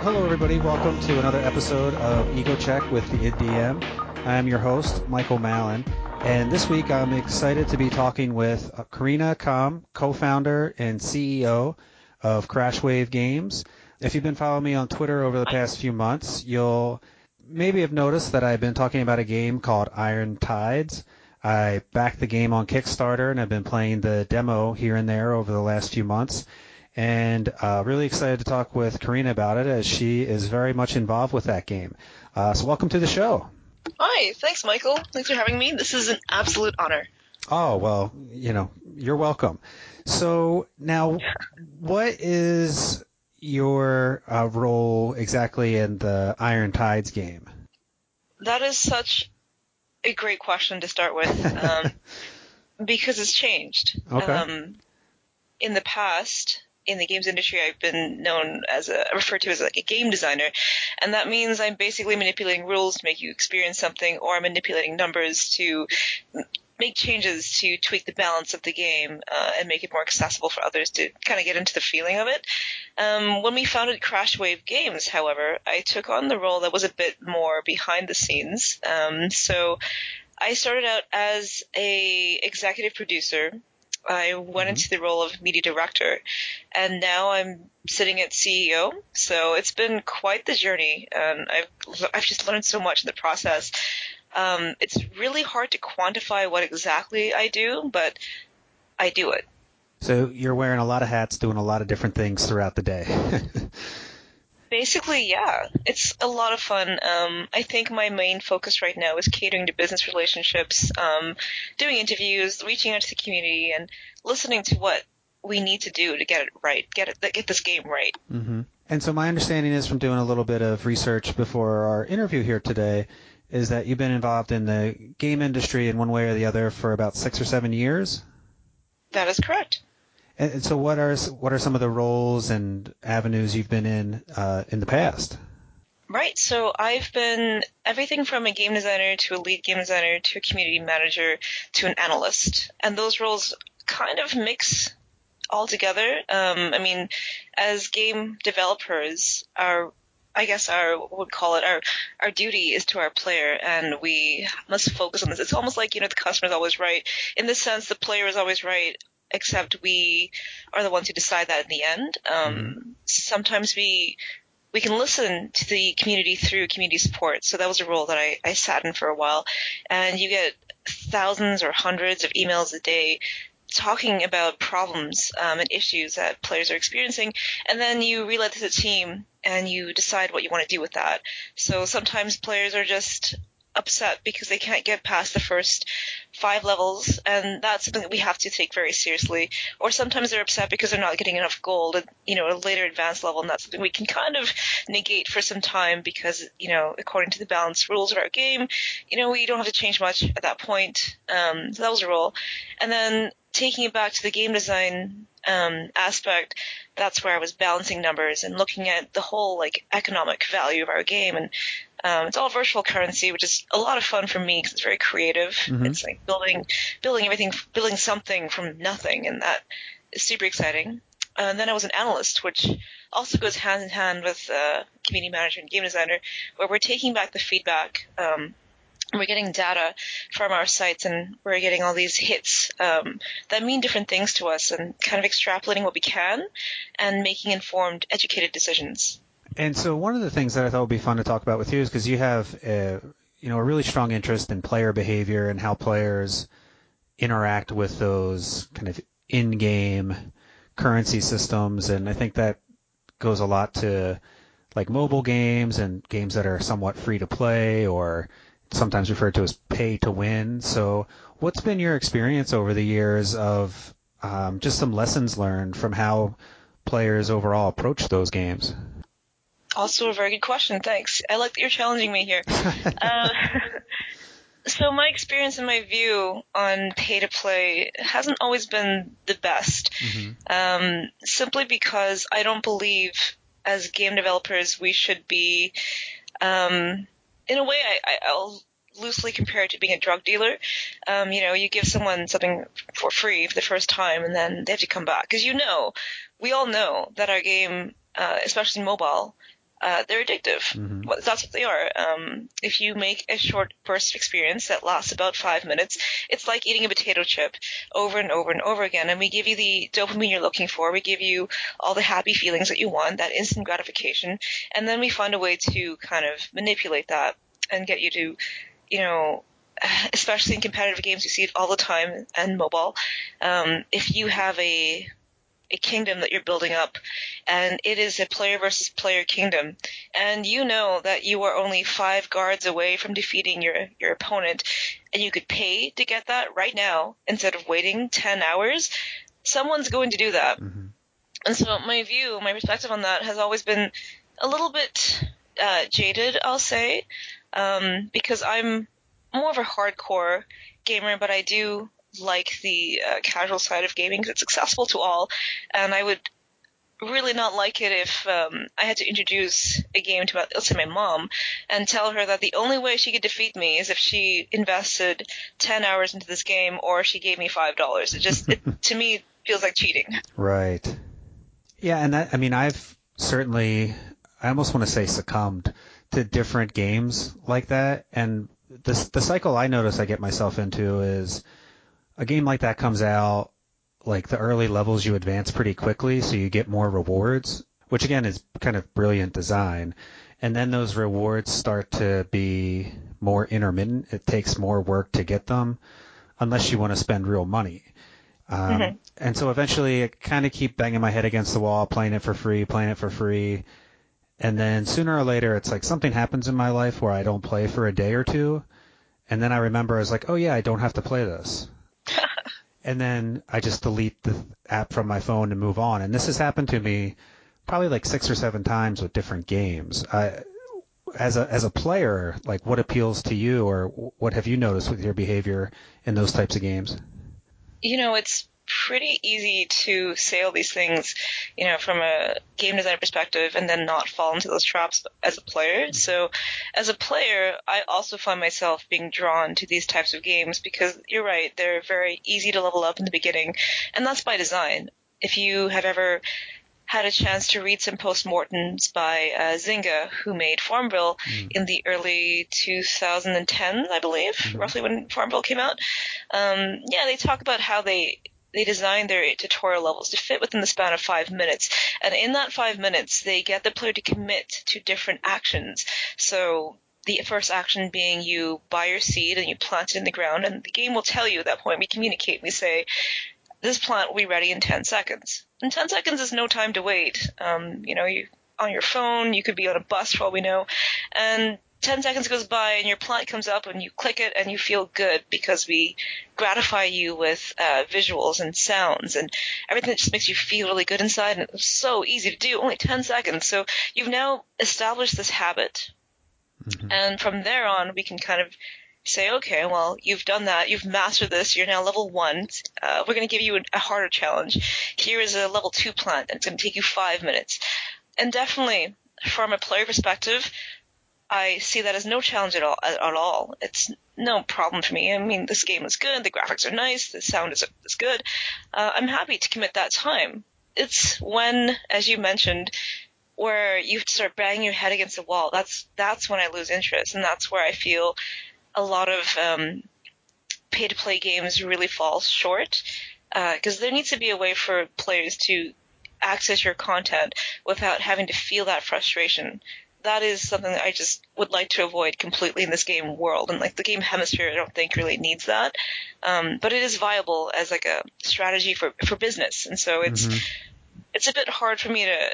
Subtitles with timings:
[0.00, 0.58] hello, everybody.
[0.58, 3.84] Welcome to another episode of Ego Check with the IDDM.
[4.26, 5.84] I'm your host, Michael Mallon,
[6.22, 11.76] and this week I'm excited to be talking with Karina Kam, co-founder and CEO
[12.22, 13.62] of Crashwave Games.
[14.00, 17.02] If you've been following me on Twitter over the past few months, you'll
[17.46, 21.04] maybe have noticed that I've been talking about a game called Iron Tides.
[21.44, 25.34] I backed the game on Kickstarter and I've been playing the demo here and there
[25.34, 26.46] over the last few months
[26.96, 30.96] and uh, really excited to talk with Karina about it as she is very much
[30.96, 31.94] involved with that game.
[32.34, 33.48] Uh, so welcome to the show.
[33.98, 34.98] Hi, thanks, Michael.
[35.12, 35.72] Thanks for having me.
[35.72, 37.06] This is an absolute honor.
[37.50, 39.58] Oh well, you know, you're welcome.
[40.04, 41.18] So now,
[41.78, 43.04] what is
[43.38, 47.48] your uh, role exactly in the Iron Tides game?
[48.40, 49.30] That is such
[50.04, 51.92] a great question to start with, um,
[52.84, 54.00] because it's changed.
[54.10, 54.32] Okay.
[54.32, 54.76] Um,
[55.58, 59.60] in the past, in the games industry, I've been known as a referred to as
[59.60, 60.50] like a game designer,
[61.00, 64.96] and that means I'm basically manipulating rules to make you experience something, or I'm manipulating
[64.96, 65.86] numbers to
[66.80, 70.48] make changes to tweak the balance of the game uh, and make it more accessible
[70.48, 72.46] for others to kind of get into the feeling of it.
[72.96, 76.92] Um, when we founded Crashwave Games, however, I took on the role that was a
[76.92, 78.80] bit more behind the scenes.
[78.84, 79.78] Um, so
[80.38, 83.52] I started out as a executive producer
[84.08, 84.68] I went mm-hmm.
[84.70, 86.18] into the role of media director,
[86.72, 88.92] and now I'm sitting at CEO.
[89.12, 93.12] So it's been quite the journey, and I've I've just learned so much in the
[93.12, 93.72] process.
[94.34, 98.18] Um, it's really hard to quantify what exactly I do, but
[98.98, 99.44] I do it.
[100.02, 102.82] So you're wearing a lot of hats, doing a lot of different things throughout the
[102.82, 103.06] day.
[104.70, 106.90] Basically, yeah, it's a lot of fun.
[106.90, 111.36] Um, I think my main focus right now is catering to business relationships, um,
[111.76, 113.90] doing interviews, reaching out to the community, and
[114.24, 115.02] listening to what
[115.42, 118.14] we need to do to get it right, get it, get this game right.
[118.32, 118.60] Mm-hmm.
[118.88, 122.42] And so my understanding is from doing a little bit of research before our interview
[122.42, 123.06] here today
[123.50, 126.70] is that you've been involved in the game industry in one way or the other
[126.70, 128.22] for about six or seven years.
[129.12, 129.82] That is correct.
[130.40, 134.22] And so, what are what are some of the roles and avenues you've been in
[134.34, 135.36] uh, in the past?
[136.08, 136.36] Right.
[136.38, 140.40] So I've been everything from a game designer to a lead game designer to a
[140.40, 141.36] community manager
[141.74, 144.94] to an analyst, and those roles kind of mix
[145.50, 146.20] all together.
[146.30, 147.10] Um, I mean,
[147.54, 149.92] as game developers, our
[150.34, 151.82] I guess our what would call it our
[152.18, 155.38] our duty is to our player, and we must focus on this.
[155.38, 157.06] It's almost like you know the customer is always right.
[157.36, 158.96] In this sense, the player is always right
[159.30, 160.30] except we
[160.72, 162.18] are the ones who decide that in the end.
[162.30, 162.90] Um, mm-hmm.
[163.04, 164.16] Sometimes we
[164.72, 167.44] we can listen to the community through community support.
[167.44, 169.44] So that was a role that I, I sat in for a while,
[169.88, 170.54] and you get
[170.86, 173.18] thousands or hundreds of emails a day
[173.72, 177.32] talking about problems um, and issues that players are experiencing,
[177.68, 180.80] and then you relay to the team and you decide what you want to do
[180.80, 181.20] with that.
[181.56, 183.36] So sometimes players are just
[183.74, 185.88] upset because they can't get past the first
[186.32, 189.50] five levels, and that's something that we have to take very seriously.
[189.78, 192.84] Or sometimes they're upset because they're not getting enough gold at you know a later
[192.84, 194.52] advanced level, and that's something we can kind of
[194.88, 198.68] negate for some time because you know according to the balance rules of our game,
[199.08, 201.16] you know we don't have to change much at that point.
[201.28, 202.34] Um, so that was a rule,
[202.80, 206.54] and then taking it back to the game design um, aspect,
[206.96, 210.88] that's where I was balancing numbers and looking at the whole like economic value of
[210.88, 211.50] our game and
[212.04, 214.82] um, it's all virtual currency, which is a lot of fun for me because it's
[214.82, 215.50] very creative.
[215.50, 215.86] Mm-hmm.
[215.86, 216.64] It's like building,
[217.02, 219.60] building everything, building something from nothing, and that
[220.12, 221.00] is super exciting.
[221.36, 222.66] And then I was an analyst, which
[223.12, 226.18] also goes hand in hand with uh, community manager and game designer,
[226.56, 228.08] where we're taking back the feedback.
[228.18, 228.54] Um,
[229.12, 229.94] we're getting data
[230.32, 233.18] from our sites and we're getting all these hits um,
[233.48, 236.42] that mean different things to us and kind of extrapolating what we can
[236.98, 239.20] and making informed, educated decisions.
[239.60, 241.58] And so one of the things that I thought would be fun to talk about
[241.58, 242.98] with you is because you have a,
[243.40, 246.48] you know a really strong interest in player behavior and how players
[247.18, 248.98] interact with those kind of
[249.28, 250.16] in-game
[250.76, 252.60] currency systems, and I think that
[253.18, 254.18] goes a lot to
[254.74, 258.30] like mobile games and games that are somewhat free to play or
[258.72, 260.62] sometimes referred to as pay to win.
[260.62, 261.06] So,
[261.38, 266.36] what's been your experience over the years of um, just some lessons learned from how
[266.86, 268.74] players overall approach those games?
[269.76, 270.80] Also, a very good question.
[270.80, 271.22] Thanks.
[271.30, 272.42] I like that you're challenging me here.
[273.02, 273.28] uh,
[274.66, 279.92] so, my experience and my view on pay to play hasn't always been the best.
[280.00, 280.30] Mm-hmm.
[280.48, 283.12] Um, simply because I don't believe,
[283.64, 285.72] as game developers, we should be.
[286.40, 287.06] Um,
[287.48, 288.62] in a way, I, I'll
[288.98, 290.56] loosely compare it to being a drug dealer.
[291.06, 292.64] Um, you know, you give someone something
[292.94, 295.54] for free for the first time, and then they have to come back because you
[295.54, 295.92] know,
[296.40, 299.34] we all know that our game, uh, especially mobile,
[299.80, 300.62] uh, they're addictive.
[300.74, 301.06] Mhm.
[301.06, 301.90] Well, That's what they are.
[301.96, 305.98] Um, if you make a short burst of experience that lasts about five minutes,
[306.28, 307.56] it's like eating a potato chip
[307.94, 309.08] over and over and over again.
[309.10, 310.92] And we give you the dopamine you're looking for.
[310.92, 311.48] We give you
[311.78, 314.38] all the happy feelings that you want, that instant gratification,
[314.74, 317.36] and then we find a way to kind of manipulate that
[317.70, 318.36] and get you to,
[318.90, 319.44] you know,
[320.12, 322.94] especially in competitive games, you see it all the time and mobile.
[323.40, 325.08] Um, if you have a
[325.72, 326.98] a kingdom that you're building up,
[327.46, 329.76] and it is a player versus player kingdom,
[330.18, 334.62] and you know that you are only five guards away from defeating your your opponent,
[335.12, 338.90] and you could pay to get that right now instead of waiting ten hours,
[339.44, 340.60] someone's going to do that.
[340.60, 340.90] Mhm.
[341.46, 343.90] And so my view, my perspective on that has always been
[344.42, 345.22] a little bit
[345.60, 347.06] uh, jaded, I'll say,
[347.52, 348.88] um, because I'm
[349.32, 350.44] more of a hardcore
[350.84, 351.90] gamer, but I do
[352.20, 355.28] like the uh, casual side of gaming because it's accessible to all,
[355.72, 356.20] and I would
[357.02, 360.76] really not like it if um, I had to introduce a game to, let's say,
[360.76, 361.30] my mom,
[361.68, 365.26] and tell her that the only way she could defeat me is if she invested
[365.58, 368.14] ten hours into this game or she gave me five dollars.
[368.14, 370.06] It just, it, to me, feels like cheating.
[370.36, 370.96] Right.
[371.80, 373.94] Yeah, and that I mean I've certainly
[374.42, 375.72] I almost want to say succumbed
[376.12, 381.00] to different games like that and the the cycle I notice I get myself into
[381.00, 381.42] is
[382.20, 383.50] a game like that comes out
[384.04, 388.26] like the early levels you advance pretty quickly so you get more rewards, which again
[388.26, 389.94] is kind of brilliant design.
[390.42, 394.08] And then those rewards start to be more intermittent.
[394.12, 395.78] It takes more work to get them
[396.38, 397.84] unless you want to spend real money.
[398.50, 398.98] Um, Mhm.
[399.16, 402.22] And so eventually I kind of keep banging my head against the wall, playing it
[402.22, 403.64] for free, playing it for free.
[404.38, 407.42] And then sooner or later, it's like something happens in my life where I don't
[407.42, 408.62] play for a day or two.
[409.28, 411.68] And then I remember I was like, oh yeah, I don't have to play this.
[412.84, 416.02] And then I just delete the app from my phone and move on.
[416.02, 417.16] And this has happened to me
[417.66, 420.04] probably like six or seven times with different games.
[420.12, 420.42] I,
[421.18, 423.86] as a as a player, like what appeals to you, or
[424.18, 425.72] what have you noticed with your behavior
[426.04, 426.96] in those types of games?
[427.82, 428.48] you know, it's
[428.86, 431.14] pretty easy to say all these things,
[431.56, 435.38] you know, from a game designer perspective and then not fall into those traps as
[435.38, 435.92] a player.
[435.92, 436.30] So
[436.74, 440.98] as a player, I also find myself being drawn to these types of games because
[441.08, 443.54] you're right, they're very easy to level up in the beginning.
[443.94, 444.90] And that's by design.
[445.20, 446.20] If you have ever
[446.86, 451.18] had a chance to read some postmortems by uh, Zynga, who made Farmville
[451.50, 454.58] in the early 2010s, I believe, Mhm.
[454.58, 455.78] roughly when Farmville came out.
[456.32, 458.20] Um, yeah, they talk about how they
[458.52, 461.70] they designed their tutorial levels to fit within the span of five minutes,
[462.02, 465.86] and in that five minutes, they get the player to commit to different actions.
[466.16, 466.76] So.
[467.06, 470.44] The first action being you buy your seed and you plant it in the ground,
[470.44, 471.78] and the game will tell you at that point.
[471.78, 472.42] We communicate.
[472.42, 472.84] We say,
[473.62, 475.46] this plant will be ready in 10 seconds.
[475.62, 477.30] And 10 seconds is no time to wait.
[477.40, 478.26] Um, you know, you
[478.60, 480.66] on your phone, you could be on a bus for all we know,
[481.16, 484.50] and 10 seconds goes by and your plant comes up and you click it and
[484.50, 485.96] you feel good because we
[486.36, 489.30] gratify you with uh, visuals and sounds and
[489.68, 492.60] everything that just makes you feel really good inside and it's so easy to do,
[492.60, 493.46] only 10 seconds.
[493.46, 495.90] So you've now established this habit
[496.68, 496.92] Mhm.
[496.92, 498.54] and from there on, we can kind of
[499.02, 500.68] say, okay, well, you've done that.
[500.68, 501.56] You've mastered this.
[501.56, 502.48] You're now level one.
[502.82, 504.94] Uh, we're going to give you a, a harder challenge.
[504.98, 507.60] Here is a level two plant, and it's going to take you five minutes.
[508.18, 508.94] And definitely,
[509.26, 510.50] from a player perspective,
[511.30, 512.76] I see that as no challenge at all.
[512.82, 515.14] At, all, it's no problem for me.
[515.14, 516.24] I mean, this game is good.
[516.24, 517.12] The graphics are nice.
[517.12, 518.22] The sound is is good.
[518.74, 520.42] Uh, I'm happy to commit that time.
[520.74, 522.72] It's when, as you mentioned,
[523.36, 525.50] where you start banging your head against the wall.
[525.52, 528.16] That's that's when I lose interest, and that's where I feel
[528.74, 529.84] a lot of um,
[530.72, 532.82] pay to play games really fall short.
[533.32, 535.72] Because there needs to be a way for players to
[536.20, 537.34] access your content
[537.64, 539.60] without having to feel that frustration.
[540.02, 543.50] That is something that I just would like to avoid completely in this game world.
[543.50, 545.74] And like the game hemisphere, I don't think really needs that.
[546.22, 550.26] Um, but it is viable as like a strategy for for business, and so it's
[550.26, 550.42] Mhm.
[551.14, 552.32] it's a bit hard for me to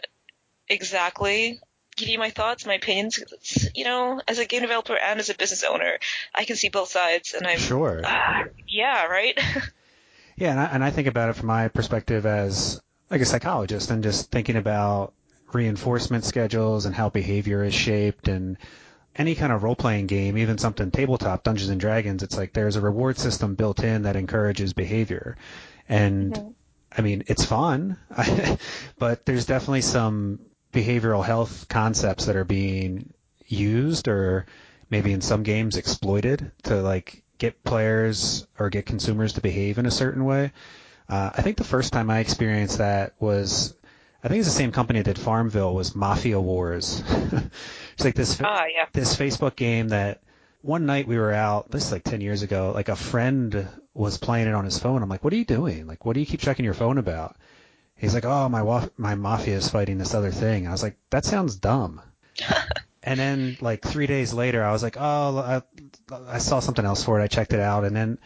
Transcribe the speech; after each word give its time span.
exactly 0.69 1.61
give 1.97 2.09
you 2.09 2.19
my 2.19 2.31
thoughts, 2.31 2.67
my 2.67 2.75
opinions. 2.75 3.19
It's, 3.19 3.69
you 3.75 3.85
know, 3.85 4.21
as 4.29 4.39
a 4.39 4.45
game 4.45 4.63
developer 4.63 4.97
and 4.97 5.19
as 5.19 5.31
a 5.31 5.35
business 5.35 5.65
owner, 5.65 5.99
I 6.35 6.45
can 6.45 6.57
see 6.57 6.69
both 6.69 6.91
sides, 6.91 7.33
and 7.35 7.47
I'm 7.47 7.59
Sure. 7.59 8.03
ah, 8.05 8.43
yeah, 8.69 9.07
right. 9.07 9.39
Yeah, 10.39 10.51
and 10.51 10.61
I, 10.61 10.65
and 10.67 10.85
I 10.85 10.91
think 10.91 11.09
about 11.09 11.31
it 11.31 11.37
from 11.37 11.47
my 11.47 11.69
perspective 11.69 12.27
as 12.27 12.79
like 13.11 13.23
a 13.23 13.25
psychologist 13.25 13.91
and 13.91 14.03
just 14.03 14.31
thinking 14.31 14.57
about 14.57 15.15
reinforcement 15.53 16.25
schedules 16.25 16.87
and 16.87 16.95
how 16.95 17.09
behavior 17.09 17.65
is 17.65 17.75
shaped 17.75 18.29
and 18.29 18.57
any 19.17 19.35
kind 19.35 19.53
of 19.53 19.63
role 19.63 19.77
playing 19.77 20.07
game, 20.07 20.37
even 20.37 20.59
something 20.59 20.91
tabletop, 20.91 21.43
Dungeons 21.43 21.71
and 21.71 21.81
Dragons, 21.81 22.23
it's 22.23 22.37
like 22.37 22.53
there's 22.53 22.77
a 22.77 22.81
reward 22.81 23.19
system 23.19 23.55
built 23.55 23.83
in 23.83 24.03
that 24.03 24.17
encourages 24.17 24.73
behavior. 24.73 25.37
And 25.89 26.35
Mhm. 26.35 26.55
I 26.97 27.03
mean, 27.03 27.25
it's 27.27 27.45
fun, 27.45 27.97
but 28.99 29.25
there's 29.27 29.47
definitely 29.47 29.83
some 29.83 30.41
behavioral 30.73 31.25
health 31.25 31.67
concepts 31.69 32.27
that 32.27 32.37
are 32.37 32.45
being 32.45 33.13
used 33.47 34.09
or 34.09 34.47
maybe 34.91 35.13
in 35.13 35.21
some 35.21 35.43
games 35.43 35.77
exploited 35.77 36.51
to 36.65 36.77
like 36.83 37.23
get 37.39 37.63
players 37.65 38.47
or 38.59 38.71
get 38.71 38.87
consumers 38.87 39.35
to 39.35 39.41
behave 39.41 39.79
in 39.79 39.87
a 39.87 39.91
certain 39.91 40.25
way. 40.25 40.53
Uh, 41.09 41.31
I 41.35 41.43
think 41.43 41.57
the 41.57 41.65
first 41.65 41.93
time 41.93 42.11
I 42.11 42.19
experienced 42.19 42.79
that 42.79 43.15
was 43.21 43.75
I 44.25 44.29
think 44.29 44.41
it's 44.41 44.49
the 44.49 44.55
same 44.55 44.73
company 44.73 45.01
that 45.01 45.15
did 45.15 45.19
Farmville 45.23 45.75
was 45.75 45.95
Mafia 45.95 46.41
Wars. 46.41 47.03
it's 47.93 48.05
like 48.05 48.15
this 48.15 48.41
Ah, 48.43 48.65
yeah. 48.75 48.87
this 48.93 49.17
Facebook 49.17 49.57
game 49.57 49.89
that 49.89 50.23
one 50.63 50.87
night 50.87 51.07
we 51.07 51.17
were 51.17 51.33
out, 51.33 51.71
this 51.71 51.87
is 51.87 51.93
like 51.93 52.03
10 52.03 52.21
years 52.21 52.43
ago, 52.43 52.73
like 52.75 52.89
a 52.89 52.97
friend 52.97 53.69
was 53.95 54.19
playing 54.19 54.49
it 54.49 54.55
on 54.55 54.65
his 54.65 54.79
phone. 54.79 55.03
I'm 55.03 55.09
like, 55.09 55.23
what 55.23 55.33
are 55.33 55.37
you 55.37 55.45
doing? 55.45 55.87
Like, 55.87 56.05
what 56.05 56.15
do 56.15 56.21
you 56.21 56.27
keep 56.27 56.41
checking 56.41 56.65
your 56.65 56.75
phone 56.75 56.99
about? 56.99 57.37
He's 57.95 58.15
like, 58.15 58.25
oh, 58.25 58.49
my 58.49 58.63
wa- 58.63 58.89
my 58.97 59.15
mafia 59.15 59.57
is 59.57 59.71
fighting 59.71 59.97
this 59.99 60.15
other 60.15 60.31
thing. 60.33 60.67
I 60.67 60.73
was 60.73 60.83
like, 60.83 60.97
that 61.11 61.25
sounds 61.25 61.57
dumb. 61.57 62.03
and 63.03 63.19
then 63.21 63.57
like 63.61 63.83
three 63.83 64.07
days 64.07 64.35
later, 64.35 64.63
I 64.65 64.73
was 64.73 64.83
like, 64.83 64.97
oh, 64.99 65.39
I, 65.39 65.63
I 66.27 66.39
saw 66.39 66.61
something 66.61 66.85
else 66.85 67.05
for 67.05 67.19
it. 67.21 67.23
I 67.23 67.29
checked 67.29 67.53
it 67.53 67.61
out. 67.61 67.85
And 67.85 67.95
then 67.95 68.19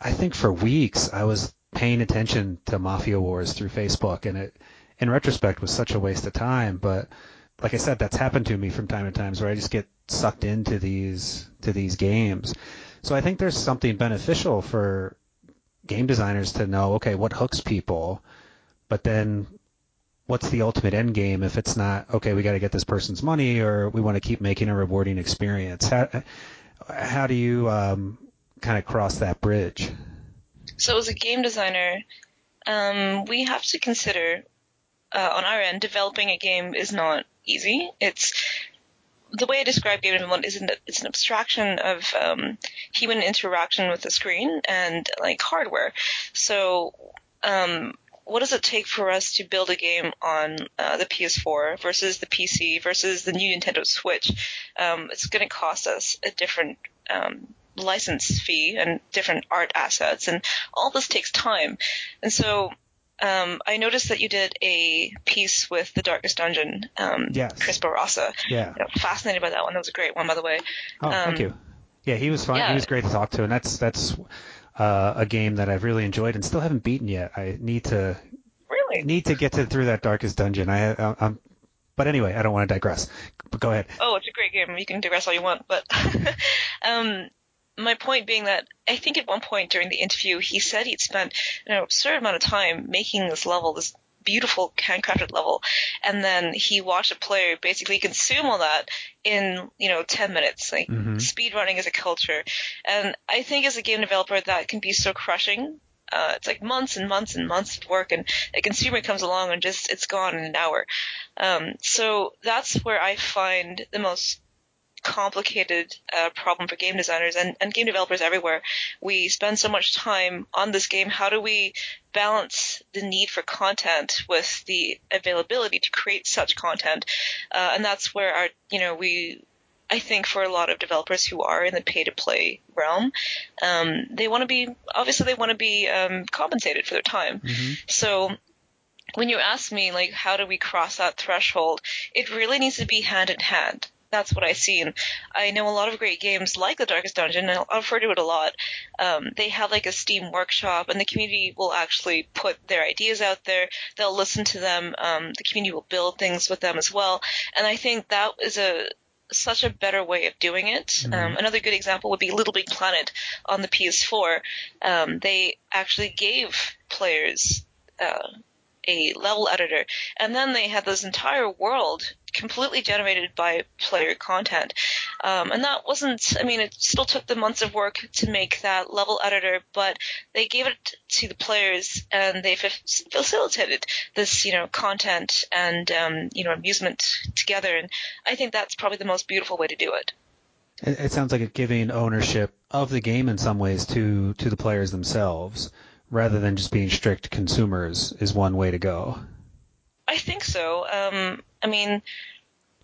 I 0.00 0.12
think 0.12 0.34
for 0.34 0.52
weeks 0.52 1.12
I 1.12 1.24
was 1.24 1.52
paying 1.74 2.00
attention 2.02 2.58
to 2.66 2.78
Mafia 2.78 3.20
Wars 3.20 3.52
through 3.52 3.68
Facebook. 3.68 4.24
And 4.26 4.38
it, 4.38 4.56
in 5.00 5.10
retrospect, 5.10 5.60
was 5.60 5.70
such 5.70 5.94
a 5.94 6.00
waste 6.00 6.26
of 6.26 6.32
time. 6.32 6.76
But 6.76 7.08
like 7.62 7.74
I 7.74 7.78
said, 7.78 7.98
that's 7.98 8.16
happened 8.16 8.46
to 8.46 8.56
me 8.56 8.70
from 8.70 8.86
time 8.86 9.06
to 9.06 9.12
time 9.12 9.34
where 9.34 9.50
I 9.50 9.54
just 9.54 9.70
get 9.70 9.88
sucked 10.08 10.44
into 10.44 10.78
these 10.78 11.48
to 11.62 11.72
these 11.72 11.96
games. 11.96 12.54
So 13.02 13.14
I 13.14 13.20
think 13.20 13.38
there's 13.38 13.56
something 13.56 13.96
beneficial 13.96 14.62
for 14.62 15.16
game 15.86 16.06
designers 16.06 16.52
to 16.54 16.66
know, 16.66 16.94
okay, 16.94 17.14
what 17.14 17.32
hooks 17.32 17.60
people, 17.60 18.22
but 18.88 19.02
then 19.02 19.46
what's 20.26 20.48
the 20.50 20.62
ultimate 20.62 20.94
end 20.94 21.12
game 21.12 21.42
if 21.42 21.58
it's 21.58 21.76
not 21.76 22.08
okay, 22.14 22.34
we 22.34 22.42
got 22.42 22.52
to 22.52 22.60
get 22.60 22.70
this 22.70 22.84
person's 22.84 23.22
money 23.22 23.60
or 23.60 23.88
we 23.88 24.00
want 24.00 24.16
to 24.16 24.20
keep 24.20 24.40
making 24.40 24.68
a 24.68 24.74
rewarding 24.74 25.18
experience. 25.18 25.88
How 25.88 26.08
how 26.88 27.26
do 27.26 27.34
you 27.34 27.68
um, 27.68 28.18
kind 28.60 28.78
of 28.78 28.84
cross 28.84 29.18
that 29.18 29.40
bridge? 29.40 29.90
So 30.76 30.96
as 30.98 31.08
a 31.08 31.14
game 31.14 31.42
designer, 31.42 31.98
um, 32.66 33.24
we 33.26 33.44
have 33.44 33.62
to 33.64 33.78
consider 33.78 34.44
uh, 35.12 35.30
on 35.34 35.44
our 35.44 35.60
end, 35.60 35.80
developing 35.80 36.30
a 36.30 36.38
game 36.38 36.74
is 36.74 36.92
not 36.92 37.24
easy. 37.44 37.90
It's 38.00 38.32
the 39.32 39.46
way 39.46 39.60
I 39.60 39.64
describe 39.64 40.02
game 40.02 40.14
development 40.14 40.44
is 40.44 40.58
that 40.58 40.78
it's 40.86 41.00
an 41.00 41.06
abstraction 41.06 41.78
of 41.78 42.12
um, 42.20 42.58
human 42.92 43.22
interaction 43.22 43.90
with 43.90 44.02
the 44.02 44.10
screen 44.10 44.60
and 44.68 45.08
like 45.20 45.40
hardware. 45.40 45.92
So, 46.32 46.94
um, 47.42 47.94
what 48.24 48.40
does 48.40 48.52
it 48.52 48.62
take 48.62 48.86
for 48.86 49.10
us 49.10 49.34
to 49.34 49.44
build 49.44 49.70
a 49.70 49.76
game 49.76 50.12
on 50.22 50.56
uh, 50.78 50.96
the 50.96 51.06
PS4 51.06 51.80
versus 51.80 52.18
the 52.18 52.26
PC 52.26 52.80
versus 52.80 53.24
the 53.24 53.32
new 53.32 53.56
Nintendo 53.56 53.84
Switch? 53.84 54.30
Um, 54.78 55.08
it's 55.10 55.26
going 55.26 55.42
to 55.42 55.48
cost 55.48 55.86
us 55.86 56.16
a 56.24 56.30
different 56.30 56.78
um, 57.08 57.54
license 57.76 58.40
fee 58.40 58.76
and 58.76 59.00
different 59.12 59.46
art 59.50 59.72
assets, 59.74 60.28
and 60.28 60.44
all 60.72 60.90
this 60.90 61.08
takes 61.08 61.32
time. 61.32 61.76
And 62.22 62.32
so 62.32 62.70
um, 63.22 63.60
I 63.66 63.76
noticed 63.76 64.08
that 64.08 64.20
you 64.20 64.28
did 64.28 64.54
a 64.62 65.12
piece 65.24 65.70
with 65.70 65.92
the 65.94 66.02
Darkest 66.02 66.36
Dungeon, 66.36 66.88
um, 66.96 67.28
yes. 67.32 67.52
Chris 67.60 67.78
Bourassa. 67.78 68.32
Yeah. 68.48 68.72
You 68.76 68.84
know, 68.84 68.88
fascinated 68.96 69.42
by 69.42 69.50
that 69.50 69.62
one. 69.62 69.74
That 69.74 69.80
was 69.80 69.88
a 69.88 69.92
great 69.92 70.16
one, 70.16 70.26
by 70.26 70.34
the 70.34 70.42
way. 70.42 70.58
Oh, 71.02 71.08
um, 71.08 71.12
thank 71.12 71.38
you. 71.40 71.54
Yeah, 72.04 72.16
he 72.16 72.30
was 72.30 72.44
fun. 72.44 72.56
Yeah. 72.56 72.68
He 72.68 72.74
was 72.74 72.86
great 72.86 73.04
to 73.04 73.10
talk 73.10 73.30
to, 73.30 73.42
and 73.42 73.52
that's 73.52 73.76
that's 73.76 74.16
uh, 74.78 75.14
a 75.16 75.26
game 75.26 75.56
that 75.56 75.68
I've 75.68 75.84
really 75.84 76.04
enjoyed 76.04 76.34
and 76.34 76.44
still 76.44 76.60
haven't 76.60 76.82
beaten 76.82 77.08
yet. 77.08 77.32
I 77.36 77.58
need 77.60 77.84
to 77.84 78.16
really 78.70 79.02
need 79.02 79.26
to 79.26 79.34
get 79.34 79.52
to 79.52 79.66
through 79.66 79.86
that 79.86 80.00
Darkest 80.00 80.36
Dungeon. 80.36 80.70
I, 80.70 80.92
I 80.92 81.16
I'm 81.20 81.38
but 82.00 82.06
anyway, 82.06 82.32
I 82.32 82.40
don't 82.40 82.54
want 82.54 82.66
to 82.66 82.74
digress. 82.74 83.08
But 83.50 83.60
go 83.60 83.70
ahead. 83.70 83.84
Oh, 84.00 84.16
it's 84.16 84.26
a 84.26 84.32
great 84.32 84.54
game. 84.54 84.74
You 84.78 84.86
can 84.86 85.02
digress 85.02 85.26
all 85.26 85.34
you 85.34 85.42
want, 85.42 85.66
but 85.68 85.84
um, 86.82 87.28
my 87.82 87.94
point 87.94 88.26
being 88.26 88.44
that 88.44 88.68
I 88.88 88.96
think 88.96 89.18
at 89.18 89.26
one 89.26 89.40
point 89.40 89.70
during 89.70 89.88
the 89.88 90.00
interview 90.00 90.38
he 90.38 90.60
said 90.60 90.86
he'd 90.86 91.00
spent 91.00 91.34
you 91.66 91.74
know, 91.74 91.84
a 91.84 91.90
certain 91.90 92.20
amount 92.20 92.36
of 92.36 92.42
time 92.42 92.86
making 92.88 93.28
this 93.28 93.46
level, 93.46 93.72
this 93.72 93.94
beautiful 94.24 94.72
handcrafted 94.76 95.32
level, 95.32 95.62
and 96.04 96.22
then 96.22 96.52
he 96.52 96.80
watched 96.80 97.12
a 97.12 97.16
player 97.16 97.56
basically 97.60 97.98
consume 97.98 98.46
all 98.46 98.58
that 98.58 98.88
in 99.24 99.70
you 99.78 99.88
know 99.88 100.02
10 100.02 100.32
minutes. 100.32 100.72
Like 100.72 100.88
mm-hmm. 100.88 101.18
speed 101.18 101.54
running 101.54 101.76
is 101.76 101.86
a 101.86 101.90
culture, 101.90 102.42
and 102.84 103.14
I 103.28 103.42
think 103.42 103.66
as 103.66 103.76
a 103.76 103.82
game 103.82 104.00
developer 104.00 104.40
that 104.40 104.68
can 104.68 104.80
be 104.80 104.92
so 104.92 105.12
crushing. 105.12 105.80
Uh, 106.12 106.32
it's 106.34 106.48
like 106.48 106.60
months 106.60 106.96
and 106.96 107.08
months 107.08 107.36
and 107.36 107.46
months 107.46 107.78
of 107.78 107.88
work, 107.88 108.10
and 108.10 108.28
a 108.52 108.60
consumer 108.60 109.00
comes 109.00 109.22
along 109.22 109.52
and 109.52 109.62
just 109.62 109.90
it's 109.92 110.06
gone 110.06 110.36
in 110.36 110.42
an 110.42 110.56
hour. 110.56 110.84
Um, 111.36 111.74
so 111.82 112.32
that's 112.42 112.74
where 112.84 113.00
I 113.00 113.14
find 113.14 113.86
the 113.92 114.00
most 114.00 114.40
complicated 115.10 115.96
uh, 116.16 116.30
problem 116.36 116.68
for 116.68 116.76
game 116.76 116.96
designers 116.96 117.34
and, 117.34 117.56
and 117.60 117.74
game 117.74 117.86
developers 117.86 118.20
everywhere. 118.20 118.62
We 119.00 119.28
spend 119.28 119.58
so 119.58 119.68
much 119.68 119.92
time 119.92 120.46
on 120.54 120.70
this 120.70 120.86
game. 120.86 121.08
How 121.08 121.30
do 121.30 121.40
we 121.40 121.74
balance 122.12 122.80
the 122.92 123.02
need 123.02 123.28
for 123.28 123.42
content 123.42 124.22
with 124.28 124.64
the 124.66 125.00
availability 125.10 125.80
to 125.80 125.90
create 125.90 126.28
such 126.28 126.54
content? 126.54 127.06
Uh, 127.50 127.72
and 127.74 127.84
that's 127.84 128.14
where 128.14 128.32
our, 128.32 128.48
you 128.70 128.78
know, 128.78 128.94
we, 128.94 129.42
I 129.90 129.98
think 129.98 130.28
for 130.28 130.44
a 130.44 130.52
lot 130.52 130.70
of 130.70 130.78
developers 130.78 131.26
who 131.26 131.42
are 131.42 131.64
in 131.64 131.74
the 131.74 131.80
pay 131.80 132.04
to 132.04 132.12
play 132.12 132.60
realm, 132.76 133.10
um, 133.60 134.06
they 134.12 134.28
want 134.28 134.42
to 134.42 134.46
be, 134.46 134.68
obviously 134.94 135.26
they 135.26 135.34
want 135.34 135.50
to 135.50 135.56
be 135.56 135.88
um, 135.88 136.24
compensated 136.26 136.86
for 136.86 136.94
their 136.94 137.02
time. 137.02 137.40
Mm-hmm. 137.40 137.72
So 137.88 138.30
when 139.14 139.28
you 139.28 139.38
ask 139.38 139.72
me 139.72 139.90
like 139.90 140.12
how 140.12 140.36
do 140.36 140.46
we 140.46 140.56
cross 140.56 140.98
that 140.98 141.16
threshold, 141.16 141.80
it 142.14 142.32
really 142.32 142.60
needs 142.60 142.76
to 142.76 142.86
be 142.86 143.00
hand 143.00 143.30
in 143.30 143.40
hand 143.40 143.88
that's 144.10 144.34
what 144.34 144.44
I 144.44 144.52
see. 144.52 144.80
And 144.80 144.94
I 145.34 145.50
know 145.50 145.68
a 145.68 145.70
lot 145.70 145.92
of 145.92 145.98
great 145.98 146.20
games 146.20 146.56
like 146.56 146.78
The 146.78 146.86
Darkest 146.86 147.16
Dungeon, 147.16 147.48
and 147.48 147.58
I'll 147.70 147.80
refer 147.80 148.00
to 148.00 148.10
it 148.10 148.18
a 148.18 148.24
lot. 148.24 148.52
Um, 148.98 149.30
they 149.36 149.48
have 149.50 149.70
like 149.70 149.86
a 149.86 149.92
Steam 149.92 150.32
workshop, 150.32 150.88
and 150.88 151.00
the 151.00 151.04
community 151.04 151.54
will 151.56 151.72
actually 151.72 152.28
put 152.34 152.56
their 152.68 152.84
ideas 152.84 153.20
out 153.20 153.44
there. 153.44 153.68
They'll 153.96 154.16
listen 154.16 154.44
to 154.46 154.60
them. 154.60 154.94
Um, 154.98 155.32
the 155.36 155.44
community 155.44 155.72
will 155.72 155.86
build 155.88 156.18
things 156.18 156.48
with 156.48 156.60
them 156.60 156.76
as 156.76 156.92
well. 156.92 157.20
And 157.56 157.66
I 157.66 157.76
think 157.76 158.08
that 158.08 158.32
is 158.42 158.58
a 158.58 158.88
such 159.32 159.62
a 159.62 159.70
better 159.70 160.02
way 160.02 160.26
of 160.26 160.38
doing 160.38 160.68
it. 160.68 160.88
Mm-hmm. 160.88 161.14
Um, 161.14 161.36
another 161.36 161.60
good 161.60 161.74
example 161.74 162.10
would 162.10 162.20
be 162.20 162.30
Little 162.30 162.52
Big 162.52 162.66
Planet 162.66 163.12
on 163.46 163.62
the 163.62 163.68
PS4. 163.68 164.40
Um, 164.82 165.18
they 165.20 165.58
actually 165.72 166.10
gave 166.10 166.74
players 166.88 167.64
uh, 168.00 168.28
a 168.88 169.12
level 169.14 169.48
editor, 169.48 169.84
and 170.16 170.34
then 170.34 170.52
they 170.52 170.68
had 170.68 170.84
this 170.84 171.04
entire 171.04 171.48
world 171.48 172.14
completely 172.32 172.82
generated 172.82 173.30
by 173.36 173.64
player 173.78 174.14
content. 174.14 174.74
Um, 175.22 175.52
and 175.52 175.64
that 175.64 175.86
wasn't, 175.86 176.34
I 176.38 176.44
mean, 176.44 176.60
it 176.60 176.74
still 176.74 177.04
took 177.04 177.26
the 177.26 177.36
months 177.36 177.62
of 177.62 177.74
work 177.74 178.08
to 178.14 178.30
make 178.30 178.60
that 178.62 178.92
level 178.92 179.20
editor, 179.22 179.60
but 179.72 179.98
they 180.34 180.46
gave 180.46 180.66
it 180.66 180.94
to 181.08 181.28
the 181.28 181.34
players 181.34 182.04
and 182.10 182.42
they 182.42 182.54
f- 182.54 182.82
facilitated 183.12 183.86
this, 184.14 184.44
you 184.44 184.52
know, 184.52 184.66
content 184.66 185.44
and, 185.52 185.90
um, 185.90 186.28
you 186.32 186.44
know, 186.44 186.52
amusement 186.52 187.18
together. 187.34 187.76
And 187.76 187.90
I 188.26 188.34
think 188.34 188.52
that's 188.52 188.74
probably 188.74 188.98
the 188.98 189.04
most 189.04 189.28
beautiful 189.28 189.56
way 189.56 189.66
to 189.66 189.76
do 189.76 189.94
it. 189.94 190.12
It, 190.82 191.00
it 191.00 191.12
sounds 191.12 191.32
like 191.32 191.40
it 191.40 191.54
giving 191.54 191.90
ownership 191.90 192.52
of 192.70 192.90
the 192.90 193.00
game 193.00 193.28
in 193.28 193.38
some 193.38 193.58
ways 193.58 193.86
to, 193.86 194.34
to 194.34 194.50
the 194.50 194.56
players 194.56 194.90
themselves 194.90 195.70
rather 196.10 196.40
than 196.40 196.56
just 196.56 196.72
being 196.72 196.90
strict 196.90 197.30
consumers 197.30 198.12
is 198.18 198.34
one 198.34 198.56
way 198.56 198.70
to 198.70 198.78
go. 198.78 199.18
I 200.08 200.16
think 200.16 200.42
so. 200.42 200.86
Um, 200.90 201.42
I 201.62 201.66
mean, 201.66 202.02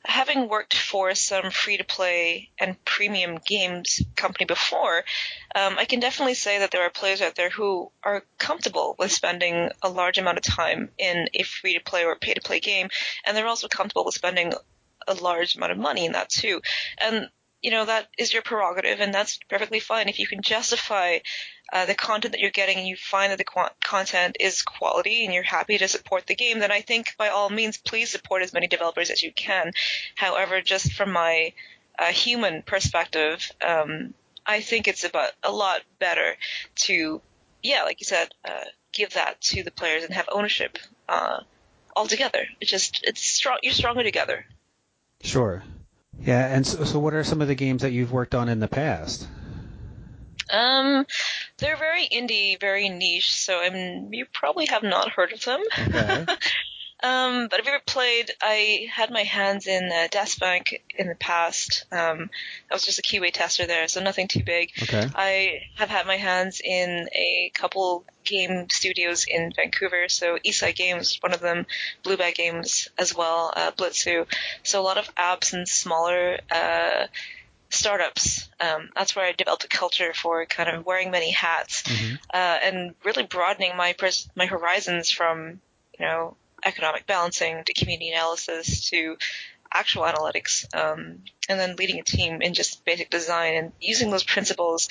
having 0.04 0.48
worked 0.48 0.76
for 0.76 1.14
some 1.14 1.50
free 1.50 1.76
to 1.76 1.84
play 1.84 2.50
and 2.60 2.82
premium 2.84 3.38
games 3.44 4.00
company 4.14 4.44
before, 4.44 5.04
um, 5.54 5.76
I 5.78 5.84
can 5.84 6.00
definitely 6.00 6.34
say 6.34 6.60
that 6.60 6.70
there 6.70 6.82
are 6.82 6.90
players 6.90 7.20
out 7.20 7.34
there 7.34 7.50
who 7.50 7.90
are 8.02 8.22
comfortable 8.38 8.94
with 8.98 9.12
spending 9.12 9.70
a 9.82 9.88
large 9.88 10.18
amount 10.18 10.38
of 10.38 10.44
time 10.44 10.90
in 10.98 11.28
a 11.34 11.42
free 11.42 11.74
to 11.74 11.80
play 11.80 12.04
or 12.04 12.16
pay 12.16 12.34
to 12.34 12.40
play 12.40 12.60
game, 12.60 12.88
and 13.24 13.36
they're 13.36 13.46
also 13.48 13.68
comfortable 13.68 14.04
with 14.04 14.14
spending 14.14 14.52
a 15.08 15.14
large 15.14 15.56
amount 15.56 15.72
of 15.72 15.78
money 15.78 16.06
in 16.06 16.12
that 16.12 16.28
too. 16.28 16.60
And 17.02 17.28
you 17.62 17.70
know 17.70 17.84
that 17.84 18.08
is 18.18 18.32
your 18.32 18.42
prerogative, 18.42 19.00
and 19.00 19.12
that's 19.12 19.38
perfectly 19.48 19.80
fine 19.80 20.08
if 20.08 20.18
you 20.18 20.26
can 20.26 20.42
justify 20.42 21.18
uh, 21.72 21.86
the 21.86 21.94
content 21.94 22.32
that 22.32 22.40
you're 22.40 22.50
getting 22.50 22.78
and 22.78 22.86
you 22.86 22.96
find 22.96 23.32
that 23.32 23.38
the 23.38 23.44
qu- 23.44 23.68
content 23.84 24.36
is 24.38 24.62
quality 24.62 25.24
and 25.24 25.34
you're 25.34 25.42
happy 25.42 25.78
to 25.78 25.88
support 25.88 26.26
the 26.26 26.34
game, 26.34 26.60
then 26.60 26.70
I 26.70 26.80
think 26.80 27.14
by 27.18 27.28
all 27.28 27.50
means, 27.50 27.76
please 27.76 28.10
support 28.10 28.42
as 28.42 28.52
many 28.52 28.66
developers 28.68 29.10
as 29.10 29.22
you 29.22 29.32
can. 29.32 29.72
However, 30.14 30.60
just 30.60 30.92
from 30.92 31.10
my 31.12 31.52
uh, 31.98 32.06
human 32.06 32.62
perspective, 32.62 33.50
um, 33.66 34.14
I 34.44 34.60
think 34.60 34.86
it's 34.86 35.04
about 35.04 35.30
a 35.42 35.50
lot 35.50 35.82
better 35.98 36.36
to, 36.76 37.20
yeah, 37.62 37.82
like 37.82 38.00
you 38.00 38.04
said, 38.04 38.28
uh, 38.44 38.64
give 38.92 39.14
that 39.14 39.40
to 39.40 39.62
the 39.62 39.70
players 39.70 40.04
and 40.04 40.14
have 40.14 40.28
ownership 40.30 40.78
uh, 41.08 41.40
altogether. 41.96 42.46
It's 42.60 42.70
just 42.70 43.00
it's 43.02 43.20
strong. 43.20 43.58
You're 43.62 43.72
stronger 43.72 44.04
together. 44.04 44.46
Sure. 45.22 45.64
Yeah, 46.20 46.46
and 46.46 46.66
so, 46.66 46.84
so 46.84 46.98
what 46.98 47.12
are 47.14 47.24
some 47.24 47.42
of 47.42 47.48
the 47.48 47.54
games 47.54 47.82
that 47.82 47.90
you've 47.90 48.12
worked 48.12 48.34
on 48.34 48.48
in 48.48 48.60
the 48.60 48.68
past? 48.68 49.26
Um, 50.50 51.06
they're 51.58 51.76
very 51.76 52.06
indie, 52.06 52.58
very 52.60 52.88
niche, 52.88 53.34
so 53.34 53.60
I'm, 53.60 54.12
you 54.12 54.26
probably 54.32 54.66
have 54.66 54.82
not 54.82 55.10
heard 55.10 55.32
of 55.32 55.44
them. 55.44 55.62
Okay. 55.78 56.26
Um, 57.02 57.48
but 57.48 57.60
I've 57.60 57.66
ever 57.66 57.82
played. 57.86 58.30
I 58.40 58.88
had 58.90 59.10
my 59.10 59.22
hands 59.22 59.66
in 59.66 59.84
uh, 59.84 60.08
DeathSpank 60.10 60.80
in 60.96 61.08
the 61.08 61.14
past. 61.14 61.84
Um, 61.92 62.30
I 62.70 62.74
was 62.74 62.84
just 62.84 62.98
a 62.98 63.02
QA 63.02 63.32
tester 63.32 63.66
there, 63.66 63.86
so 63.86 64.02
nothing 64.02 64.28
too 64.28 64.42
big. 64.42 64.70
Okay. 64.82 65.06
I 65.14 65.60
have 65.74 65.90
had 65.90 66.06
my 66.06 66.16
hands 66.16 66.60
in 66.64 67.08
a 67.14 67.50
couple 67.54 68.04
game 68.24 68.68
studios 68.70 69.26
in 69.28 69.52
Vancouver. 69.54 70.08
So 70.08 70.38
Eastside 70.44 70.74
Games, 70.74 71.18
one 71.20 71.34
of 71.34 71.40
them, 71.40 71.66
Blue 72.02 72.16
Bag 72.16 72.34
Games 72.34 72.88
as 72.98 73.14
well, 73.14 73.52
uh, 73.54 73.72
Blitzu. 73.72 74.26
So 74.62 74.80
a 74.80 74.82
lot 74.82 74.98
of 74.98 75.14
apps 75.16 75.52
and 75.52 75.68
smaller 75.68 76.38
uh, 76.50 77.06
startups. 77.70 78.48
Um, 78.60 78.90
that's 78.94 79.14
where 79.16 79.26
I 79.26 79.32
developed 79.32 79.64
a 79.64 79.68
culture 79.68 80.12
for 80.14 80.44
kind 80.46 80.68
of 80.68 80.86
wearing 80.86 81.10
many 81.10 81.30
hats 81.30 81.82
Mm-hmm. 81.82 82.14
uh, 82.32 82.58
and 82.62 82.94
really 83.04 83.24
broadening 83.24 83.76
my 83.76 83.92
pers- 83.92 84.28
my 84.34 84.46
horizons 84.46 85.10
from 85.10 85.60
you 85.98 86.06
know 86.06 86.36
economic 86.64 87.06
balancing 87.06 87.62
to 87.64 87.72
community 87.74 88.10
analysis 88.10 88.90
to 88.90 89.16
actual 89.72 90.04
analytics, 90.04 90.64
um, 90.74 91.18
and 91.48 91.60
then 91.60 91.76
leading 91.76 91.98
a 91.98 92.02
team 92.02 92.40
in 92.42 92.54
just 92.54 92.84
basic 92.84 93.10
design 93.10 93.54
and 93.54 93.72
using 93.80 94.10
those 94.10 94.24
principles. 94.24 94.88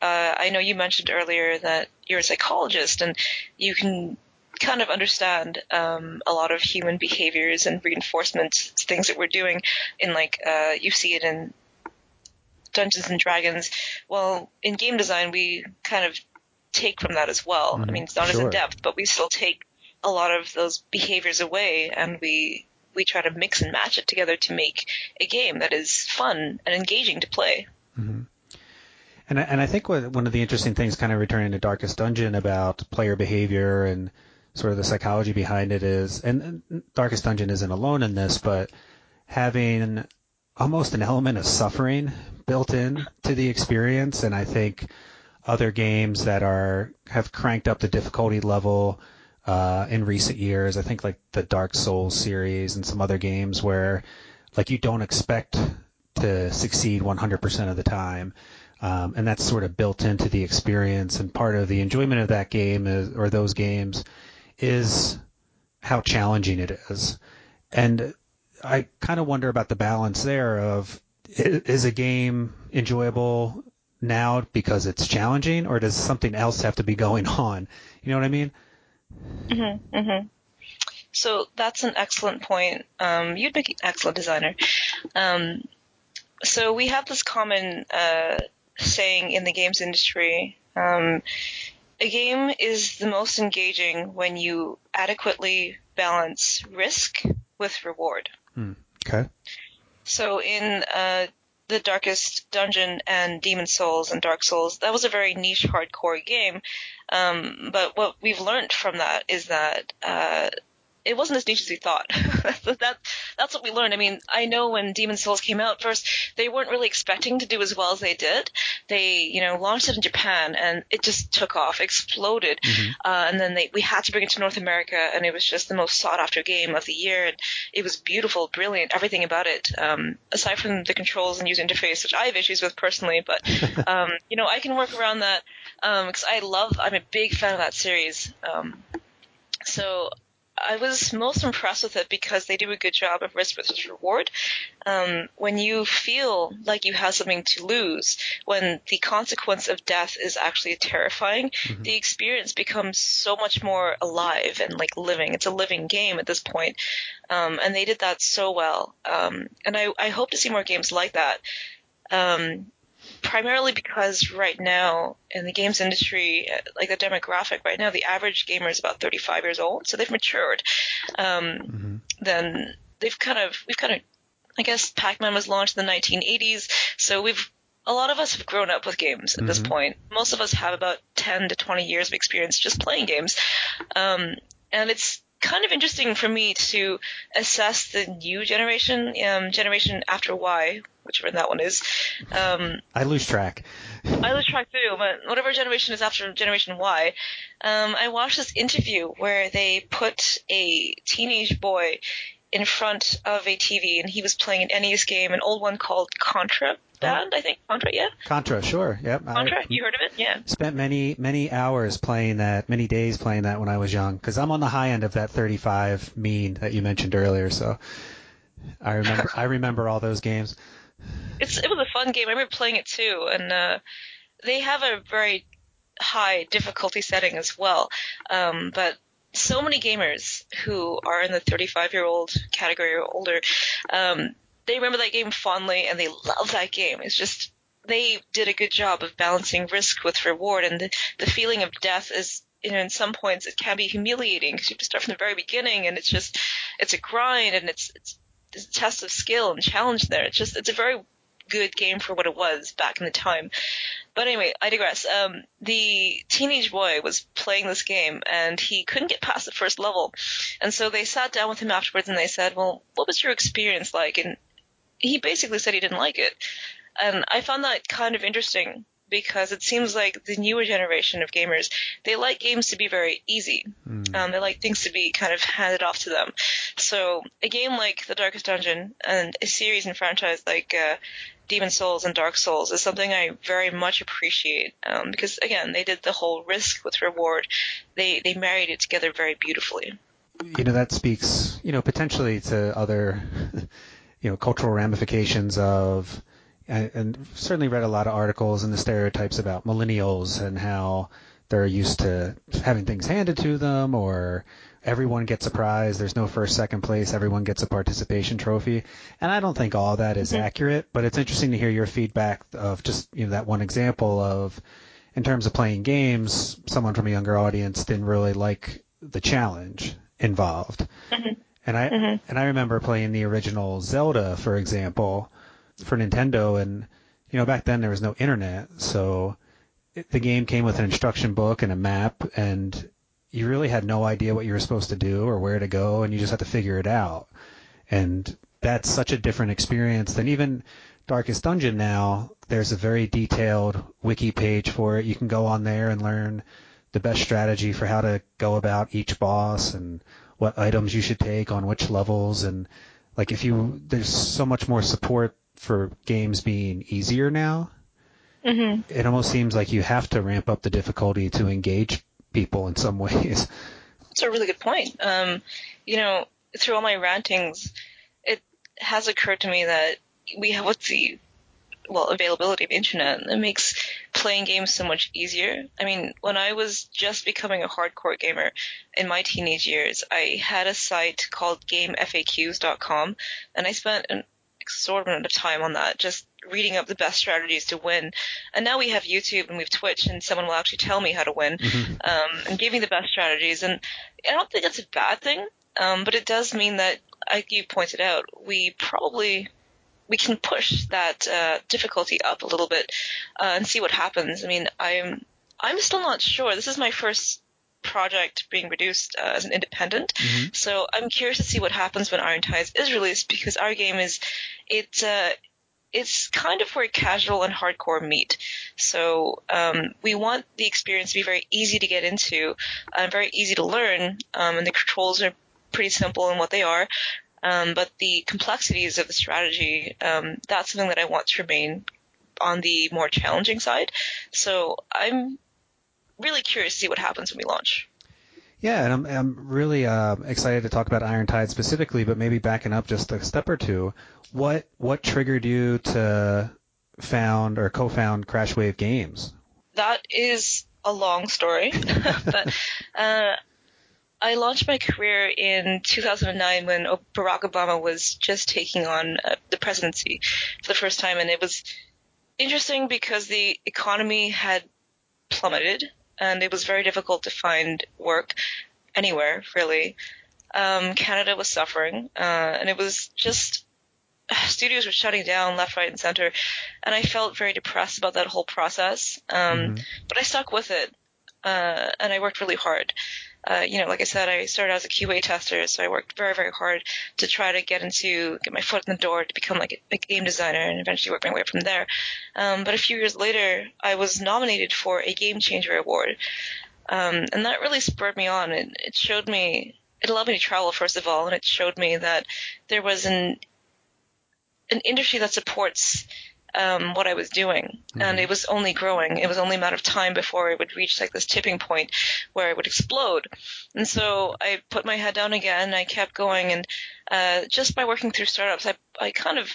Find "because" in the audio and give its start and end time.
74.52-74.86, 135.80-136.24, 142.08-142.46, 163.72-164.30, 214.16-214.36, 244.54-244.68, 269.10-269.52, 285.10-285.38, 413.28-413.56, 462.88-463.26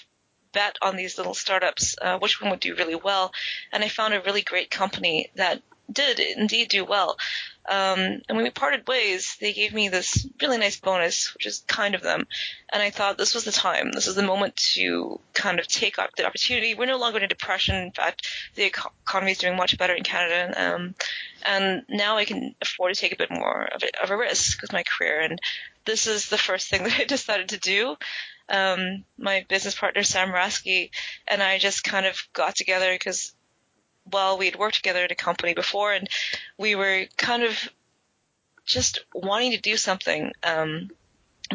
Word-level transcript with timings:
bet 0.51 0.77
on 0.81 0.95
these 0.95 1.17
little 1.17 1.33
startups, 1.33 1.95
uh, 2.01 2.17
which 2.17 2.41
one 2.41 2.49
would 2.49 2.61
do 2.61 2.75
really 2.75 2.95
well, 2.95 3.33
and 3.71 3.83
I 3.83 3.89
found 3.89 4.13
a 4.13 4.21
really 4.21 4.41
great 4.41 4.71
company 4.71 5.31
that 5.35 5.61
did 5.91 6.19
indeed 6.19 6.69
do 6.69 6.85
well. 6.85 7.17
Um, 7.67 8.21
and 8.29 8.35
when 8.35 8.43
we 8.43 8.51
parted 8.51 8.87
ways, 8.87 9.37
they 9.41 9.53
gave 9.53 9.73
me 9.73 9.89
this 9.89 10.27
really 10.41 10.57
nice 10.57 10.79
bonus, 10.79 11.33
which 11.33 11.47
is 11.47 11.63
kind 11.67 11.95
of 11.95 12.01
them. 12.01 12.27
And 12.71 12.83
I 12.83 12.91
thought 12.91 13.17
this 13.17 13.33
was 13.33 13.43
the 13.43 13.51
time. 13.51 13.91
This 13.91 14.07
is 14.07 14.15
the 14.15 14.21
moment 14.21 14.55
to 14.73 15.19
kind 15.33 15.59
of 15.59 15.67
take 15.67 15.97
up 15.97 16.15
the 16.15 16.27
opportunity. 16.27 16.75
We're 16.75 16.85
no 16.85 16.97
longer 16.97 17.17
in 17.17 17.23
a 17.23 17.27
depression. 17.27 17.75
In 17.75 17.91
fact, 17.91 18.27
the 18.53 18.65
economy 18.65 19.31
is 19.31 19.39
doing 19.39 19.55
much 19.57 19.77
better 19.77 19.93
in 19.93 20.03
Canada. 20.03 20.75
Um, 20.75 20.95
and 21.43 21.83
now 21.89 22.17
I 22.17 22.25
can 22.25 22.55
afford 22.61 22.93
to 22.93 22.99
take 22.99 23.13
a 23.13 23.17
bit 23.17 23.31
more 23.31 23.63
of 23.73 23.81
a, 23.81 24.03
of 24.03 24.11
a 24.11 24.17
risk 24.17 24.61
with 24.61 24.73
my 24.73 24.83
career. 24.83 25.21
And 25.21 25.39
this 25.85 26.05
is 26.05 26.29
the 26.29 26.37
first 26.37 26.69
thing 26.69 26.83
that 26.85 26.99
I 26.99 27.05
decided 27.05 27.49
to 27.49 27.57
do. 27.57 27.95
um, 28.49 29.03
my 29.17 29.45
business 29.49 29.75
partner 29.75 30.03
Sam 30.03 30.29
Rasky 30.29 30.91
and 31.27 31.41
I 31.41 31.57
just 31.57 31.83
kind 31.83 32.05
of 32.05 32.21
got 32.33 32.55
together 32.55 32.93
because 32.93 33.33
well 34.11 34.37
we 34.37 34.45
had 34.45 34.55
worked 34.55 34.75
together 34.75 35.03
at 35.03 35.11
a 35.11 35.15
company 35.15 35.53
before 35.53 35.93
and 35.93 36.09
we 36.57 36.75
were 36.75 37.05
kind 37.17 37.43
of 37.43 37.69
just 38.65 38.99
wanting 39.13 39.51
to 39.51 39.61
do 39.61 39.77
something 39.77 40.31
um, 40.43 40.89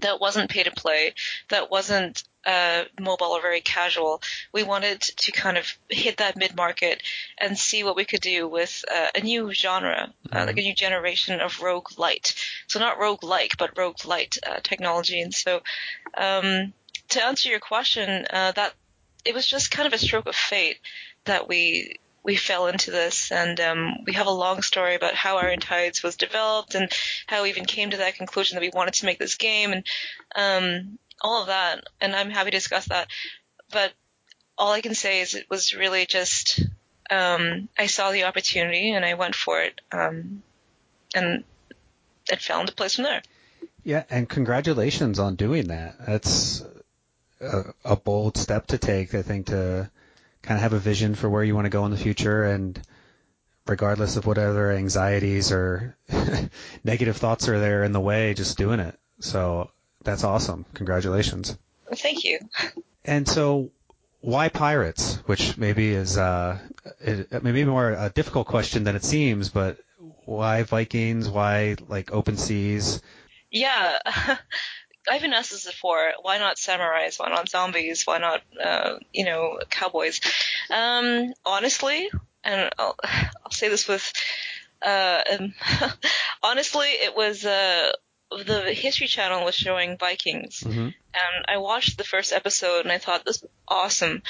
that 0.00 0.20
wasn't 0.20 0.50
pay 0.50 0.62
to 0.62 0.70
play, 0.70 1.14
that 1.48 1.70
wasn't 1.70 2.22
uh, 2.46 2.84
mobile 2.98 3.26
or 3.26 3.42
very 3.42 3.60
casual. 3.60 4.22
We 4.52 4.62
wanted 4.62 5.00
to 5.00 5.32
kind 5.32 5.58
of 5.58 5.66
hit 5.88 6.18
that 6.18 6.36
mid 6.36 6.56
market 6.56 7.02
and 7.38 7.58
see 7.58 7.84
what 7.84 7.96
we 7.96 8.04
could 8.04 8.20
do 8.20 8.48
with 8.48 8.84
uh, 8.90 9.08
a 9.14 9.20
new 9.20 9.52
genre, 9.52 10.12
uh, 10.30 10.36
mm-hmm. 10.36 10.46
like 10.46 10.56
a 10.56 10.62
new 10.62 10.74
generation 10.74 11.40
of 11.40 11.58
roguelite. 11.58 12.34
So 12.68 12.78
not 12.78 12.98
rogue 12.98 13.24
like, 13.24 13.56
but 13.58 13.74
roguelite 13.74 14.38
uh, 14.46 14.60
technology. 14.62 15.20
And 15.20 15.34
so, 15.34 15.60
um, 16.16 16.72
to 17.10 17.24
answer 17.24 17.50
your 17.50 17.60
question, 17.60 18.26
uh, 18.30 18.52
that 18.52 18.74
it 19.24 19.34
was 19.34 19.46
just 19.46 19.70
kind 19.70 19.86
of 19.86 19.92
a 19.92 19.98
stroke 19.98 20.26
of 20.26 20.36
fate 20.36 20.78
that 21.24 21.48
we 21.48 21.98
we 22.22 22.36
fell 22.36 22.66
into 22.66 22.90
this, 22.90 23.32
and 23.32 23.58
um, 23.60 23.96
we 24.06 24.12
have 24.12 24.26
a 24.26 24.30
long 24.30 24.62
story 24.62 24.94
about 24.94 25.14
how 25.14 25.38
Iron 25.38 25.58
Tides 25.58 26.02
was 26.02 26.16
developed 26.16 26.74
and 26.74 26.90
how 27.26 27.42
we 27.42 27.48
even 27.48 27.64
came 27.64 27.90
to 27.90 27.98
that 27.98 28.16
conclusion 28.16 28.56
that 28.56 28.62
we 28.62 28.70
wanted 28.72 28.94
to 28.94 29.06
make 29.06 29.18
this 29.18 29.36
game 29.36 29.72
and 29.72 29.86
um, 30.36 30.98
all 31.20 31.42
of 31.42 31.48
that. 31.48 31.84
And 32.00 32.14
I'm 32.14 32.30
happy 32.30 32.50
to 32.50 32.56
discuss 32.56 32.86
that. 32.86 33.08
But 33.72 33.92
all 34.58 34.72
I 34.72 34.82
can 34.82 34.94
say 34.94 35.20
is 35.20 35.34
it 35.34 35.46
was 35.48 35.74
really 35.74 36.04
just 36.04 36.60
um, 37.10 37.68
I 37.78 37.86
saw 37.86 38.12
the 38.12 38.24
opportunity 38.24 38.92
and 38.92 39.04
I 39.04 39.14
went 39.14 39.34
for 39.34 39.60
it, 39.62 39.80
um, 39.90 40.42
and 41.14 41.44
it 42.30 42.40
fell 42.40 42.60
into 42.60 42.74
place 42.74 42.94
from 42.94 43.04
there. 43.04 43.22
Yeah, 43.82 44.04
and 44.10 44.28
congratulations 44.28 45.18
on 45.18 45.36
doing 45.36 45.68
that. 45.68 45.96
That's 46.06 46.64
a, 47.40 47.74
a 47.84 47.96
bold 47.96 48.36
step 48.36 48.68
to 48.68 48.78
take, 48.78 49.14
I 49.14 49.22
think, 49.22 49.46
to 49.46 49.90
kind 50.42 50.56
of 50.58 50.62
have 50.62 50.72
a 50.72 50.78
vision 50.78 51.14
for 51.14 51.28
where 51.28 51.44
you 51.44 51.54
want 51.54 51.66
to 51.66 51.70
go 51.70 51.84
in 51.84 51.90
the 51.90 51.96
future 51.96 52.44
and 52.44 52.80
regardless 53.66 54.16
of 54.16 54.26
whatever 54.26 54.72
anxieties 54.72 55.52
or 55.52 55.96
negative 56.84 57.16
thoughts 57.16 57.48
are 57.48 57.60
there 57.60 57.84
in 57.84 57.92
the 57.92 58.00
way, 58.00 58.34
just 58.34 58.58
doing 58.58 58.80
it. 58.80 58.98
So 59.20 59.70
that's 60.02 60.24
awesome. 60.24 60.64
Congratulations. 60.74 61.56
Thank 61.94 62.24
you. 62.24 62.38
And 63.04 63.28
so 63.28 63.70
why 64.20 64.48
pirates? 64.48 65.16
Which 65.26 65.56
maybe 65.56 65.90
is 65.90 66.18
uh, 66.18 66.58
it, 67.00 67.42
maybe 67.42 67.64
more 67.64 67.90
a 67.90 68.10
difficult 68.10 68.46
question 68.46 68.84
than 68.84 68.96
it 68.96 69.04
seems, 69.04 69.48
but 69.48 69.78
why 70.24 70.62
Vikings? 70.62 71.28
Why 71.28 71.76
like 71.88 72.12
open 72.12 72.36
seas? 72.36 73.02
Yeah. 73.50 73.98
I've 75.10 75.22
been 75.22 75.32
asked 75.32 75.50
this 75.50 75.66
before. 75.66 76.12
Why 76.22 76.38
not 76.38 76.56
samurais? 76.56 77.18
Why 77.18 77.28
not 77.28 77.48
zombies? 77.48 78.06
Why 78.06 78.18
not, 78.18 78.42
uh, 78.62 78.98
you 79.12 79.24
know, 79.24 79.58
cowboys? 79.68 80.20
Um, 80.70 81.34
honestly, 81.44 82.08
and 82.44 82.70
I'll, 82.78 82.96
I'll 83.04 83.50
say 83.50 83.68
this 83.68 83.88
with, 83.88 84.12
uh, 84.80 85.22
um, 85.38 85.54
honestly, 86.42 86.86
it 86.86 87.16
was, 87.16 87.44
uh, 87.44 87.90
the 88.30 88.72
History 88.72 89.08
Channel 89.08 89.44
was 89.44 89.56
showing 89.56 89.98
Vikings, 89.98 90.60
mm-hmm. 90.60 90.78
and 90.78 91.44
I 91.48 91.56
watched 91.56 91.98
the 91.98 92.04
first 92.04 92.32
episode 92.32 92.82
and 92.82 92.92
I 92.92 92.98
thought 92.98 93.24
this 93.24 93.42
was 93.42 93.50
awesome, 93.66 94.22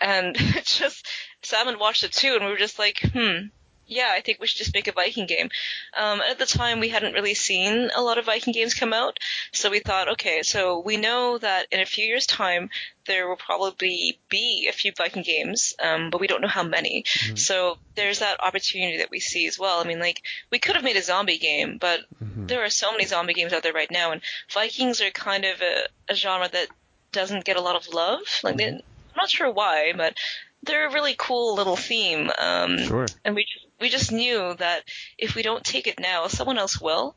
and 0.00 0.36
just 0.64 1.06
Sam 1.42 1.66
had 1.66 1.80
watched 1.80 2.04
it 2.04 2.12
too, 2.12 2.34
and 2.34 2.44
we 2.44 2.52
were 2.52 2.56
just 2.56 2.78
like, 2.78 3.00
hmm, 3.00 3.48
yeah, 3.90 4.12
I 4.14 4.20
think 4.20 4.38
we 4.40 4.46
should 4.46 4.58
just 4.58 4.72
make 4.72 4.86
a 4.86 4.92
Viking 4.92 5.26
game. 5.26 5.50
Um, 5.98 6.22
at 6.22 6.38
the 6.38 6.46
time, 6.46 6.78
we 6.78 6.88
hadn't 6.88 7.12
really 7.12 7.34
seen 7.34 7.90
a 7.94 8.00
lot 8.00 8.18
of 8.18 8.24
Viking 8.24 8.52
games 8.52 8.72
come 8.72 8.92
out, 8.92 9.18
so 9.52 9.68
we 9.68 9.80
thought, 9.80 10.12
okay, 10.12 10.42
so 10.42 10.78
we 10.78 10.96
know 10.96 11.36
that 11.38 11.66
in 11.72 11.80
a 11.80 11.86
few 11.86 12.06
years' 12.06 12.26
time 12.26 12.70
there 13.06 13.28
will 13.28 13.36
probably 13.36 14.20
be 14.28 14.68
a 14.70 14.72
few 14.72 14.92
Viking 14.96 15.24
games, 15.24 15.74
um, 15.82 16.10
but 16.10 16.20
we 16.20 16.28
don't 16.28 16.40
know 16.40 16.48
how 16.48 16.62
many. 16.62 17.02
Mm-hmm. 17.02 17.36
So 17.36 17.78
there's 17.96 18.20
that 18.20 18.40
opportunity 18.40 18.98
that 18.98 19.10
we 19.10 19.18
see 19.18 19.48
as 19.48 19.58
well. 19.58 19.80
I 19.80 19.84
mean, 19.84 19.98
like 19.98 20.22
we 20.50 20.60
could 20.60 20.76
have 20.76 20.84
made 20.84 20.96
a 20.96 21.02
zombie 21.02 21.38
game, 21.38 21.78
but 21.80 22.00
mm-hmm. 22.22 22.46
there 22.46 22.64
are 22.64 22.70
so 22.70 22.92
many 22.92 23.06
zombie 23.06 23.34
games 23.34 23.52
out 23.52 23.64
there 23.64 23.72
right 23.72 23.90
now, 23.90 24.12
and 24.12 24.20
Vikings 24.52 25.00
are 25.00 25.10
kind 25.10 25.44
of 25.44 25.60
a, 25.60 26.12
a 26.12 26.14
genre 26.14 26.48
that 26.48 26.68
doesn't 27.10 27.44
get 27.44 27.56
a 27.56 27.60
lot 27.60 27.74
of 27.74 27.92
love. 27.92 28.20
Like, 28.44 28.56
mm-hmm. 28.56 28.76
I'm 28.76 29.16
not 29.16 29.30
sure 29.30 29.50
why, 29.50 29.92
but 29.96 30.14
they're 30.62 30.88
a 30.88 30.92
really 30.92 31.16
cool 31.18 31.56
little 31.56 31.76
theme. 31.76 32.30
Um, 32.38 32.78
sure. 32.78 33.06
And 33.24 33.34
we 33.34 33.42
just, 33.42 33.66
we 33.80 33.88
just 33.88 34.12
knew 34.12 34.54
that 34.54 34.84
if 35.18 35.34
we 35.34 35.42
don't 35.42 35.64
take 35.64 35.86
it 35.86 35.98
now, 35.98 36.26
someone 36.26 36.58
else 36.58 36.80
will. 36.80 37.16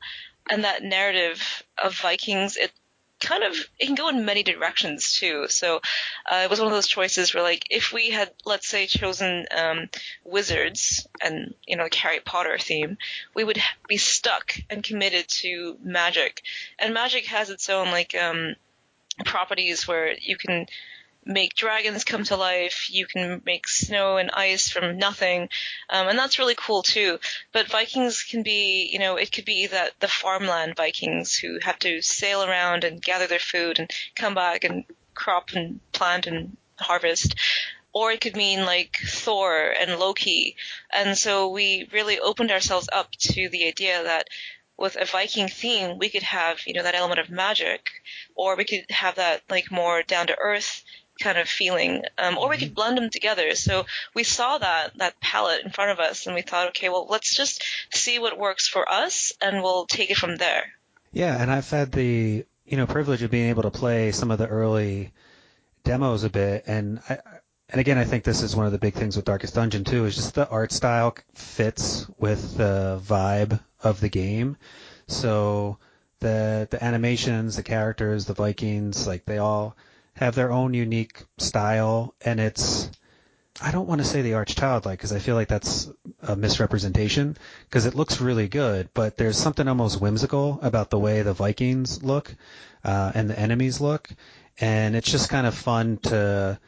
And 0.49 0.63
that 0.63 0.83
narrative 0.83 1.63
of 1.81 1.95
Vikings, 1.95 2.57
it 2.57 2.71
kind 3.23 3.43
of 3.43 3.55
it 3.79 3.85
can 3.85 3.95
go 3.95 4.09
in 4.09 4.25
many 4.25 4.43
directions 4.43 5.13
too. 5.13 5.47
So 5.47 5.77
uh, 6.29 6.41
it 6.43 6.49
was 6.49 6.59
one 6.59 6.67
of 6.67 6.73
those 6.73 6.87
choices 6.87 7.33
where, 7.33 7.43
like, 7.43 7.65
if 7.69 7.93
we 7.93 8.09
had, 8.09 8.31
let's 8.45 8.67
say, 8.67 8.85
chosen 8.85 9.45
um, 9.55 9.89
wizards 10.25 11.07
and 11.21 11.53
you 11.65 11.77
know, 11.77 11.87
the 11.89 11.97
Harry 11.97 12.19
Potter 12.19 12.57
theme, 12.57 12.97
we 13.33 13.43
would 13.43 13.59
be 13.87 13.97
stuck 13.97 14.53
and 14.69 14.83
committed 14.83 15.27
to 15.29 15.77
magic. 15.81 16.41
And 16.77 16.93
magic 16.93 17.25
has 17.27 17.49
its 17.49 17.69
own 17.69 17.91
like 17.91 18.15
um, 18.15 18.55
properties 19.25 19.87
where 19.87 20.13
you 20.19 20.37
can 20.37 20.67
make 21.25 21.55
dragons 21.55 22.03
come 22.03 22.23
to 22.25 22.35
life. 22.35 22.87
You 22.89 23.05
can 23.05 23.41
make 23.45 23.67
snow 23.67 24.17
and 24.17 24.31
ice 24.31 24.69
from 24.69 24.97
nothing, 24.97 25.49
um, 25.89 26.07
and 26.07 26.17
that's 26.17 26.39
really 26.39 26.55
cool 26.57 26.83
too. 26.83 27.19
But 27.51 27.67
Vikings 27.67 28.23
can 28.23 28.43
be, 28.43 28.89
you 28.91 28.99
know, 28.99 29.15
it 29.15 29.31
could 29.31 29.45
be 29.45 29.67
that 29.67 29.99
the 29.99 30.07
farmland 30.07 30.75
Vikings 30.75 31.35
who 31.35 31.59
have 31.61 31.79
to 31.79 32.01
sail 32.01 32.43
around 32.43 32.83
and 32.83 33.01
gather 33.01 33.27
their 33.27 33.39
food 33.39 33.79
and 33.79 33.91
come 34.15 34.35
back 34.35 34.63
and 34.63 34.85
crop 35.13 35.51
and 35.53 35.79
plant 35.91 36.27
and 36.27 36.57
harvest. 36.79 37.35
Or 37.93 38.11
it 38.11 38.21
could 38.21 38.35
mean 38.35 38.65
like 38.65 38.97
Thor 39.05 39.69
and 39.69 39.99
Loki. 39.99 40.55
And 40.91 41.15
so 41.15 41.49
we 41.49 41.87
really 41.91 42.19
opened 42.19 42.51
ourselves 42.51 42.89
up 42.91 43.11
to 43.11 43.49
the 43.49 43.67
idea 43.67 44.03
that 44.03 44.29
with 44.77 44.95
a 44.95 45.05
Viking 45.05 45.47
theme, 45.47 45.99
we 45.99 46.09
could 46.09 46.23
have, 46.23 46.65
you 46.65 46.73
know, 46.73 46.81
that 46.81 46.95
element 46.95 47.19
of 47.19 47.29
magic, 47.29 47.91
or 48.35 48.55
we 48.55 48.65
could 48.65 48.85
have 48.89 49.15
that 49.15 49.43
like 49.49 49.71
more 49.71 50.01
down 50.01 50.27
to 50.27 50.37
earth 50.39 50.83
kind 51.19 51.37
of 51.37 51.47
feeling, 51.47 52.03
um, 52.17 52.37
or 52.37 52.49
we 52.49 52.57
could 52.57 52.69
mm-hmm. 52.69 52.75
blend 52.75 52.97
them 52.97 53.09
together. 53.09 53.55
So 53.55 53.85
we 54.13 54.23
saw 54.23 54.57
that 54.57 54.97
that 54.97 55.19
palette 55.19 55.63
in 55.63 55.71
front 55.71 55.91
of 55.91 55.99
us, 55.99 56.25
and 56.25 56.35
we 56.35 56.41
thought, 56.41 56.69
okay, 56.69 56.89
well, 56.89 57.07
let's 57.09 57.35
just 57.35 57.63
see 57.91 58.19
what 58.19 58.37
works 58.37 58.67
for 58.67 58.89
us, 58.89 59.33
and 59.41 59.61
we'll 59.61 59.85
take 59.85 60.11
it 60.11 60.17
from 60.17 60.37
there. 60.37 60.73
Yeah, 61.11 61.39
and 61.39 61.51
I've 61.51 61.69
had 61.69 61.91
the 61.91 62.45
you 62.65 62.77
know 62.77 62.87
privilege 62.87 63.21
of 63.21 63.31
being 63.31 63.49
able 63.49 63.63
to 63.63 63.71
play 63.71 64.11
some 64.11 64.31
of 64.31 64.37
the 64.37 64.47
early 64.47 65.11
demos 65.83 66.23
a 66.23 66.29
bit, 66.29 66.63
and 66.67 66.99
I, 67.09 67.19
and 67.69 67.79
again, 67.79 67.97
I 67.97 68.03
think 68.03 68.23
this 68.23 68.41
is 68.41 68.55
one 68.55 68.65
of 68.65 68.71
the 68.71 68.77
big 68.77 68.93
things 68.93 69.15
with 69.15 69.25
Darkest 69.25 69.55
Dungeon 69.55 69.83
too, 69.83 70.05
is 70.05 70.15
just 70.15 70.35
the 70.35 70.47
art 70.49 70.71
style 70.71 71.15
fits 71.33 72.07
with 72.19 72.57
the 72.57 73.01
vibe 73.03 73.59
of 73.81 73.99
the 73.99 74.09
game. 74.09 74.57
So 75.07 75.77
the 76.19 76.67
the 76.69 76.83
animations, 76.83 77.55
the 77.55 77.63
characters, 77.63 78.25
the 78.25 78.33
Vikings, 78.33 79.07
like 79.07 79.25
they 79.25 79.37
all 79.37 79.75
have 80.15 80.35
their 80.35 80.51
own 80.51 80.73
unique 80.73 81.23
style, 81.37 82.13
and 82.21 82.39
it's 82.39 82.89
I 83.61 83.71
don't 83.71 83.87
want 83.87 84.01
to 84.01 84.07
say 84.07 84.21
the 84.21 84.33
arch 84.33 84.55
childlike 84.55 84.97
because 84.97 85.13
I 85.13 85.19
feel 85.19 85.35
like 85.35 85.47
that's 85.47 85.89
a 86.21 86.35
misrepresentation 86.35 87.37
because 87.69 87.85
it 87.85 87.93
looks 87.93 88.19
really 88.19 88.47
good, 88.47 88.89
but 88.93 89.17
there's 89.17 89.37
something 89.37 89.67
almost 89.67 90.01
whimsical 90.01 90.59
about 90.61 90.89
the 90.89 90.99
way 90.99 91.21
the 91.21 91.33
Vikings 91.33 92.03
look 92.03 92.35
uh, 92.83 93.11
and 93.13 93.29
the 93.29 93.39
enemies 93.39 93.79
look, 93.79 94.09
and 94.59 94.95
it's 94.95 95.11
just 95.11 95.29
kind 95.29 95.45
of 95.45 95.53
fun 95.53 95.97
to 95.97 96.59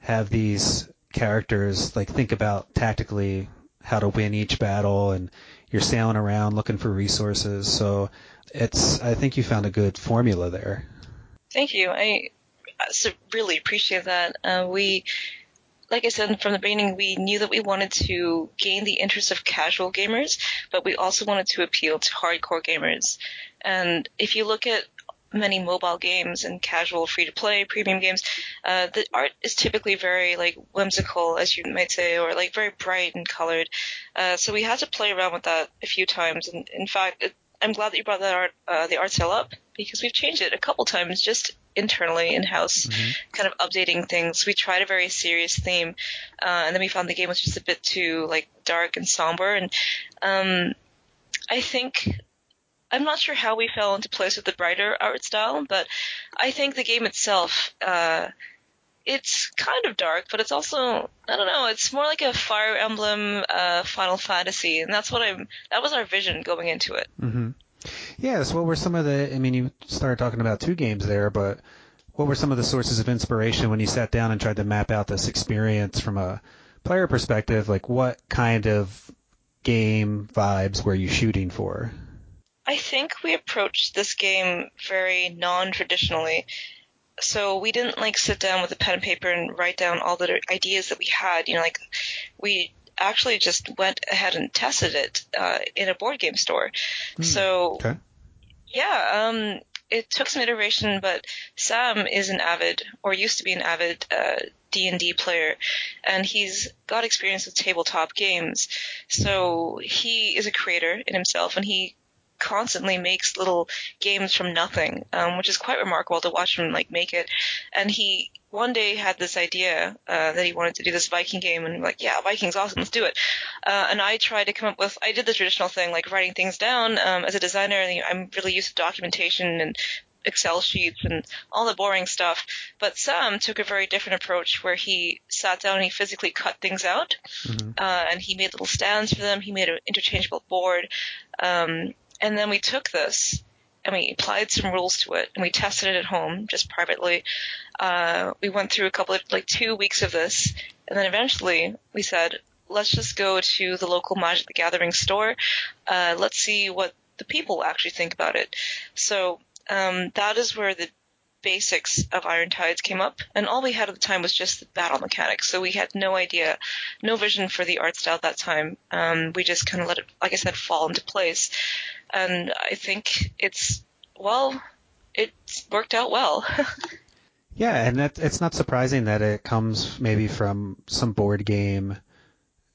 have 0.00 0.30
these 0.30 0.88
characters 1.12 1.94
like 1.94 2.08
think 2.08 2.32
about 2.32 2.74
tactically 2.74 3.48
how 3.82 3.98
to 3.98 4.08
win 4.08 4.34
each 4.34 4.58
battle 4.58 5.12
and 5.12 5.30
you're 5.70 5.82
sailing 5.82 6.16
around 6.16 6.54
looking 6.54 6.78
for 6.78 6.90
resources. 6.90 7.70
So 7.70 8.10
it's 8.54 9.00
I 9.00 9.14
think 9.14 9.36
you 9.36 9.42
found 9.42 9.66
a 9.66 9.70
good 9.70 9.96
formula 9.96 10.50
there. 10.50 10.86
Thank 11.52 11.74
you. 11.74 11.90
I 11.90 12.30
so 12.90 13.10
really 13.32 13.58
appreciate 13.58 14.04
that. 14.04 14.36
Uh, 14.44 14.66
we, 14.68 15.04
like 15.90 16.04
I 16.04 16.08
said 16.08 16.40
from 16.40 16.52
the 16.52 16.58
beginning, 16.58 16.96
we 16.96 17.16
knew 17.16 17.38
that 17.40 17.50
we 17.50 17.60
wanted 17.60 17.92
to 17.92 18.50
gain 18.58 18.84
the 18.84 18.94
interest 18.94 19.30
of 19.30 19.44
casual 19.44 19.92
gamers, 19.92 20.38
but 20.70 20.84
we 20.84 20.96
also 20.96 21.24
wanted 21.24 21.46
to 21.48 21.62
appeal 21.62 21.98
to 21.98 22.12
hardcore 22.12 22.62
gamers. 22.62 23.18
And 23.60 24.08
if 24.18 24.36
you 24.36 24.44
look 24.44 24.66
at 24.66 24.84
many 25.34 25.58
mobile 25.58 25.98
games 25.98 26.44
and 26.44 26.60
casual 26.60 27.06
free 27.06 27.26
to 27.26 27.32
play 27.32 27.64
premium 27.64 28.00
games, 28.00 28.22
uh, 28.64 28.88
the 28.92 29.06
art 29.12 29.32
is 29.42 29.54
typically 29.54 29.94
very 29.94 30.36
like 30.36 30.56
whimsical, 30.72 31.38
as 31.38 31.56
you 31.56 31.64
might 31.72 31.90
say, 31.90 32.18
or 32.18 32.34
like 32.34 32.54
very 32.54 32.70
bright 32.78 33.14
and 33.14 33.28
colored. 33.28 33.68
Uh, 34.14 34.36
so 34.36 34.52
we 34.52 34.62
had 34.62 34.78
to 34.78 34.86
play 34.86 35.12
around 35.12 35.32
with 35.32 35.44
that 35.44 35.70
a 35.82 35.86
few 35.86 36.06
times. 36.06 36.48
And 36.48 36.68
in 36.72 36.86
fact, 36.86 37.22
it, 37.22 37.34
I'm 37.60 37.72
glad 37.72 37.92
that 37.92 37.98
you 37.98 38.04
brought 38.04 38.20
that 38.20 38.34
art, 38.34 38.52
uh, 38.66 38.86
the 38.86 38.98
art 38.98 39.12
style 39.12 39.30
up 39.30 39.52
because 39.76 40.02
we've 40.02 40.12
changed 40.12 40.42
it 40.42 40.52
a 40.52 40.58
couple 40.58 40.84
times 40.84 41.20
just 41.20 41.52
internally 41.74 42.34
in 42.34 42.42
house, 42.42 42.86
mm-hmm. 42.86 43.10
kind 43.32 43.52
of 43.52 43.58
updating 43.58 44.08
things. 44.08 44.46
We 44.46 44.54
tried 44.54 44.82
a 44.82 44.86
very 44.86 45.08
serious 45.08 45.58
theme, 45.58 45.94
uh, 46.42 46.64
and 46.66 46.74
then 46.74 46.80
we 46.80 46.88
found 46.88 47.08
the 47.08 47.14
game 47.14 47.28
was 47.28 47.40
just 47.40 47.56
a 47.56 47.64
bit 47.64 47.82
too 47.82 48.26
like 48.28 48.48
dark 48.64 48.96
and 48.96 49.08
somber. 49.08 49.54
And 49.54 49.72
um, 50.22 50.74
I 51.50 51.60
think 51.60 52.08
I'm 52.90 53.04
not 53.04 53.18
sure 53.18 53.34
how 53.34 53.56
we 53.56 53.68
fell 53.68 53.94
into 53.94 54.08
place 54.08 54.36
with 54.36 54.44
the 54.44 54.52
brighter 54.52 54.96
art 55.00 55.24
style, 55.24 55.64
but 55.68 55.86
I 56.38 56.50
think 56.50 56.74
the 56.74 56.84
game 56.84 57.06
itself, 57.06 57.74
uh, 57.84 58.28
it's 59.06 59.50
kind 59.56 59.86
of 59.86 59.96
dark, 59.96 60.26
but 60.30 60.40
it's 60.40 60.52
also 60.52 61.10
I 61.28 61.36
don't 61.36 61.46
know. 61.46 61.66
It's 61.66 61.92
more 61.92 62.04
like 62.04 62.20
a 62.20 62.32
Fire 62.32 62.76
Emblem, 62.76 63.44
uh, 63.48 63.82
Final 63.84 64.16
Fantasy, 64.16 64.80
and 64.80 64.92
that's 64.92 65.10
what 65.10 65.22
I'm. 65.22 65.48
That 65.70 65.82
was 65.82 65.92
our 65.92 66.04
vision 66.04 66.42
going 66.42 66.68
into 66.68 66.94
it. 66.94 67.08
Mm-hmm. 67.20 67.50
Yes. 68.18 68.52
What 68.52 68.64
were 68.64 68.76
some 68.76 68.94
of 68.94 69.04
the? 69.04 69.34
I 69.34 69.38
mean, 69.38 69.54
you 69.54 69.70
started 69.86 70.18
talking 70.18 70.40
about 70.40 70.60
two 70.60 70.74
games 70.74 71.06
there, 71.06 71.30
but 71.30 71.60
what 72.12 72.28
were 72.28 72.34
some 72.34 72.50
of 72.50 72.56
the 72.56 72.64
sources 72.64 72.98
of 72.98 73.08
inspiration 73.08 73.70
when 73.70 73.80
you 73.80 73.86
sat 73.86 74.10
down 74.10 74.30
and 74.30 74.40
tried 74.40 74.56
to 74.56 74.64
map 74.64 74.90
out 74.90 75.06
this 75.06 75.28
experience 75.28 76.00
from 76.00 76.18
a 76.18 76.40
player 76.84 77.06
perspective? 77.06 77.68
Like, 77.68 77.88
what 77.88 78.18
kind 78.28 78.66
of 78.66 79.10
game 79.62 80.28
vibes 80.32 80.84
were 80.84 80.94
you 80.94 81.08
shooting 81.08 81.50
for? 81.50 81.92
I 82.66 82.76
think 82.76 83.12
we 83.24 83.34
approached 83.34 83.94
this 83.94 84.14
game 84.14 84.68
very 84.88 85.30
non-traditionally 85.30 86.46
so 87.20 87.58
we 87.58 87.72
didn't 87.72 87.98
like 87.98 88.18
sit 88.18 88.38
down 88.38 88.62
with 88.62 88.72
a 88.72 88.76
pen 88.76 88.94
and 88.94 89.02
paper 89.02 89.30
and 89.30 89.56
write 89.58 89.76
down 89.76 89.98
all 89.98 90.16
the 90.16 90.40
ideas 90.50 90.88
that 90.88 90.98
we 90.98 91.06
had. 91.06 91.48
You 91.48 91.54
know, 91.54 91.60
like 91.60 91.78
we 92.40 92.72
actually 93.02 93.38
just 93.38 93.68
went 93.76 94.00
ahead 94.10 94.34
and 94.34 94.52
tested 94.52 94.94
it 94.94 95.24
uh, 95.38 95.58
in 95.76 95.88
a 95.88 95.94
board 95.94 96.18
game 96.18 96.36
store. 96.36 96.70
Mm, 97.18 97.24
so 97.24 97.72
okay. 97.74 97.96
yeah, 98.68 99.28
um, 99.28 99.60
it 99.90 100.08
took 100.08 100.28
some 100.28 100.42
iteration, 100.42 101.00
but 101.00 101.26
Sam 101.56 102.06
is 102.06 102.30
an 102.30 102.40
avid 102.40 102.82
or 103.02 103.12
used 103.12 103.38
to 103.38 103.44
be 103.44 103.52
an 103.52 103.60
avid 103.60 104.06
uh, 104.10 104.36
D 104.70 104.88
and 104.88 104.98
D 104.98 105.12
player, 105.12 105.56
and 106.04 106.24
he's 106.24 106.68
got 106.86 107.04
experience 107.04 107.44
with 107.44 107.54
tabletop 107.54 108.14
games. 108.14 108.68
So 109.08 109.80
he 109.82 110.36
is 110.36 110.46
a 110.46 110.52
creator 110.52 111.02
in 111.06 111.14
himself, 111.14 111.56
and 111.56 111.64
he 111.64 111.96
constantly 112.38 112.98
makes 112.98 113.36
little 113.36 113.68
games 114.00 114.34
from 114.34 114.54
nothing, 114.54 115.04
um, 115.12 115.36
which 115.36 115.48
is 115.48 115.56
quite 115.56 115.78
remarkable 115.78 116.20
to 116.20 116.30
watch 116.30 116.58
him 116.58 116.72
like 116.72 116.90
make 116.90 117.12
it. 117.12 117.28
And 117.72 117.90
he 117.90 118.30
one 118.52 118.72
day 118.74 118.94
had 118.94 119.18
this 119.18 119.36
idea 119.36 119.96
uh, 120.06 120.32
that 120.32 120.44
he 120.44 120.52
wanted 120.52 120.76
to 120.76 120.82
do 120.82 120.92
this 120.92 121.08
Viking 121.08 121.40
game, 121.40 121.64
and 121.64 121.74
I'm 121.74 121.82
like, 121.82 122.02
yeah, 122.02 122.20
Viking's 122.20 122.54
awesome, 122.54 122.80
let's 122.80 122.90
do 122.90 123.04
it. 123.04 123.18
Uh, 123.66 123.88
and 123.90 124.00
I 124.00 124.18
tried 124.18 124.44
to 124.44 124.52
come 124.52 124.68
up 124.68 124.78
with, 124.78 124.96
I 125.02 125.12
did 125.12 125.26
the 125.26 125.34
traditional 125.34 125.68
thing, 125.68 125.90
like 125.90 126.12
writing 126.12 126.34
things 126.34 126.58
down. 126.58 126.98
Um, 126.98 127.24
as 127.24 127.34
a 127.34 127.40
designer, 127.40 127.82
I'm 128.08 128.28
really 128.36 128.52
used 128.52 128.68
to 128.68 128.82
documentation 128.82 129.60
and 129.60 129.76
Excel 130.24 130.60
sheets 130.60 131.02
and 131.02 131.24
all 131.50 131.66
the 131.66 131.74
boring 131.74 132.06
stuff. 132.06 132.46
But 132.78 132.98
Sam 132.98 133.38
took 133.38 133.58
a 133.58 133.64
very 133.64 133.86
different 133.86 134.22
approach 134.22 134.62
where 134.62 134.74
he 134.74 135.20
sat 135.28 135.60
down 135.60 135.76
and 135.76 135.84
he 135.84 135.90
physically 135.90 136.30
cut 136.30 136.56
things 136.60 136.84
out. 136.84 137.16
Mm-hmm. 137.44 137.70
Uh, 137.78 138.04
and 138.10 138.20
he 138.20 138.34
made 138.34 138.52
little 138.52 138.66
stands 138.66 139.12
for 139.12 139.22
them. 139.22 139.40
He 139.40 139.52
made 139.52 139.68
an 139.68 139.78
interchangeable 139.86 140.44
board. 140.48 140.88
Um, 141.42 141.94
and 142.20 142.38
then 142.38 142.50
we 142.50 142.58
took 142.58 142.90
this 142.90 143.42
and 143.84 143.94
we 143.94 144.14
applied 144.16 144.50
some 144.50 144.72
rules 144.72 144.98
to 144.98 145.14
it 145.14 145.30
and 145.34 145.42
we 145.42 145.50
tested 145.50 145.88
it 145.88 145.98
at 145.98 146.04
home 146.04 146.46
just 146.48 146.70
privately. 146.70 147.24
Uh, 147.78 148.32
we 148.40 148.48
went 148.48 148.70
through 148.70 148.86
a 148.86 148.90
couple 148.90 149.14
of 149.14 149.20
like 149.30 149.46
two 149.46 149.74
weeks 149.74 150.02
of 150.02 150.12
this 150.12 150.52
and 150.88 150.98
then 150.98 151.06
eventually 151.06 151.74
we 151.92 152.02
said, 152.02 152.38
let's 152.68 152.90
just 152.90 153.16
go 153.16 153.40
to 153.40 153.76
the 153.76 153.86
local 153.86 154.16
Magic 154.16 154.46
the 154.46 154.52
Gathering 154.52 154.92
store. 154.92 155.36
Uh, 155.86 156.14
let's 156.18 156.38
see 156.38 156.70
what 156.70 156.92
the 157.18 157.24
people 157.24 157.62
actually 157.62 157.92
think 157.92 158.14
about 158.14 158.36
it. 158.36 158.54
So 158.94 159.40
um, 159.70 160.10
that 160.14 160.36
is 160.36 160.56
where 160.56 160.74
the 160.74 160.88
basics 161.42 162.04
of 162.12 162.26
Iron 162.26 162.50
Tides 162.50 162.82
came 162.82 163.00
up, 163.00 163.20
and 163.34 163.46
all 163.46 163.62
we 163.62 163.72
had 163.72 163.88
at 163.88 163.94
the 163.94 164.00
time 164.00 164.22
was 164.22 164.32
just 164.32 164.60
the 164.60 164.66
battle 164.66 164.98
mechanics. 164.98 165.48
So 165.48 165.60
we 165.60 165.72
had 165.72 165.94
no 165.94 166.14
idea, 166.14 166.58
no 167.02 167.16
vision 167.16 167.48
for 167.48 167.64
the 167.64 167.78
art 167.78 167.96
style 167.96 168.16
at 168.16 168.22
that 168.22 168.38
time. 168.38 168.76
Um, 168.90 169.32
we 169.34 169.44
just 169.44 169.66
kind 169.66 169.82
of 169.82 169.88
let 169.88 169.98
it, 169.98 170.06
like 170.22 170.32
I 170.32 170.36
said, 170.36 170.56
fall 170.56 170.88
into 170.88 171.02
place, 171.02 171.50
and 172.10 172.52
I 172.70 172.74
think 172.74 173.32
it's 173.38 173.82
well, 174.18 174.62
it's 175.14 175.66
worked 175.70 175.94
out 175.94 176.10
well. 176.10 176.46
yeah, 177.54 177.86
and 177.86 177.98
that, 177.98 178.18
it's 178.18 178.40
not 178.40 178.54
surprising 178.54 179.04
that 179.04 179.22
it 179.22 179.42
comes 179.42 180.00
maybe 180.00 180.28
from 180.28 180.76
some 180.86 181.12
board 181.12 181.44
game, 181.44 181.96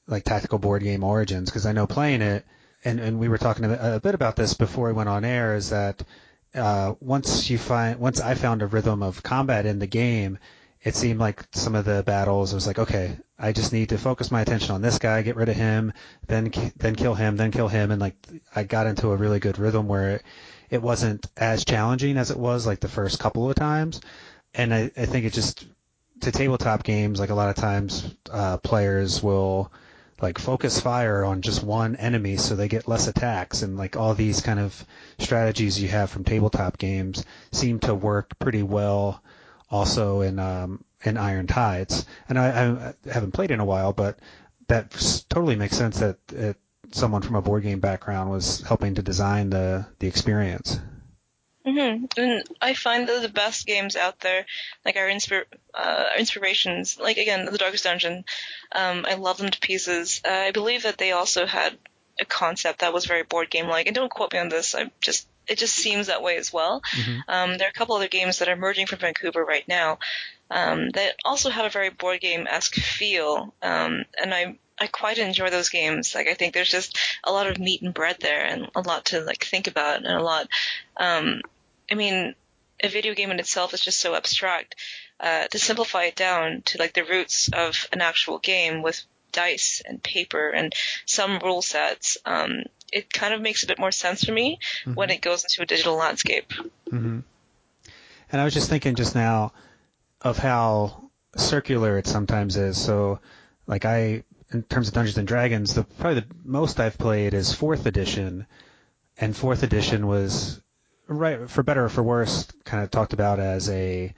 like 0.06 0.24
tactical 0.24 0.58
board 0.58 0.82
game 0.82 1.04
origins, 1.04 1.50
because 1.50 1.66
I 1.66 1.72
know 1.72 1.86
playing 1.86 2.22
it, 2.22 2.44
and, 2.84 3.00
and 3.00 3.18
we 3.18 3.28
were 3.28 3.38
talking 3.38 3.64
a, 3.64 4.00
bit 4.00 4.14
about 4.14 4.36
this 4.36 4.54
before 4.54 4.88
we 4.88 4.92
went 4.92 5.08
on 5.08 5.24
air, 5.24 5.56
is 5.56 5.70
that 5.70 6.02
uh, 6.54 6.94
once 7.00 7.50
you 7.50 7.58
find 7.58 7.98
once 7.98 8.20
I 8.20 8.34
found 8.34 8.62
a 8.62 8.66
rhythm 8.66 9.02
of 9.02 9.22
combat 9.22 9.66
in 9.66 9.78
the 9.78 9.86
game, 9.86 10.38
it 10.82 10.94
seemed 10.94 11.20
like 11.20 11.44
some 11.52 11.74
of 11.74 11.84
the 11.84 12.02
battles 12.04 12.52
it 12.52 12.56
was 12.56 12.66
like 12.66 12.78
okay, 12.78 13.18
I 13.38 13.52
just 13.52 13.72
need 13.72 13.90
to 13.90 13.98
focus 13.98 14.30
my 14.30 14.40
attention 14.40 14.74
on 14.74 14.82
this 14.82 14.98
guy, 14.98 15.22
get 15.22 15.36
rid 15.36 15.48
of 15.48 15.56
him, 15.56 15.92
then 16.26 16.52
then 16.76 16.94
kill 16.94 17.14
him, 17.14 17.36
then 17.36 17.50
kill 17.50 17.68
him, 17.68 17.90
and 17.90 18.00
like 18.00 18.14
I 18.54 18.62
got 18.62 18.86
into 18.86 19.10
a 19.10 19.16
really 19.16 19.40
good 19.40 19.58
rhythm 19.58 19.88
where 19.88 20.10
it, 20.16 20.22
it 20.70 20.82
wasn't 20.82 21.26
as 21.36 21.64
challenging 21.64 22.16
as 22.16 22.30
it 22.30 22.38
was 22.38 22.66
like 22.66 22.80
the 22.80 22.88
first 22.88 23.18
couple 23.18 23.48
of 23.48 23.56
times, 23.56 24.00
and 24.54 24.74
I, 24.74 24.90
I 24.96 25.06
think 25.06 25.24
it 25.26 25.32
just 25.32 25.66
to 26.20 26.32
tabletop 26.32 26.82
games 26.82 27.20
like 27.20 27.30
a 27.30 27.34
lot 27.34 27.48
of 27.48 27.56
times 27.56 28.14
uh, 28.30 28.56
players 28.58 29.22
will 29.22 29.72
like 30.20 30.38
focus 30.38 30.80
fire 30.80 31.24
on 31.24 31.42
just 31.42 31.62
one 31.62 31.94
enemy 31.96 32.36
so 32.36 32.56
they 32.56 32.66
get 32.66 32.88
less 32.88 33.06
attacks 33.06 33.62
and 33.62 33.76
like 33.76 33.96
all 33.96 34.14
these 34.14 34.40
kind 34.40 34.58
of 34.58 34.84
strategies 35.18 35.80
you 35.80 35.88
have 35.88 36.10
from 36.10 36.24
tabletop 36.24 36.76
games 36.76 37.24
seem 37.52 37.78
to 37.78 37.94
work 37.94 38.36
pretty 38.40 38.64
well 38.64 39.22
also 39.70 40.22
in 40.22 40.38
um, 40.38 40.84
in 41.04 41.16
Iron 41.16 41.46
Tides. 41.46 42.06
And 42.28 42.38
I, 42.38 42.48
I 42.48 43.10
haven't 43.10 43.32
played 43.32 43.50
in 43.50 43.60
a 43.60 43.64
while, 43.64 43.92
but 43.92 44.18
that 44.68 44.90
totally 45.28 45.56
makes 45.56 45.76
sense 45.76 46.00
that 46.00 46.18
it, 46.32 46.56
someone 46.90 47.22
from 47.22 47.36
a 47.36 47.42
board 47.42 47.62
game 47.62 47.80
background 47.80 48.30
was 48.30 48.60
helping 48.62 48.94
to 48.94 49.02
design 49.02 49.50
the 49.50 49.86
the 49.98 50.06
experience. 50.06 50.80
Mm-hmm. 51.68 52.20
And 52.20 52.44
I 52.60 52.74
find 52.74 53.08
that 53.08 53.22
the 53.22 53.28
best 53.28 53.66
games 53.66 53.96
out 53.96 54.20
there, 54.20 54.46
like 54.84 54.96
our, 54.96 55.06
inspir- 55.06 55.44
uh, 55.74 56.06
inspirations, 56.18 56.98
like 56.98 57.18
again, 57.18 57.44
The 57.44 57.58
Darkest 57.58 57.84
Dungeon, 57.84 58.24
um, 58.72 59.04
I 59.08 59.14
love 59.14 59.38
them 59.38 59.50
to 59.50 59.60
pieces. 59.60 60.20
Uh, 60.26 60.32
I 60.32 60.50
believe 60.52 60.84
that 60.84 60.98
they 60.98 61.12
also 61.12 61.46
had 61.46 61.76
a 62.20 62.24
concept 62.24 62.80
that 62.80 62.92
was 62.92 63.06
very 63.06 63.22
board 63.22 63.50
game 63.50 63.68
like, 63.68 63.86
and 63.86 63.94
don't 63.94 64.10
quote 64.10 64.32
me 64.32 64.38
on 64.38 64.48
this. 64.48 64.74
I 64.74 64.90
just 65.00 65.28
it 65.46 65.58
just 65.58 65.74
seems 65.74 66.08
that 66.08 66.22
way 66.22 66.36
as 66.36 66.52
well. 66.52 66.82
Mm-hmm. 66.92 67.20
Um, 67.28 67.58
there 67.58 67.66
are 67.66 67.70
a 67.70 67.78
couple 67.78 67.96
other 67.96 68.08
games 68.08 68.38
that 68.38 68.48
are 68.48 68.52
emerging 68.52 68.86
from 68.86 68.98
Vancouver 68.98 69.44
right 69.44 69.66
now 69.66 69.98
um, 70.50 70.90
that 70.90 71.16
also 71.24 71.50
have 71.50 71.64
a 71.64 71.70
very 71.70 71.90
board 71.90 72.20
game 72.20 72.46
esque 72.46 72.74
feel, 72.74 73.54
um, 73.62 74.04
and 74.20 74.34
I 74.34 74.58
I 74.80 74.86
quite 74.86 75.18
enjoy 75.18 75.50
those 75.50 75.68
games. 75.68 76.14
Like 76.14 76.28
I 76.28 76.34
think 76.34 76.54
there's 76.54 76.70
just 76.70 76.98
a 77.24 77.32
lot 77.32 77.46
of 77.46 77.58
meat 77.58 77.82
and 77.82 77.94
bread 77.94 78.18
there, 78.20 78.44
and 78.44 78.70
a 78.74 78.80
lot 78.80 79.06
to 79.06 79.20
like 79.20 79.44
think 79.44 79.66
about, 79.66 79.98
and 79.98 80.06
a 80.06 80.22
lot. 80.22 80.48
Um, 80.96 81.40
I 81.90 81.94
mean, 81.94 82.34
a 82.82 82.88
video 82.88 83.14
game 83.14 83.30
in 83.30 83.40
itself 83.40 83.74
is 83.74 83.80
just 83.80 84.00
so 84.00 84.14
abstract. 84.14 84.76
Uh, 85.20 85.48
to 85.48 85.58
simplify 85.58 86.04
it 86.04 86.14
down 86.14 86.62
to 86.64 86.78
like 86.78 86.94
the 86.94 87.02
roots 87.02 87.50
of 87.52 87.88
an 87.92 88.00
actual 88.00 88.38
game 88.38 88.82
with 88.82 89.02
dice 89.32 89.82
and 89.84 90.00
paper 90.00 90.48
and 90.50 90.72
some 91.06 91.40
rule 91.40 91.60
sets, 91.60 92.18
um, 92.24 92.62
it 92.92 93.12
kind 93.12 93.34
of 93.34 93.40
makes 93.40 93.64
a 93.64 93.66
bit 93.66 93.80
more 93.80 93.90
sense 93.90 94.24
for 94.24 94.32
me 94.32 94.58
mm-hmm. 94.82 94.94
when 94.94 95.10
it 95.10 95.20
goes 95.20 95.42
into 95.42 95.62
a 95.62 95.66
digital 95.66 95.96
landscape. 95.96 96.52
Mm-hmm. 96.90 97.20
And 98.30 98.40
I 98.40 98.44
was 98.44 98.54
just 98.54 98.70
thinking 98.70 98.94
just 98.94 99.14
now 99.14 99.52
of 100.22 100.38
how 100.38 101.10
circular 101.36 101.98
it 101.98 102.06
sometimes 102.06 102.56
is. 102.56 102.80
So, 102.80 103.20
like 103.66 103.84
I 103.84 104.22
in 104.52 104.62
terms 104.62 104.88
of 104.88 104.94
Dungeons 104.94 105.18
and 105.18 105.28
Dragons, 105.28 105.74
the 105.74 105.84
probably 105.84 106.20
the 106.20 106.26
most 106.44 106.80
I've 106.80 106.98
played 106.98 107.34
is 107.34 107.52
fourth 107.52 107.86
edition, 107.86 108.46
and 109.18 109.36
fourth 109.36 109.62
edition 109.62 110.06
was 110.06 110.60
right 111.08 111.50
for 111.50 111.62
better 111.62 111.86
or 111.86 111.88
for 111.88 112.02
worse, 112.02 112.46
kind 112.64 112.84
of 112.84 112.90
talked 112.90 113.12
about 113.12 113.40
as 113.40 113.68
a 113.70 114.14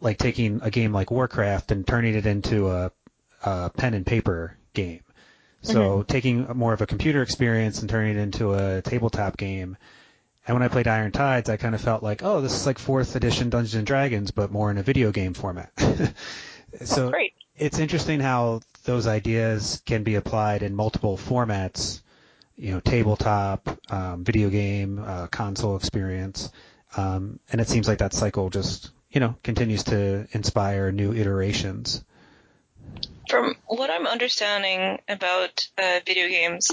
like 0.00 0.18
taking 0.18 0.60
a 0.62 0.70
game 0.70 0.92
like 0.92 1.10
Warcraft 1.10 1.70
and 1.70 1.86
turning 1.86 2.14
it 2.14 2.26
into 2.26 2.68
a, 2.70 2.90
a 3.44 3.70
pen 3.70 3.94
and 3.94 4.04
paper 4.06 4.56
game. 4.74 5.02
So 5.62 5.80
mm-hmm. 5.80 6.06
taking 6.06 6.46
more 6.56 6.72
of 6.72 6.80
a 6.80 6.86
computer 6.86 7.22
experience 7.22 7.80
and 7.80 7.88
turning 7.88 8.16
it 8.16 8.20
into 8.20 8.52
a 8.54 8.82
tabletop 8.82 9.36
game. 9.36 9.76
And 10.46 10.56
when 10.56 10.64
I 10.64 10.68
played 10.68 10.88
Iron 10.88 11.12
Tides, 11.12 11.48
I 11.48 11.56
kind 11.56 11.74
of 11.74 11.80
felt 11.80 12.02
like, 12.02 12.24
oh, 12.24 12.40
this 12.40 12.52
is 12.52 12.66
like 12.66 12.80
fourth 12.80 13.14
edition 13.14 13.48
Dungeons 13.48 13.76
and 13.76 13.86
Dragons, 13.86 14.32
but 14.32 14.50
more 14.50 14.72
in 14.72 14.78
a 14.78 14.82
video 14.82 15.12
game 15.12 15.34
format. 15.34 15.70
so 16.84 17.12
it's 17.56 17.78
interesting 17.78 18.18
how 18.18 18.60
those 18.84 19.06
ideas 19.06 19.80
can 19.86 20.02
be 20.02 20.16
applied 20.16 20.64
in 20.64 20.74
multiple 20.74 21.16
formats, 21.16 22.00
you 22.56 22.72
know, 22.72 22.80
tabletop, 22.80 23.78
um, 23.90 24.24
video 24.24 24.50
game, 24.50 25.02
uh, 25.04 25.26
console 25.28 25.76
experience. 25.76 26.50
Um, 26.96 27.40
and 27.50 27.60
it 27.60 27.68
seems 27.68 27.88
like 27.88 27.98
that 27.98 28.12
cycle 28.12 28.50
just, 28.50 28.90
you 29.10 29.20
know, 29.20 29.36
continues 29.42 29.84
to 29.84 30.26
inspire 30.32 30.92
new 30.92 31.12
iterations. 31.12 32.04
From 33.28 33.56
what 33.66 33.90
I'm 33.90 34.06
understanding 34.06 34.98
about 35.08 35.68
uh, 35.78 36.00
video 36.04 36.28
games, 36.28 36.70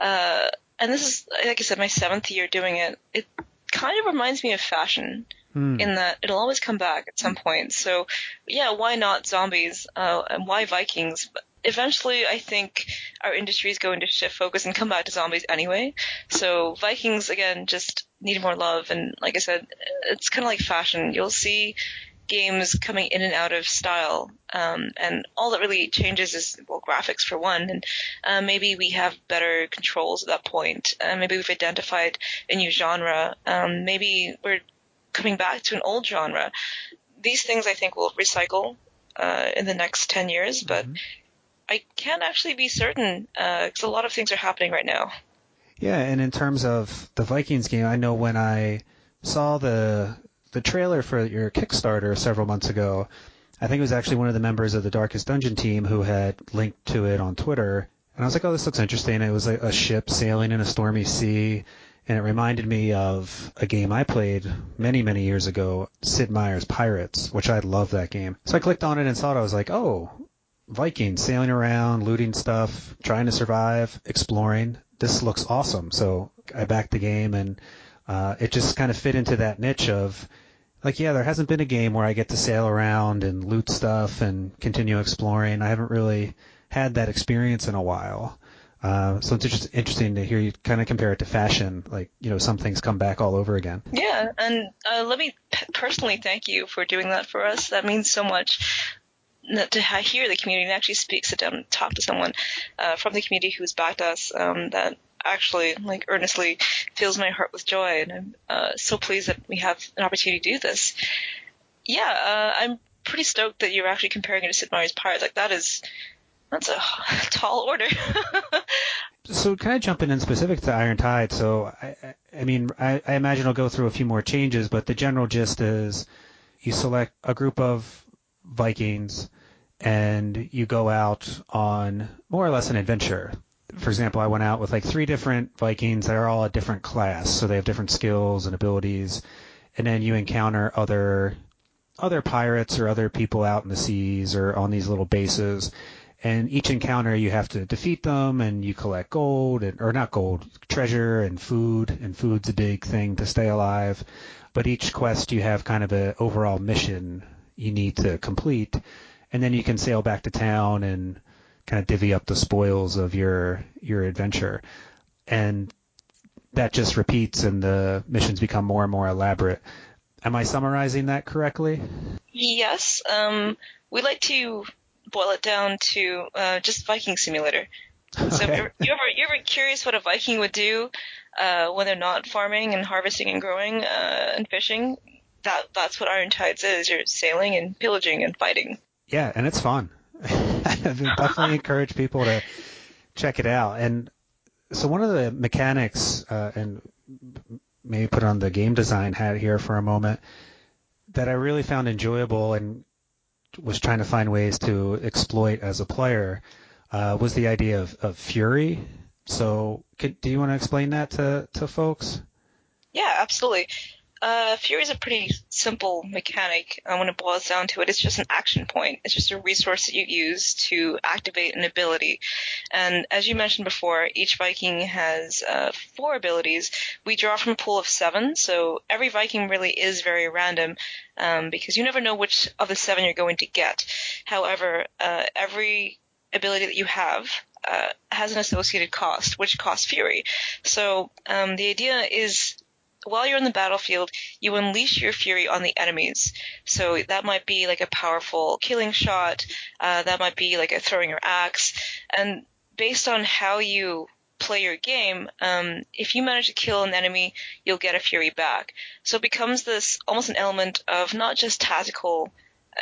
uh, 0.00 0.48
and 0.78 0.90
this 0.90 1.06
is, 1.06 1.28
like 1.44 1.60
I 1.60 1.62
said, 1.62 1.78
my 1.78 1.88
seventh 1.88 2.30
year 2.30 2.48
doing 2.48 2.76
it, 2.76 2.98
it 3.12 3.26
kind 3.70 3.98
of 4.00 4.06
reminds 4.06 4.42
me 4.42 4.52
of 4.52 4.60
fashion. 4.60 5.26
Hmm. 5.52 5.78
in 5.78 5.96
that 5.96 6.16
it'll 6.22 6.38
always 6.38 6.60
come 6.60 6.78
back 6.78 7.08
at 7.08 7.18
some 7.18 7.34
point. 7.34 7.74
So, 7.74 8.06
yeah, 8.46 8.72
why 8.72 8.94
not 8.94 9.26
zombies? 9.26 9.86
Uh, 9.94 10.22
and 10.30 10.46
why 10.46 10.64
Vikings? 10.64 11.28
Eventually, 11.64 12.26
I 12.26 12.38
think 12.38 12.86
our 13.22 13.34
industry 13.34 13.70
is 13.70 13.78
going 13.78 14.00
to 14.00 14.06
shift 14.06 14.34
focus 14.34 14.66
and 14.66 14.74
come 14.74 14.88
back 14.88 15.04
to 15.04 15.12
zombies 15.12 15.44
anyway. 15.48 15.94
So 16.30 16.74
Vikings 16.74 17.30
again 17.30 17.66
just 17.66 18.06
need 18.20 18.40
more 18.42 18.56
love, 18.56 18.90
and 18.90 19.14
like 19.20 19.36
I 19.36 19.40
said, 19.40 19.66
it's 20.10 20.28
kind 20.28 20.44
of 20.44 20.48
like 20.48 20.60
fashion. 20.60 21.14
You'll 21.14 21.30
see 21.30 21.76
games 22.28 22.74
coming 22.74 23.08
in 23.08 23.20
and 23.20 23.34
out 23.34 23.52
of 23.52 23.66
style, 23.66 24.30
um, 24.52 24.90
and 24.96 25.26
all 25.36 25.50
that 25.50 25.60
really 25.60 25.88
changes 25.88 26.34
is 26.34 26.56
well 26.68 26.82
graphics 26.86 27.22
for 27.22 27.38
one, 27.38 27.68
and 27.70 27.84
uh, 28.24 28.40
maybe 28.40 28.74
we 28.76 28.90
have 28.90 29.14
better 29.28 29.68
controls 29.70 30.22
at 30.22 30.28
that 30.28 30.44
point. 30.44 30.94
Uh, 31.00 31.16
maybe 31.16 31.36
we've 31.36 31.50
identified 31.50 32.18
a 32.48 32.56
new 32.56 32.70
genre. 32.70 33.36
Um, 33.46 33.84
maybe 33.84 34.34
we're 34.42 34.60
coming 35.12 35.36
back 35.36 35.62
to 35.62 35.76
an 35.76 35.82
old 35.84 36.06
genre. 36.06 36.50
These 37.20 37.42
things 37.42 37.66
I 37.66 37.74
think 37.74 37.96
will 37.96 38.12
recycle 38.18 38.76
uh, 39.14 39.50
in 39.56 39.66
the 39.66 39.74
next 39.74 40.10
ten 40.10 40.28
years, 40.28 40.62
but 40.62 40.86
mm-hmm. 40.86 40.94
I 41.72 41.82
can't 41.96 42.22
actually 42.22 42.52
be 42.52 42.68
certain 42.68 43.26
because 43.32 43.82
uh, 43.82 43.86
a 43.86 43.88
lot 43.88 44.04
of 44.04 44.12
things 44.12 44.30
are 44.30 44.36
happening 44.36 44.72
right 44.72 44.84
now. 44.84 45.10
Yeah, 45.78 45.96
and 45.96 46.20
in 46.20 46.30
terms 46.30 46.66
of 46.66 47.10
the 47.14 47.22
Vikings 47.22 47.68
game, 47.68 47.86
I 47.86 47.96
know 47.96 48.12
when 48.12 48.36
I 48.36 48.82
saw 49.22 49.56
the 49.56 50.14
the 50.50 50.60
trailer 50.60 51.00
for 51.00 51.24
your 51.24 51.50
Kickstarter 51.50 52.16
several 52.18 52.46
months 52.46 52.68
ago. 52.68 53.08
I 53.58 53.68
think 53.68 53.78
it 53.78 53.88
was 53.88 53.92
actually 53.92 54.16
one 54.16 54.28
of 54.28 54.34
the 54.34 54.40
members 54.40 54.74
of 54.74 54.82
the 54.82 54.90
Darkest 54.90 55.26
Dungeon 55.26 55.56
team 55.56 55.86
who 55.86 56.02
had 56.02 56.34
linked 56.52 56.84
to 56.88 57.06
it 57.06 57.20
on 57.20 57.36
Twitter. 57.36 57.88
And 58.16 58.22
I 58.22 58.26
was 58.26 58.34
like, 58.34 58.44
oh, 58.44 58.52
this 58.52 58.66
looks 58.66 58.78
interesting. 58.78 59.22
It 59.22 59.30
was 59.30 59.46
a, 59.46 59.54
a 59.54 59.72
ship 59.72 60.10
sailing 60.10 60.52
in 60.52 60.60
a 60.60 60.66
stormy 60.66 61.04
sea. 61.04 61.64
And 62.06 62.18
it 62.18 62.22
reminded 62.22 62.66
me 62.66 62.92
of 62.92 63.50
a 63.56 63.64
game 63.64 63.92
I 63.92 64.04
played 64.04 64.44
many, 64.76 65.02
many 65.02 65.22
years 65.22 65.46
ago, 65.46 65.88
Sid 66.02 66.30
Meier's 66.30 66.66
Pirates, 66.66 67.32
which 67.32 67.48
I 67.48 67.60
love 67.60 67.92
that 67.92 68.10
game. 68.10 68.36
So 68.44 68.58
I 68.58 68.60
clicked 68.60 68.84
on 68.84 68.98
it 68.98 69.06
and 69.06 69.16
saw 69.16 69.32
it. 69.34 69.38
I 69.38 69.42
was 69.42 69.54
like, 69.54 69.70
oh, 69.70 70.10
Vikings 70.68 71.22
sailing 71.22 71.50
around, 71.50 72.04
looting 72.04 72.32
stuff, 72.32 72.96
trying 73.02 73.26
to 73.26 73.32
survive, 73.32 74.00
exploring. 74.04 74.78
This 74.98 75.22
looks 75.22 75.46
awesome. 75.46 75.90
So 75.90 76.30
I 76.54 76.64
backed 76.64 76.92
the 76.92 76.98
game 76.98 77.34
and 77.34 77.60
uh, 78.06 78.36
it 78.40 78.52
just 78.52 78.76
kind 78.76 78.90
of 78.90 78.96
fit 78.96 79.14
into 79.14 79.36
that 79.36 79.58
niche 79.58 79.88
of 79.88 80.28
like 80.84 80.98
yeah, 80.98 81.12
there 81.12 81.22
hasn't 81.22 81.48
been 81.48 81.60
a 81.60 81.64
game 81.64 81.92
where 81.92 82.04
I 82.04 82.12
get 82.12 82.30
to 82.30 82.36
sail 82.36 82.66
around 82.66 83.24
and 83.24 83.44
loot 83.44 83.70
stuff 83.70 84.20
and 84.20 84.58
continue 84.60 84.98
exploring. 84.98 85.62
I 85.62 85.68
haven't 85.68 85.90
really 85.90 86.34
had 86.68 86.94
that 86.94 87.08
experience 87.08 87.68
in 87.68 87.74
a 87.74 87.82
while. 87.82 88.38
Uh, 88.82 89.20
so 89.20 89.36
it's 89.36 89.44
just 89.44 89.72
interesting 89.72 90.16
to 90.16 90.24
hear 90.24 90.40
you 90.40 90.50
kind 90.64 90.80
of 90.80 90.88
compare 90.88 91.12
it 91.12 91.20
to 91.20 91.24
fashion. 91.24 91.84
Like, 91.88 92.10
you 92.20 92.30
know, 92.30 92.38
some 92.38 92.58
things 92.58 92.80
come 92.80 92.98
back 92.98 93.20
all 93.20 93.36
over 93.36 93.54
again. 93.54 93.82
Yeah, 93.92 94.32
and 94.36 94.70
uh, 94.90 95.04
let 95.04 95.20
me 95.20 95.36
personally 95.72 96.16
thank 96.16 96.48
you 96.48 96.66
for 96.66 96.84
doing 96.84 97.10
that 97.10 97.26
for 97.26 97.46
us. 97.46 97.68
That 97.68 97.84
means 97.84 98.10
so 98.10 98.24
much 98.24 98.98
to 99.70 99.80
hear 99.80 100.28
the 100.28 100.36
community 100.36 100.64
and 100.64 100.72
actually 100.72 100.94
speak, 100.94 101.24
sit 101.24 101.38
down 101.38 101.54
and 101.54 101.70
talk 101.70 101.94
to 101.94 102.02
someone 102.02 102.32
uh, 102.78 102.96
from 102.96 103.12
the 103.12 103.22
community 103.22 103.50
who's 103.50 103.72
backed 103.72 104.00
us. 104.00 104.32
Um, 104.34 104.70
that 104.70 104.96
actually 105.24 105.74
like 105.74 106.04
earnestly 106.08 106.58
fills 106.94 107.18
my 107.18 107.30
heart 107.30 107.52
with 107.52 107.64
joy, 107.64 108.02
and 108.02 108.12
I'm 108.12 108.34
uh, 108.48 108.70
so 108.76 108.98
pleased 108.98 109.28
that 109.28 109.40
we 109.48 109.56
have 109.56 109.84
an 109.96 110.04
opportunity 110.04 110.40
to 110.40 110.52
do 110.52 110.58
this. 110.58 110.94
Yeah, 111.84 112.02
uh, 112.02 112.52
I'm 112.56 112.78
pretty 113.04 113.24
stoked 113.24 113.60
that 113.60 113.72
you're 113.72 113.86
actually 113.86 114.10
comparing 114.10 114.44
it 114.44 114.48
to 114.48 114.54
Sid 114.54 114.70
Meier's 114.70 114.92
Pirates. 114.92 115.22
Like 115.22 115.34
that 115.34 115.52
is 115.52 115.82
that's 116.50 116.68
a 116.68 116.76
tall 117.30 117.60
order. 117.60 117.86
so 119.24 119.56
kind 119.56 119.76
of 119.76 119.82
jumping 119.82 120.10
in 120.10 120.20
specific 120.20 120.60
to 120.62 120.72
Iron 120.72 120.96
Tide. 120.96 121.32
So 121.32 121.72
I, 121.82 122.14
I 122.36 122.44
mean, 122.44 122.68
I, 122.78 123.02
I 123.06 123.14
imagine 123.14 123.46
I'll 123.46 123.54
go 123.54 123.68
through 123.68 123.86
a 123.86 123.90
few 123.90 124.06
more 124.06 124.22
changes, 124.22 124.68
but 124.68 124.86
the 124.86 124.94
general 124.94 125.26
gist 125.26 125.60
is 125.60 126.06
you 126.60 126.72
select 126.72 127.12
a 127.24 127.34
group 127.34 127.58
of 127.58 128.04
Vikings 128.54 129.28
and 129.80 130.48
you 130.52 130.66
go 130.66 130.88
out 130.88 131.40
on 131.50 132.08
more 132.28 132.46
or 132.46 132.50
less 132.50 132.70
an 132.70 132.76
adventure 132.76 133.32
for 133.78 133.90
example, 133.90 134.20
I 134.20 134.26
went 134.26 134.44
out 134.44 134.60
with 134.60 134.72
like 134.72 134.84
three 134.84 135.06
different 135.06 135.56
Vikings 135.58 136.06
that 136.06 136.16
are 136.16 136.28
all 136.28 136.44
a 136.44 136.50
different 136.50 136.82
class, 136.82 137.30
so 137.30 137.46
they 137.46 137.56
have 137.56 137.64
different 137.64 137.90
skills 137.90 138.46
and 138.46 138.54
abilities, 138.54 139.22
and 139.78 139.86
then 139.86 140.02
you 140.02 140.14
encounter 140.14 140.72
other 140.76 141.36
other 141.98 142.22
pirates 142.22 142.78
or 142.78 142.88
other 142.88 143.08
people 143.08 143.44
out 143.44 143.62
in 143.62 143.68
the 143.68 143.76
seas 143.76 144.34
or 144.34 144.54
on 144.56 144.70
these 144.70 144.88
little 144.88 145.04
bases. 145.04 145.70
And 146.24 146.50
each 146.50 146.70
encounter 146.70 147.14
you 147.14 147.30
have 147.30 147.48
to 147.50 147.66
defeat 147.66 148.02
them 148.02 148.40
and 148.40 148.64
you 148.64 148.74
collect 148.74 149.10
gold 149.10 149.62
and, 149.62 149.80
or 149.80 149.92
not 149.92 150.10
gold, 150.10 150.44
treasure 150.68 151.20
and 151.22 151.40
food 151.40 151.90
and 151.90 152.16
food's 152.16 152.48
a 152.48 152.54
big 152.54 152.84
thing 152.84 153.16
to 153.16 153.26
stay 153.26 153.48
alive. 153.48 154.04
But 154.52 154.66
each 154.66 154.92
quest 154.92 155.32
you 155.32 155.42
have 155.42 155.64
kind 155.64 155.82
of 155.84 155.92
an 155.92 156.14
overall 156.18 156.58
mission 156.58 157.24
you 157.62 157.72
need 157.72 157.96
to 157.96 158.18
complete. 158.18 158.74
And 159.32 159.42
then 159.42 159.54
you 159.54 159.62
can 159.62 159.78
sail 159.78 160.02
back 160.02 160.22
to 160.22 160.30
town 160.30 160.82
and 160.84 161.18
kind 161.66 161.80
of 161.80 161.86
divvy 161.86 162.12
up 162.12 162.26
the 162.26 162.36
spoils 162.36 162.96
of 162.96 163.14
your 163.14 163.64
your 163.80 164.02
adventure, 164.02 164.60
and 165.26 165.72
that 166.52 166.72
just 166.72 166.96
repeats, 166.96 167.44
and 167.44 167.62
the 167.62 168.04
missions 168.06 168.40
become 168.40 168.64
more 168.64 168.82
and 168.82 168.92
more 168.92 169.08
elaborate. 169.08 169.62
Am 170.24 170.36
I 170.36 170.42
summarizing 170.42 171.06
that 171.06 171.24
correctly? 171.24 171.80
Yes. 172.30 173.02
Um, 173.10 173.56
we 173.90 174.02
like 174.02 174.20
to 174.20 174.64
boil 175.10 175.30
it 175.30 175.42
down 175.42 175.78
to 175.80 176.28
uh, 176.34 176.60
just 176.60 176.86
Viking 176.86 177.16
Simulator. 177.16 177.68
Okay. 178.18 178.30
So 178.30 178.44
you 178.44 178.52
ever, 178.52 178.72
you 178.78 178.92
ever 179.24 179.42
curious 179.44 179.86
what 179.86 179.94
a 179.94 180.00
Viking 180.00 180.38
would 180.38 180.52
do 180.52 180.90
uh, 181.40 181.68
when 181.68 181.86
they're 181.86 181.96
not 181.96 182.26
farming 182.26 182.74
and 182.74 182.84
harvesting 182.84 183.28
and 183.30 183.40
growing 183.40 183.82
uh, 183.82 184.32
and 184.36 184.46
fishing? 184.46 184.96
That 185.44 185.68
that's 185.74 185.98
what 186.00 186.08
Iron 186.08 186.30
Tides 186.30 186.64
is. 186.64 186.88
You're 186.88 187.06
sailing 187.06 187.56
and 187.56 187.78
pillaging 187.78 188.22
and 188.24 188.36
fighting. 188.36 188.78
Yeah, 189.08 189.30
and 189.34 189.46
it's 189.46 189.60
fun. 189.60 189.90
I 190.24 190.76
definitely 190.76 191.54
encourage 191.54 191.94
people 191.94 192.24
to 192.24 192.42
check 193.14 193.38
it 193.38 193.46
out. 193.46 193.80
And 193.80 194.10
so 194.72 194.88
one 194.88 195.02
of 195.02 195.10
the 195.10 195.30
mechanics, 195.30 196.24
uh, 196.30 196.52
and 196.54 196.80
maybe 197.84 198.06
put 198.06 198.22
on 198.22 198.38
the 198.38 198.50
game 198.50 198.74
design 198.74 199.12
hat 199.12 199.36
here 199.36 199.58
for 199.58 199.76
a 199.76 199.82
moment, 199.82 200.20
that 201.12 201.28
I 201.28 201.32
really 201.32 201.62
found 201.62 201.88
enjoyable 201.88 202.54
and 202.54 202.84
was 203.60 203.80
trying 203.80 203.98
to 203.98 204.04
find 204.04 204.32
ways 204.32 204.58
to 204.60 204.98
exploit 205.02 205.60
as 205.60 205.80
a 205.80 205.86
player 205.86 206.42
uh, 206.90 207.16
was 207.20 207.34
the 207.34 207.48
idea 207.48 207.80
of, 207.80 207.94
of 208.02 208.16
fury. 208.16 208.78
So, 209.26 209.84
could, 209.98 210.20
do 210.20 210.30
you 210.30 210.38
want 210.38 210.50
to 210.50 210.56
explain 210.56 210.90
that 210.90 211.10
to, 211.12 211.48
to 211.54 211.68
folks? 211.68 212.22
Yeah, 212.92 213.16
absolutely. 213.18 213.68
Uh, 214.22 214.56
Fury 214.56 214.84
is 214.84 214.90
a 214.90 214.96
pretty 214.96 215.32
simple 215.48 216.04
mechanic 216.04 216.80
uh, 216.86 216.96
when 216.96 217.08
it 217.08 217.16
boils 217.16 217.48
down 217.48 217.66
to 217.66 217.80
it. 217.80 217.88
It's 217.88 217.98
just 217.98 218.20
an 218.20 218.26
action 218.30 218.66
point. 218.66 219.00
It's 219.04 219.14
just 219.14 219.32
a 219.32 219.40
resource 219.40 219.86
that 219.86 219.94
you 219.94 220.04
use 220.06 220.54
to 220.68 220.96
activate 221.02 221.56
an 221.56 221.64
ability. 221.64 222.20
And 222.70 223.04
as 223.10 223.26
you 223.26 223.34
mentioned 223.34 223.64
before, 223.64 224.08
each 224.14 224.38
Viking 224.38 224.78
has 224.82 225.42
uh, 225.42 225.72
four 225.96 226.14
abilities. 226.14 226.70
We 227.04 227.16
draw 227.16 227.36
from 227.36 227.52
a 227.54 227.56
pool 227.56 227.80
of 227.80 227.88
seven, 227.88 228.36
so 228.36 228.82
every 228.88 229.08
Viking 229.08 229.48
really 229.48 229.70
is 229.70 230.02
very 230.02 230.28
random 230.28 230.76
um, 231.18 231.50
because 231.50 231.76
you 231.76 231.82
never 231.82 232.00
know 232.00 232.14
which 232.14 232.48
of 232.60 232.68
the 232.68 232.76
seven 232.76 233.02
you're 233.04 233.14
going 233.14 233.38
to 233.38 233.46
get. 233.46 233.84
However, 234.24 234.86
uh, 235.00 235.24
every 235.34 235.98
ability 236.32 236.66
that 236.66 236.76
you 236.76 236.84
have 236.84 237.28
uh, 237.68 237.88
has 238.12 238.32
an 238.32 238.38
associated 238.38 238.92
cost, 238.92 239.36
which 239.36 239.58
costs 239.58 239.86
fury. 239.86 240.22
So 240.62 241.10
um, 241.26 241.56
the 241.56 241.70
idea 241.70 242.02
is 242.02 242.61
while 243.04 243.26
you're 243.26 243.38
on 243.38 243.44
the 243.44 243.50
battlefield, 243.50 244.10
you 244.40 244.54
unleash 244.56 245.00
your 245.00 245.12
fury 245.12 245.48
on 245.48 245.62
the 245.62 245.76
enemies. 245.76 246.32
So 246.64 247.02
that 247.08 247.24
might 247.24 247.46
be 247.46 247.66
like 247.66 247.80
a 247.80 247.86
powerful 247.86 248.58
killing 248.58 248.92
shot. 248.92 249.46
Uh, 249.80 250.02
that 250.02 250.20
might 250.20 250.36
be 250.36 250.58
like 250.58 250.72
a 250.72 250.80
throwing 250.80 251.10
your 251.10 251.20
axe. 251.22 251.72
And 252.16 252.46
based 252.76 253.08
on 253.08 253.24
how 253.24 253.58
you 253.58 254.06
play 254.38 254.62
your 254.62 254.76
game, 254.76 255.28
um, 255.40 255.82
if 255.92 256.14
you 256.14 256.22
manage 256.22 256.48
to 256.48 256.52
kill 256.52 256.82
an 256.82 256.94
enemy, 256.94 257.34
you'll 257.64 257.78
get 257.78 257.94
a 257.94 258.00
fury 258.00 258.30
back. 258.30 258.72
So 259.04 259.16
it 259.16 259.22
becomes 259.22 259.62
this 259.62 259.98
almost 260.06 260.30
an 260.30 260.36
element 260.36 260.82
of 260.88 261.14
not 261.14 261.36
just 261.36 261.60
tactical 261.60 262.32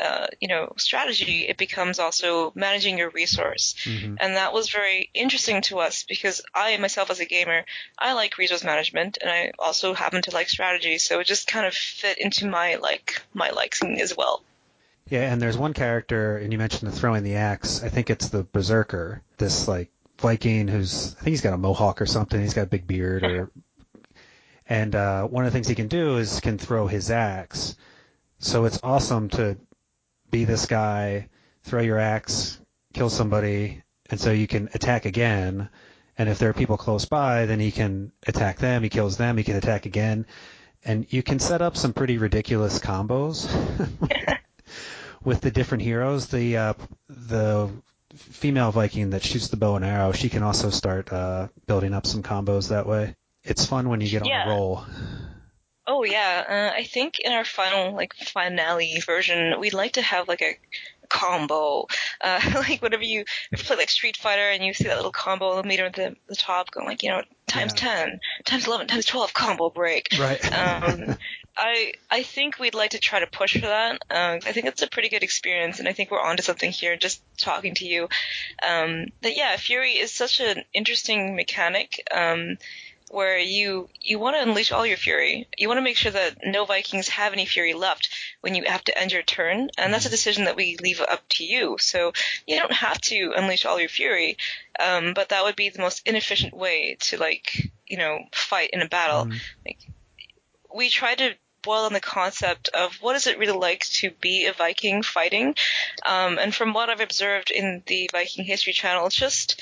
uh, 0.00 0.26
you 0.40 0.48
know, 0.48 0.72
strategy, 0.76 1.46
it 1.48 1.56
becomes 1.56 1.98
also 1.98 2.52
managing 2.54 2.98
your 2.98 3.10
resource. 3.10 3.74
Mm-hmm. 3.84 4.16
And 4.20 4.36
that 4.36 4.52
was 4.52 4.70
very 4.70 5.10
interesting 5.14 5.62
to 5.62 5.80
us 5.80 6.04
because 6.04 6.42
I 6.54 6.76
myself 6.76 7.10
as 7.10 7.20
a 7.20 7.24
gamer, 7.24 7.64
I 7.98 8.12
like 8.12 8.38
resource 8.38 8.62
management 8.64 9.18
and 9.20 9.30
I 9.30 9.52
also 9.58 9.94
happen 9.94 10.22
to 10.22 10.30
like 10.30 10.48
strategy. 10.48 10.98
So 10.98 11.20
it 11.20 11.26
just 11.26 11.46
kind 11.46 11.66
of 11.66 11.74
fit 11.74 12.18
into 12.18 12.46
my 12.46 12.76
like 12.76 13.22
my 13.34 13.50
liking 13.50 14.00
as 14.00 14.16
well. 14.16 14.42
Yeah, 15.08 15.32
and 15.32 15.42
there's 15.42 15.58
one 15.58 15.74
character, 15.74 16.36
and 16.36 16.52
you 16.52 16.58
mentioned 16.58 16.90
the 16.90 16.96
throwing 16.96 17.24
the 17.24 17.34
axe. 17.34 17.82
I 17.82 17.88
think 17.88 18.10
it's 18.10 18.28
the 18.28 18.44
berserker, 18.44 19.22
this 19.38 19.66
like 19.66 19.90
Viking 20.20 20.68
who's 20.68 21.16
I 21.16 21.24
think 21.24 21.32
he's 21.32 21.40
got 21.40 21.54
a 21.54 21.58
mohawk 21.58 22.00
or 22.00 22.06
something. 22.06 22.40
He's 22.40 22.54
got 22.54 22.62
a 22.62 22.66
big 22.66 22.86
beard, 22.86 23.24
or 23.24 23.50
and 24.68 24.94
uh, 24.94 25.24
one 25.24 25.44
of 25.44 25.50
the 25.50 25.56
things 25.56 25.66
he 25.66 25.74
can 25.74 25.88
do 25.88 26.18
is 26.18 26.38
can 26.38 26.58
throw 26.58 26.86
his 26.86 27.10
axe. 27.10 27.74
So 28.38 28.66
it's 28.66 28.78
awesome 28.84 29.28
to 29.30 29.58
be 30.30 30.44
this 30.44 30.66
guy, 30.66 31.28
throw 31.64 31.80
your 31.80 31.98
axe, 31.98 32.58
kill 32.94 33.10
somebody, 33.10 33.82
and 34.10 34.20
so 34.20 34.30
you 34.32 34.46
can 34.46 34.68
attack 34.74 35.04
again. 35.04 35.68
And 36.18 36.28
if 36.28 36.38
there 36.38 36.50
are 36.50 36.54
people 36.54 36.76
close 36.76 37.04
by, 37.06 37.46
then 37.46 37.60
he 37.60 37.70
can 37.70 38.12
attack 38.26 38.58
them. 38.58 38.82
He 38.82 38.88
kills 38.88 39.16
them. 39.16 39.36
He 39.36 39.44
can 39.44 39.56
attack 39.56 39.86
again, 39.86 40.26
and 40.84 41.06
you 41.12 41.22
can 41.22 41.38
set 41.38 41.62
up 41.62 41.76
some 41.76 41.92
pretty 41.94 42.18
ridiculous 42.18 42.78
combos 42.78 43.48
with 45.24 45.40
the 45.40 45.50
different 45.50 45.82
heroes. 45.82 46.26
The 46.26 46.56
uh, 46.56 46.74
the 47.08 47.70
female 48.14 48.70
Viking 48.72 49.10
that 49.10 49.22
shoots 49.22 49.48
the 49.48 49.56
bow 49.56 49.76
and 49.76 49.84
arrow, 49.84 50.12
she 50.12 50.28
can 50.28 50.42
also 50.42 50.70
start 50.70 51.12
uh, 51.12 51.48
building 51.66 51.94
up 51.94 52.06
some 52.06 52.22
combos 52.22 52.68
that 52.68 52.86
way. 52.86 53.14
It's 53.44 53.64
fun 53.64 53.88
when 53.88 54.00
you 54.00 54.08
get 54.10 54.26
Yeah. 54.26 54.42
on 54.42 54.48
a 54.48 54.50
roll. 54.50 54.84
Oh 55.86 56.04
yeah, 56.04 56.70
uh, 56.72 56.76
I 56.78 56.84
think 56.84 57.14
in 57.24 57.32
our 57.32 57.44
final 57.44 57.94
like 57.94 58.14
finale 58.14 59.00
version, 59.04 59.58
we'd 59.60 59.74
like 59.74 59.92
to 59.92 60.02
have 60.02 60.28
like 60.28 60.42
a 60.42 60.56
combo, 61.08 61.86
uh, 62.20 62.40
like 62.54 62.80
whenever 62.82 63.02
you 63.02 63.24
play 63.54 63.76
like 63.76 63.90
Street 63.90 64.16
Fighter 64.16 64.50
and 64.50 64.64
you 64.64 64.72
see 64.74 64.84
that 64.84 64.96
little 64.96 65.10
combo 65.12 65.62
meter 65.62 65.86
at 65.86 65.94
the, 65.94 66.14
the 66.28 66.36
top 66.36 66.70
going 66.70 66.86
like 66.86 67.02
you 67.02 67.08
know 67.10 67.22
times 67.46 67.72
Yeah. 67.76 68.04
ten, 68.06 68.20
times 68.44 68.66
eleven, 68.66 68.86
times 68.86 69.06
twelve 69.06 69.34
combo 69.34 69.70
break. 69.70 70.08
Right. 70.18 70.44
Um, 70.52 71.16
I 71.56 71.92
I 72.10 72.22
think 72.22 72.58
we'd 72.58 72.74
like 72.76 72.90
to 72.92 72.98
try 73.00 73.20
to 73.20 73.26
push 73.26 73.54
for 73.54 73.66
that. 73.66 73.92
Um, 74.10 74.38
I 74.46 74.52
think 74.52 74.66
it's 74.66 74.82
a 74.82 74.88
pretty 74.88 75.08
good 75.08 75.24
experience, 75.24 75.80
and 75.80 75.88
I 75.88 75.92
think 75.92 76.10
we're 76.10 76.22
onto 76.22 76.42
something 76.42 76.70
here. 76.70 76.96
Just 76.96 77.22
talking 77.38 77.74
to 77.76 77.84
you, 77.84 78.04
um, 78.66 79.06
that 79.22 79.36
yeah, 79.36 79.56
Fury 79.56 79.92
is 79.94 80.12
such 80.12 80.40
an 80.40 80.62
interesting 80.72 81.34
mechanic. 81.34 82.06
Um, 82.14 82.56
where 83.10 83.38
you 83.38 83.88
you 84.00 84.20
want 84.20 84.36
to 84.36 84.42
unleash 84.42 84.70
all 84.70 84.86
your 84.86 84.96
fury. 84.96 85.48
You 85.58 85.66
want 85.66 85.78
to 85.78 85.82
make 85.82 85.96
sure 85.96 86.12
that 86.12 86.38
no 86.44 86.64
Vikings 86.64 87.08
have 87.08 87.32
any 87.32 87.44
fury 87.44 87.74
left 87.74 88.08
when 88.40 88.54
you 88.54 88.62
have 88.66 88.84
to 88.84 88.96
end 88.96 89.10
your 89.10 89.22
turn, 89.22 89.68
and 89.76 89.92
that's 89.92 90.06
a 90.06 90.10
decision 90.10 90.44
that 90.44 90.54
we 90.54 90.76
leave 90.80 91.00
up 91.00 91.28
to 91.30 91.44
you. 91.44 91.76
So 91.80 92.12
you 92.46 92.56
don't 92.56 92.72
have 92.72 93.00
to 93.02 93.32
unleash 93.36 93.66
all 93.66 93.80
your 93.80 93.88
fury, 93.88 94.36
um, 94.78 95.12
but 95.12 95.30
that 95.30 95.42
would 95.42 95.56
be 95.56 95.70
the 95.70 95.80
most 95.80 96.06
inefficient 96.06 96.54
way 96.54 96.96
to 97.00 97.18
like 97.18 97.70
you 97.86 97.96
know 97.96 98.20
fight 98.32 98.70
in 98.72 98.80
a 98.80 98.88
battle. 98.88 99.26
Mhm. 99.26 99.40
Like 99.66 99.78
we 100.72 100.88
try 100.88 101.16
to 101.16 101.34
boil 101.62 101.84
on 101.84 101.92
the 101.92 102.00
concept 102.00 102.68
of 102.68 102.94
what 103.02 103.16
is 103.16 103.26
it 103.26 103.38
really 103.38 103.58
like 103.58 103.84
to 103.84 104.12
be 104.12 104.46
a 104.46 104.52
Viking 104.52 105.02
fighting, 105.02 105.56
um, 106.06 106.38
and 106.38 106.54
from 106.54 106.72
what 106.72 106.88
I've 106.88 107.00
observed 107.00 107.50
in 107.50 107.82
the 107.86 108.08
Viking 108.12 108.44
History 108.44 108.72
Channel, 108.72 109.06
it's 109.06 109.16
just 109.16 109.60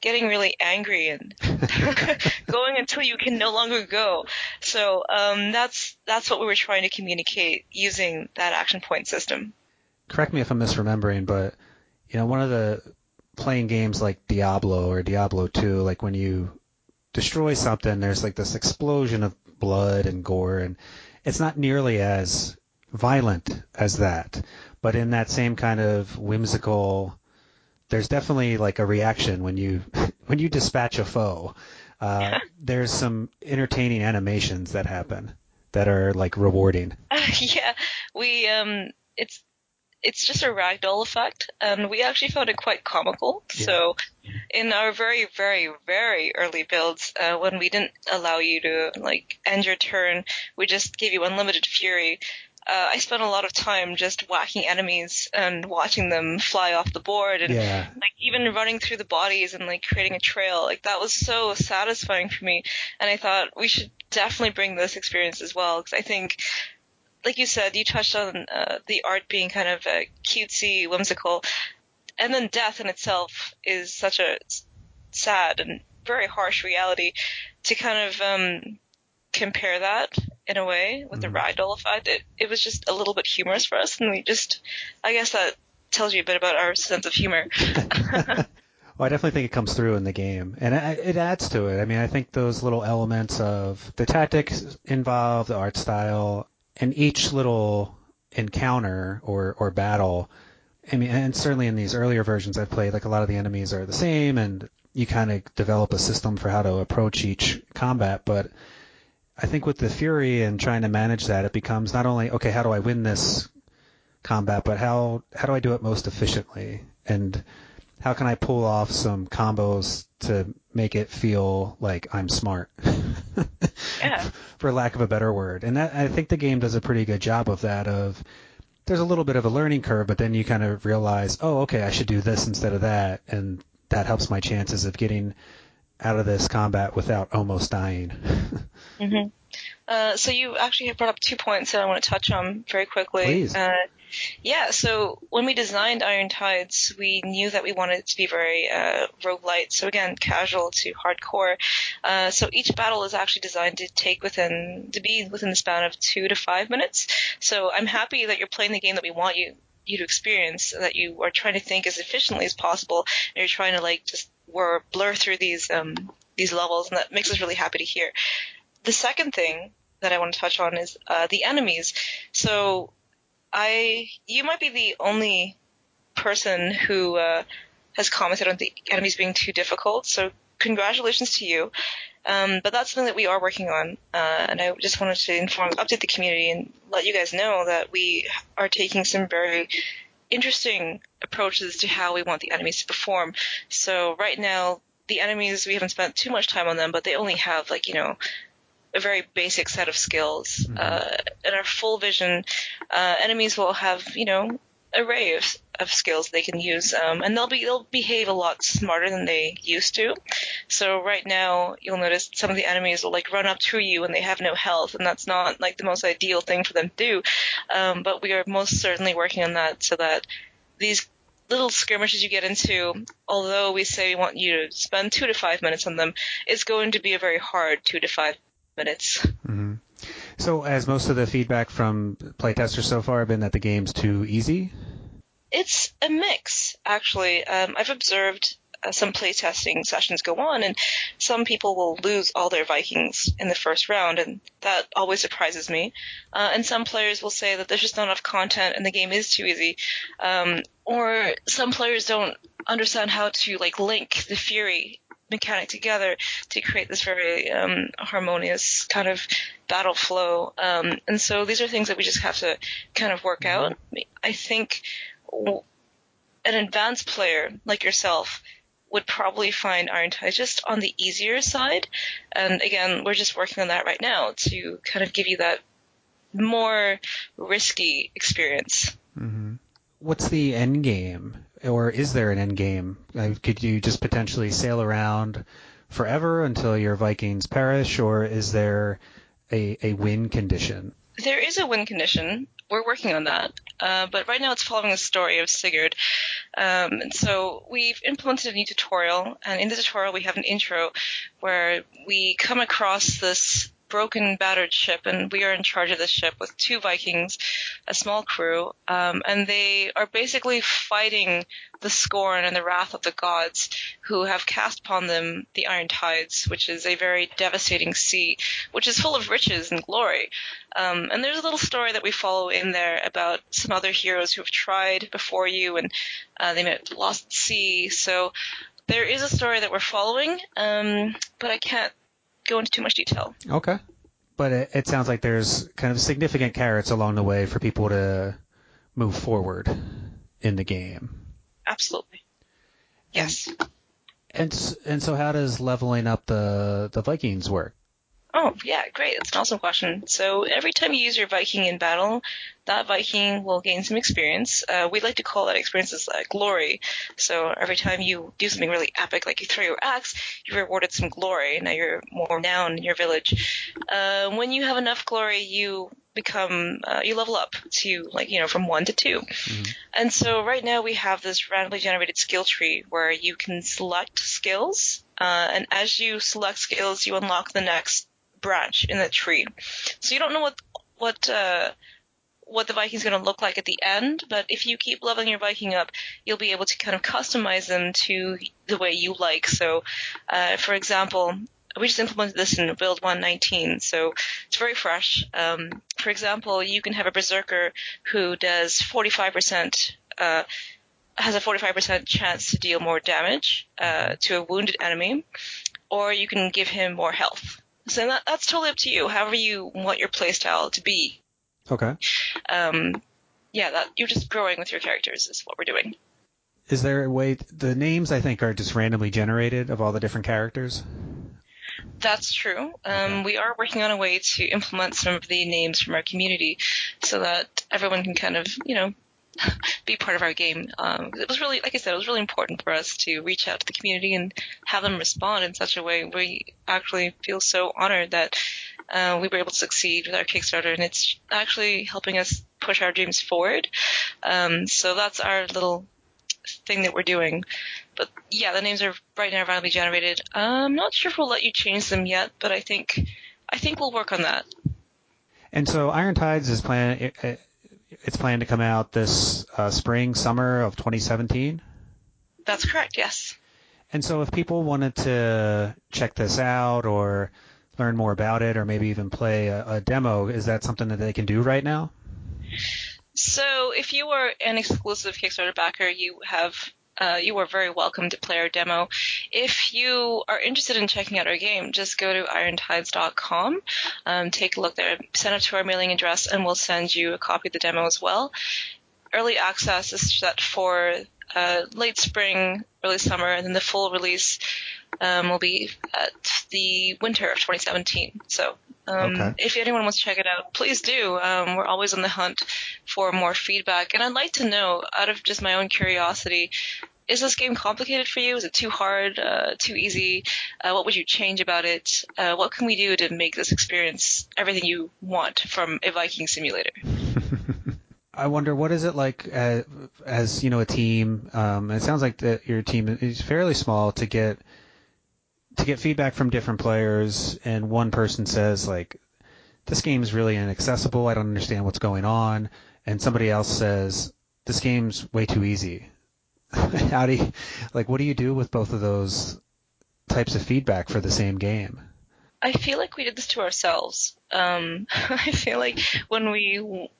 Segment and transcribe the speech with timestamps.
[0.00, 1.34] getting really angry and
[2.50, 4.26] going until you can no longer go.
[4.60, 9.52] So um, that's that's what we were trying to communicate using that action point system.
[10.08, 11.54] Correct me if I'm misremembering, but
[12.08, 12.82] you know, one of the
[13.36, 16.50] playing games like Diablo or Diablo 2, like when you
[17.12, 20.76] destroy something, there's like this explosion of blood and gore, and
[21.24, 22.56] it's not nearly as
[22.92, 24.42] violent as that.
[24.80, 27.18] But in that same kind of whimsical,
[27.88, 29.82] there's definitely like a reaction when you
[30.26, 31.54] when you dispatch a foe.
[32.00, 35.32] Uh, there's some entertaining animations that happen
[35.72, 36.96] that are like rewarding.
[37.40, 37.74] yeah,
[38.14, 39.42] we um, it's
[40.02, 43.42] it's just a ragdoll effect, and we actually found it quite comical.
[43.54, 43.66] Yeah.
[43.66, 43.96] So,
[44.50, 49.38] in our very, very, very early builds, uh, when we didn't allow you to like
[49.46, 50.24] end your turn,
[50.56, 52.20] we just gave you unlimited fury.
[52.68, 56.92] Uh, I spent a lot of time just whacking enemies and watching them fly off
[56.92, 60.62] the board, and Yeah, like even running through the bodies and like creating a trail.
[60.64, 62.62] Like that was so satisfying for me
[63.00, 66.36] and i thought we should definitely bring this experience as well because i think
[67.24, 71.42] like you said you touched on uh, the art being kind of uh, cutesy whimsical
[72.18, 74.38] and then death in itself is such a
[75.10, 77.12] sad and very harsh reality
[77.64, 78.78] to kind of um,
[79.38, 80.16] compare that
[80.46, 81.34] in a way with the Mhm.
[81.34, 84.60] ragdoll effect it, it was just a little bit humorous for us and we just
[85.04, 85.54] i guess that
[85.90, 87.46] tells you a bit about our sense of humor
[88.98, 91.66] Well, I definitely think it comes through in the game, and it, it adds to
[91.66, 91.82] it.
[91.82, 96.96] I mean, I think those little elements of the tactics involved, the art style, and
[96.96, 97.94] each little
[98.32, 100.30] encounter or or battle.
[100.90, 103.36] I mean, and certainly in these earlier versions I've played, like a lot of the
[103.36, 107.22] enemies are the same, and you kind of develop a system for how to approach
[107.22, 108.22] each combat.
[108.24, 108.50] But
[109.38, 112.50] I think with the Fury and trying to manage that, it becomes not only okay,
[112.50, 113.48] how do I win this
[114.22, 117.42] combat, but how how do I do it most efficiently and
[118.00, 122.70] how can I pull off some combos to make it feel like I'm smart?
[124.00, 124.30] Yeah.
[124.58, 125.64] For lack of a better word.
[125.64, 128.22] And that I think the game does a pretty good job of that of
[128.86, 131.62] there's a little bit of a learning curve, but then you kind of realize, oh,
[131.62, 135.34] okay, I should do this instead of that, and that helps my chances of getting
[136.00, 138.10] out of this combat without almost dying.
[138.98, 139.28] hmm
[139.88, 142.64] Uh, so you actually have brought up two points that I want to touch on
[142.70, 143.24] very quickly.
[143.24, 143.54] Please.
[143.54, 143.72] Uh,
[144.42, 148.26] yeah, so when we designed Iron Tides, we knew that we wanted it to be
[148.26, 149.72] very uh, roguelite.
[149.72, 151.56] So again, casual to hardcore.
[152.04, 155.84] Uh, so each battle is actually designed to take within to be within the span
[155.84, 157.08] of two to five minutes.
[157.40, 159.56] So I'm happy that you're playing the game that we want you
[159.86, 160.74] you to experience.
[160.78, 164.04] That you are trying to think as efficiently as possible, and you're trying to like
[164.04, 167.84] just were blur through these um, these levels, and that makes us really happy to
[167.84, 168.10] hear.
[168.84, 171.94] The second thing that I want to touch on is uh, the enemies.
[172.32, 172.92] So
[173.52, 175.56] I, you might be the only
[176.14, 177.42] person who uh,
[177.94, 180.06] has commented on the enemies being too difficult.
[180.06, 181.72] So congratulations to you.
[182.26, 185.36] Um, but that's something that we are working on, uh, and I just wanted to
[185.36, 189.68] inform, update the community, and let you guys know that we are taking some very
[190.28, 193.34] interesting approaches to how we want the enemies to perform.
[193.68, 197.14] So right now, the enemies we haven't spent too much time on them, but they
[197.14, 198.16] only have like you know
[198.94, 200.66] a very basic set of skills.
[200.68, 200.78] Mhm.
[200.78, 202.44] Uh, in our full vision,
[202.90, 204.58] uh, enemies will have you know
[204.96, 208.62] array of, of skills they can use, um, and they'll be they'll behave a lot
[208.62, 210.14] smarter than they used to.
[210.68, 214.04] So right now, you'll notice some of the enemies will like run up to you
[214.04, 216.90] and they have no health, and that's not like the most ideal thing for them
[216.90, 217.22] to do.
[217.74, 220.26] Um, but we are most certainly working on that so that
[220.78, 221.08] these
[221.48, 225.34] little skirmishes you get into, although we say we want you to spend two to
[225.34, 226.14] five minutes on them,
[226.46, 228.36] it's going to be a very hard two to five
[228.76, 229.24] minutes.
[229.44, 229.74] hmm
[230.38, 233.92] So, as most of the feedback from playtesters so far have been that the game's
[233.92, 234.72] too easy?
[235.50, 237.44] It's a mix, actually.
[237.44, 240.76] Um, I've observed uh, some playtesting sessions go on, and
[241.18, 245.70] some people will lose all their Vikings in the first round, and that always surprises
[245.70, 245.92] me.
[246.32, 249.12] Uh, and some players will say that there's just not enough content and the game
[249.12, 249.76] is too easy.
[250.20, 252.36] Um, or some players don't
[252.66, 255.00] understand how to like link the Fury
[255.30, 256.16] mechanic together
[256.50, 259.26] to create this very um, harmonious kind of
[259.68, 260.52] battle flow.
[260.56, 262.56] Um, and so these are things that we just have to
[262.94, 263.76] kind of work out.
[264.22, 264.82] I think
[265.32, 268.42] an advanced player like yourself
[268.90, 271.88] would probably find Iron Tide just on the easier side.
[272.32, 275.58] And again, we're just working on that right now to kind of give you that
[276.32, 277.00] more
[277.36, 278.96] risky experience.
[279.18, 279.54] Mm-hmm.
[279.98, 282.98] What's the end game, or is there an end game?
[283.42, 285.44] Could you just potentially sail around
[285.88, 288.98] forever until your Vikings perish, or is there
[289.50, 290.94] a, a win condition?
[291.22, 292.46] There is a win condition.
[292.70, 293.52] We're working on that.
[293.78, 295.94] Uh, but right now it's following the story of Sigurd.
[296.56, 300.44] Um, and so we've implemented a new tutorial, and in the tutorial we have an
[300.44, 300.90] intro
[301.40, 306.10] where we come across this broken, battered ship, and we are in charge of this
[306.10, 307.38] ship with two Vikings,
[307.88, 311.46] a small crew, um, and they are basically fighting
[311.80, 313.70] the scorn and the wrath of the gods
[314.02, 318.36] who have cast upon them the Iron Tides, which is a very devastating sea,
[318.72, 320.28] which is full of riches and glory.
[320.76, 324.30] Um, and there's a little story that we follow in there about some other heroes
[324.30, 325.90] who have tried before you and
[326.38, 327.88] uh, they met lost sea.
[327.88, 328.34] So
[328.88, 331.94] there is a story that we're following, um, but I can't
[332.46, 333.34] go into too much detail.
[333.48, 333.78] Okay.
[334.36, 337.88] But it, it sounds like there's kind of significant carrots along the way for people
[337.88, 338.36] to
[338.94, 339.68] move forward
[340.40, 341.26] in the game.
[341.66, 342.22] Absolutely.
[343.12, 343.48] Yes.
[344.30, 347.74] And and so how does leveling up the the Vikings work?
[348.38, 349.16] Oh, yeah, great.
[349.16, 350.06] That's an awesome question.
[350.08, 352.22] So every time you use your Viking in battle,
[352.66, 354.62] that Viking will gain some experience.
[354.68, 356.82] Uh, we like to call that experience as uh, glory.
[357.16, 360.14] So every time you do something really epic, like you throw your axe,
[360.44, 361.60] you're rewarded some glory.
[361.60, 363.72] Now you're more renowned in your village.
[363.88, 368.40] Uh, when you have enough glory, you become uh, you level up to like you
[368.40, 369.62] know from one to 2 mm-hmm.
[369.92, 374.18] and so right now we have this randomly generated skill tree where you can select
[374.18, 378.08] skills uh, and as you select skills you unlock the next
[378.40, 379.46] branch in the tree.
[380.00, 380.60] So you don't know what
[380.98, 381.70] what uh,
[382.46, 385.28] what the Viking's going to look like at the end, but if you keep leveling
[385.28, 385.90] your Viking up,
[386.24, 389.48] you'll be able to kind of customize them to the way you like.
[389.48, 389.82] So,
[390.28, 391.34] uh, for example,
[391.78, 394.14] we just implemented this in build 119, so
[394.46, 395.24] it's very fresh.
[395.34, 397.72] Um, for example, you can have a berserker
[398.12, 400.44] who does 45%, uh,
[401.16, 405.24] has a 45% chance to deal more damage uh, to a wounded enemy,
[405.90, 407.60] or you can give him more health.
[407.88, 409.08] So that, that's totally up to you.
[409.08, 411.20] However you want your playstyle to be.
[411.70, 411.96] Okay.
[412.48, 413.02] Um,
[413.52, 415.94] yeah, that you're just growing with your characters is what we're doing.
[416.68, 417.34] Is there a way?
[417.34, 420.82] The names I think are just randomly generated of all the different characters.
[422.00, 422.72] That's true.
[422.84, 426.02] Um, we are working on a way to implement some of the names from our
[426.02, 426.58] community
[427.02, 428.92] so that everyone can kind of, you know,
[429.86, 430.68] be part of our game.
[430.78, 433.48] Um, it was really, like I said, it was really important for us to reach
[433.48, 434.32] out to the community and
[434.66, 436.04] have them respond in such a way.
[436.04, 438.36] We actually feel so honored that
[438.88, 442.82] uh, we were able to succeed with our Kickstarter, and it's actually helping us push
[442.82, 443.68] our dreams forward.
[444.22, 445.86] Um, so that's our little
[446.66, 447.44] thing that we're doing.
[447.96, 450.20] But yeah, the names are right now randomly generated.
[450.34, 453.00] I'm not sure if we'll let you change them yet, but I think
[453.48, 454.44] I think we'll work on that.
[455.52, 457.12] And so Iron Tides is planning
[458.06, 461.60] it's planned to come out this uh, spring, summer of 2017.
[462.46, 462.96] That's correct.
[462.96, 463.36] Yes.
[463.92, 467.30] And so, if people wanted to check this out or
[467.78, 470.98] learn more about it, or maybe even play a, a demo, is that something that
[470.98, 471.90] they can do right now?
[473.14, 476.54] So, if you are an exclusive Kickstarter backer, you have
[476.98, 478.88] uh, you are very welcome to play our demo.
[479.30, 483.60] If you are interested in checking out our game, just go to irontides.com,
[484.06, 487.14] um, take a look there, send it to our mailing address, and we'll send you
[487.14, 488.32] a copy of the demo as well.
[489.12, 490.94] Early access is set for
[491.34, 494.38] uh, late spring, early summer, and then the full release
[495.00, 496.10] um, will be at
[496.50, 498.20] the winter of 2017.
[498.28, 498.56] So
[498.86, 499.34] um, okay.
[499.38, 501.18] if anyone wants to check it out, please do.
[501.18, 502.42] Um, we're always on the hunt
[502.86, 503.94] for more feedback.
[503.94, 506.50] And I'd like to know, out of just my own curiosity,
[507.08, 508.36] is this game complicated for you?
[508.36, 510.24] Is it too hard, uh, too easy?
[510.62, 512.04] Uh, what would you change about it?
[512.18, 516.26] Uh, what can we do to make this experience everything you want from a Viking
[516.26, 516.72] simulator?
[518.14, 519.66] I wonder what is it like as, uh,
[520.06, 521.28] as you know a team.
[521.34, 524.38] Um, it sounds like that your team is fairly small to get
[525.56, 528.96] to get feedback from different players, and one person says like,
[529.66, 531.08] "This game is really inaccessible.
[531.08, 532.50] I don't understand what's going on,"
[532.84, 534.12] and somebody else says,
[534.46, 535.90] this game's way too easy.
[536.52, 537.32] How do you,
[537.74, 539.38] like, what do you do with both of those
[540.08, 541.80] types of feedback for the same game?
[542.40, 544.16] I feel like we did this to ourselves.
[544.32, 546.56] Um, I feel like when we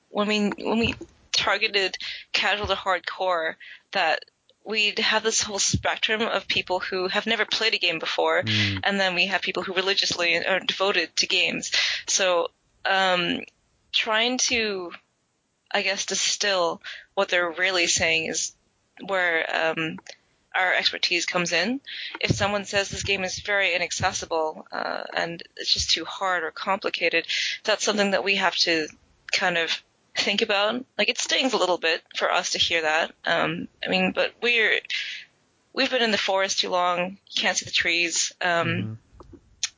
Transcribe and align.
when 0.09 0.27
we 0.27 0.49
when 0.49 0.79
we 0.79 0.95
targeted 1.31 1.95
casual 2.33 2.67
to 2.67 2.75
hardcore, 2.75 3.55
that 3.93 4.25
we'd 4.67 4.99
have 4.99 5.23
this 5.23 5.41
whole 5.41 5.59
spectrum 5.59 6.21
of 6.21 6.47
people 6.47 6.79
who 6.79 7.07
have 7.07 7.25
never 7.25 7.45
played 7.45 7.73
a 7.73 7.79
game 7.79 7.99
before, 7.99 8.43
mm. 8.43 8.79
and 8.83 8.99
then 8.99 9.15
we 9.15 9.27
have 9.27 9.41
people 9.41 9.63
who 9.63 9.73
religiously 9.73 10.35
are 10.45 10.59
devoted 10.59 11.15
to 11.15 11.27
games. 11.27 11.71
So, 12.05 12.49
um, 12.85 13.39
trying 13.93 14.37
to, 14.49 14.91
I 15.71 15.81
guess, 15.81 16.05
distill 16.05 16.81
what 17.13 17.29
they're 17.29 17.49
really 17.49 17.87
saying 17.87 18.27
is 18.27 18.55
where 19.05 19.45
um, 19.55 19.97
our 20.53 20.73
expertise 20.73 21.25
comes 21.25 21.53
in. 21.53 21.79
If 22.19 22.35
someone 22.35 22.65
says 22.65 22.89
this 22.89 23.03
game 23.03 23.23
is 23.23 23.39
very 23.39 23.73
inaccessible 23.73 24.67
uh, 24.71 25.03
and 25.15 25.41
it's 25.55 25.71
just 25.71 25.91
too 25.91 26.03
hard 26.03 26.43
or 26.43 26.51
complicated, 26.51 27.25
that's 27.63 27.85
something 27.85 28.11
that 28.11 28.23
we 28.23 28.35
have 28.35 28.55
to 28.57 28.87
kind 29.31 29.57
of 29.57 29.81
think 30.17 30.41
about. 30.41 30.83
Like 30.97 31.09
it 31.09 31.17
stings 31.17 31.53
a 31.53 31.57
little 31.57 31.77
bit 31.77 32.01
for 32.15 32.31
us 32.31 32.51
to 32.51 32.57
hear 32.57 32.81
that. 32.81 33.11
Um, 33.25 33.67
I 33.85 33.89
mean, 33.89 34.11
but 34.13 34.33
we're 34.41 34.79
we've 35.73 35.91
been 35.91 36.01
in 36.01 36.11
the 36.11 36.17
forest 36.17 36.59
too 36.59 36.69
long. 36.69 37.17
You 37.29 37.41
can't 37.41 37.57
see 37.57 37.65
the 37.65 37.71
trees. 37.71 38.33
Um, 38.41 38.67
mm-hmm. 38.67 38.93